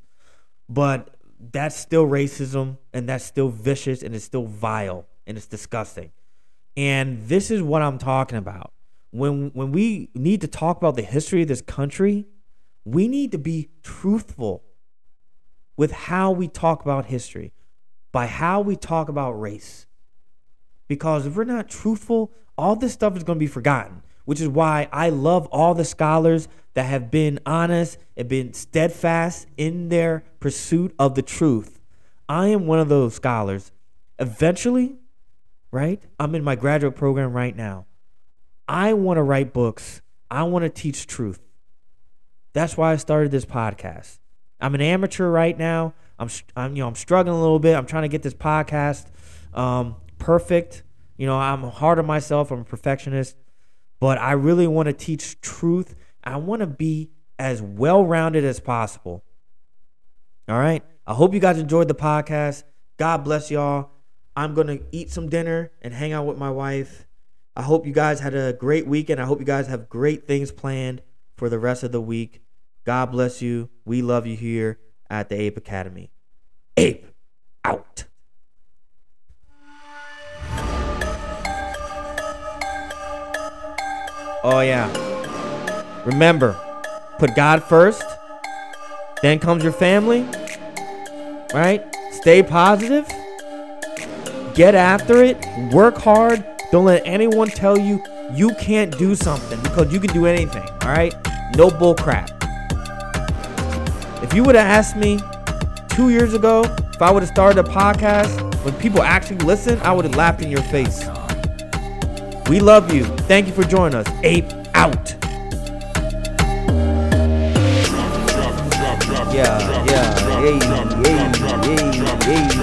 But 0.70 1.16
that's 1.52 1.76
still 1.76 2.06
racism 2.08 2.78
and 2.93 3.10
that's 3.10 3.26
still 3.26 3.49
vicious 3.49 4.04
and 4.04 4.16
it's 4.16 4.26
still 4.26 4.45
vile 4.45 5.08
and 5.28 5.38
it's 5.38 5.47
disgusting. 5.47 6.12
And 6.78 7.28
this 7.28 7.52
is 7.52 7.62
what 7.62 7.82
I'm 7.82 7.97
talking 7.97 8.38
about. 8.38 8.74
When 9.12 9.52
when 9.54 9.72
we 9.72 10.10
need 10.16 10.39
to 10.41 10.47
talk 10.47 10.78
about 10.78 10.95
the 10.95 11.02
history 11.02 11.41
of 11.41 11.49
this 11.49 11.62
country, 11.62 12.28
we 12.86 13.08
need 13.08 13.32
to 13.34 13.38
be 13.38 13.70
truthful 13.84 14.64
with 15.82 15.92
how 15.92 16.30
we 16.30 16.48
talk 16.48 16.84
about 16.84 17.08
history, 17.08 17.52
by 18.12 18.28
how 18.28 18.62
we 18.62 18.76
talk 18.76 19.10
about 19.10 19.32
race. 19.32 19.88
Because 20.88 21.26
if 21.26 21.36
we're 21.36 21.44
not 21.44 21.68
truthful, 21.68 22.32
all 22.56 22.76
this 22.76 22.94
stuff 22.94 23.18
is 23.18 23.24
going 23.24 23.38
to 23.38 23.44
be 23.44 23.48
forgotten, 23.48 24.04
which 24.26 24.40
is 24.40 24.48
why 24.48 24.88
I 24.94 25.10
love 25.10 25.48
all 25.48 25.74
the 25.74 25.84
scholars 25.84 26.48
that 26.76 26.84
have 26.84 27.10
been 27.10 27.40
honest 27.48 27.98
and 28.16 28.28
been 28.28 28.54
steadfast 28.54 29.48
in 29.58 29.90
their 29.90 30.24
pursuit 30.40 30.94
of 31.00 31.16
the 31.16 31.24
truth. 31.24 31.80
I 32.30 32.50
am 32.50 32.68
one 32.68 32.78
of 32.78 32.88
those 32.88 33.16
scholars. 33.16 33.72
Eventually, 34.20 34.98
right? 35.72 36.04
I'm 36.20 36.36
in 36.36 36.44
my 36.44 36.56
graduate 36.56 36.96
program 36.96 37.34
right 37.34 37.56
now. 37.56 37.88
I 38.68 38.94
want 38.94 39.18
to 39.18 39.24
write 39.24 39.52
books. 39.52 40.04
I 40.30 40.44
want 40.44 40.62
to 40.62 40.70
teach 40.70 41.08
truth. 41.08 41.40
That's 42.54 42.78
why 42.78 42.92
I 42.92 42.98
started 42.98 43.32
this 43.32 43.46
podcast. 43.46 44.20
I'm 44.62 44.76
an 44.76 44.82
amateur 44.82 45.30
right 45.30 45.57
now. 45.57 45.93
I'm, 46.20 46.30
I'm 46.55 46.76
you 46.76 46.84
know 46.84 46.88
I'm 46.88 46.95
struggling 46.95 47.36
a 47.36 47.41
little 47.41 47.59
bit. 47.59 47.76
I'm 47.76 47.86
trying 47.86 48.03
to 48.03 48.07
get 48.09 48.22
this 48.22 48.34
podcast 48.34 49.07
um, 49.53 49.95
perfect. 50.20 50.84
You 51.18 51.28
know, 51.28 51.38
I'm 51.38 51.64
hard 51.64 51.99
on 51.99 52.05
myself. 52.05 52.51
I'm 52.51 52.62
a 52.62 52.64
perfectionist, 52.64 53.36
but 53.99 54.18
I 54.18 54.34
really 54.34 54.68
want 54.68 54.88
to 54.88 54.93
teach 54.93 55.41
truth. 55.41 55.95
I 56.24 56.38
want 56.38 56.62
to 56.62 56.68
be 56.68 57.12
as 57.38 57.62
well-rounded 57.62 58.43
as 58.43 58.59
possible. 58.59 59.24
All 60.47 60.59
right. 60.59 60.84
I 61.05 61.14
hope 61.14 61.34
you 61.34 61.39
guys 61.39 61.57
enjoyed 61.57 61.88
the 61.88 61.95
podcast. 61.95 62.64
God 62.97 63.24
bless 63.24 63.49
y'all. 63.49 63.89
I'm 64.36 64.53
going 64.53 64.68
to 64.68 64.82
eat 64.91 65.12
some 65.12 65.30
dinner 65.30 65.72
and 65.82 65.93
hang 65.93 66.14
out 66.14 66.26
with 66.26 66.38
my 66.38 66.49
wife. 66.49 67.07
I 67.55 67.64
hope 67.64 67.86
you 67.86 67.93
guys 67.93 68.20
had 68.20 68.34
a 68.34 68.53
great 68.53 68.88
weekend. 68.88 69.20
I 69.20 69.26
hope 69.26 69.39
you 69.39 69.45
guys 69.45 69.68
have 69.68 69.89
great 69.89 70.26
things 70.26 70.51
planned 70.51 71.01
for 71.36 71.49
the 71.49 71.59
rest 71.59 71.84
of 71.84 71.91
the 71.91 72.01
week. 72.01 72.41
God 72.84 73.12
bless 73.12 73.42
you. 73.42 73.70
We 73.86 74.02
love 74.02 74.26
you 74.26 74.36
here 74.36 74.80
at 75.10 75.30
the 75.30 75.40
Ape 75.40 75.58
Academy. 75.58 76.12
Ape 76.78 77.06
out. 77.64 78.06
Oh, 84.44 84.62
yeah. 84.62 84.90
Remember, 86.06 86.60
put 87.20 87.36
God 87.36 87.64
first, 87.64 88.04
then 89.22 89.38
comes 89.38 89.64
your 89.64 89.72
family, 89.72 90.26
right? 91.54 91.86
Stay 92.12 92.42
positive, 92.42 93.08
get 94.56 94.74
after 94.74 95.24
it, 95.24 95.38
work 95.72 95.96
hard. 95.98 96.44
Don't 96.72 96.86
let 96.86 97.04
anyone 97.06 97.50
tell 97.50 97.78
you 97.78 98.04
you 98.34 98.56
can't 98.56 98.98
do 98.98 99.14
something 99.14 99.62
because 99.62 99.94
you 99.94 100.00
can 100.00 100.12
do 100.12 100.26
anything, 100.26 100.64
all 100.82 100.90
right? 100.90 101.14
No 101.56 101.70
bull 101.70 101.94
crap. 101.94 102.41
If 104.32 104.38
you 104.38 104.46
would 104.46 104.56
have 104.56 104.66
asked 104.66 104.96
me 104.96 105.20
two 105.90 106.10
years 106.10 106.34
ago 106.34 106.64
if 106.94 107.02
I 107.02 107.12
would 107.12 107.22
have 107.22 107.30
started 107.30 107.60
a 107.60 107.70
podcast 107.70 108.64
when 108.64 108.74
people 108.76 109.04
actually 109.04 109.40
listen, 109.40 109.78
I 109.82 109.92
would 109.92 110.06
have 110.06 110.16
laughed 110.16 110.42
in 110.42 110.50
your 110.50 110.62
face. 110.62 111.06
We 112.48 112.62
love 112.62 112.94
you. 112.94 113.04
Thank 113.28 113.48
you 113.48 113.52
for 113.52 113.64
joining 113.64 113.96
us. 113.96 114.08
Ape 114.24 114.50
out. 114.74 115.14
Yeah, 119.34 119.84
yeah, 119.84 120.40
yay, 120.40 120.60
yay, 121.04 121.28
yay, 122.24 122.61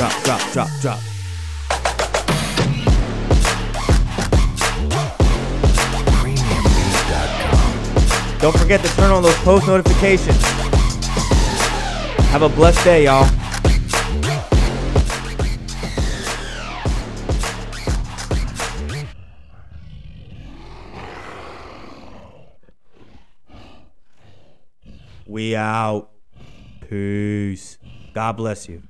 Drop, 0.00 0.22
drop, 0.22 0.40
drop, 0.52 0.68
drop. 0.80 1.00
Don't 8.40 8.56
forget 8.56 8.80
to 8.80 8.88
turn 8.96 9.10
on 9.10 9.22
those 9.22 9.36
post 9.40 9.66
notifications. 9.66 10.42
Have 12.30 12.40
a 12.40 12.48
blessed 12.48 12.82
day, 12.82 13.04
y'all. 13.04 13.28
We 25.26 25.54
out. 25.54 26.08
Peace. 26.88 27.76
God 28.14 28.38
bless 28.38 28.66
you. 28.66 28.89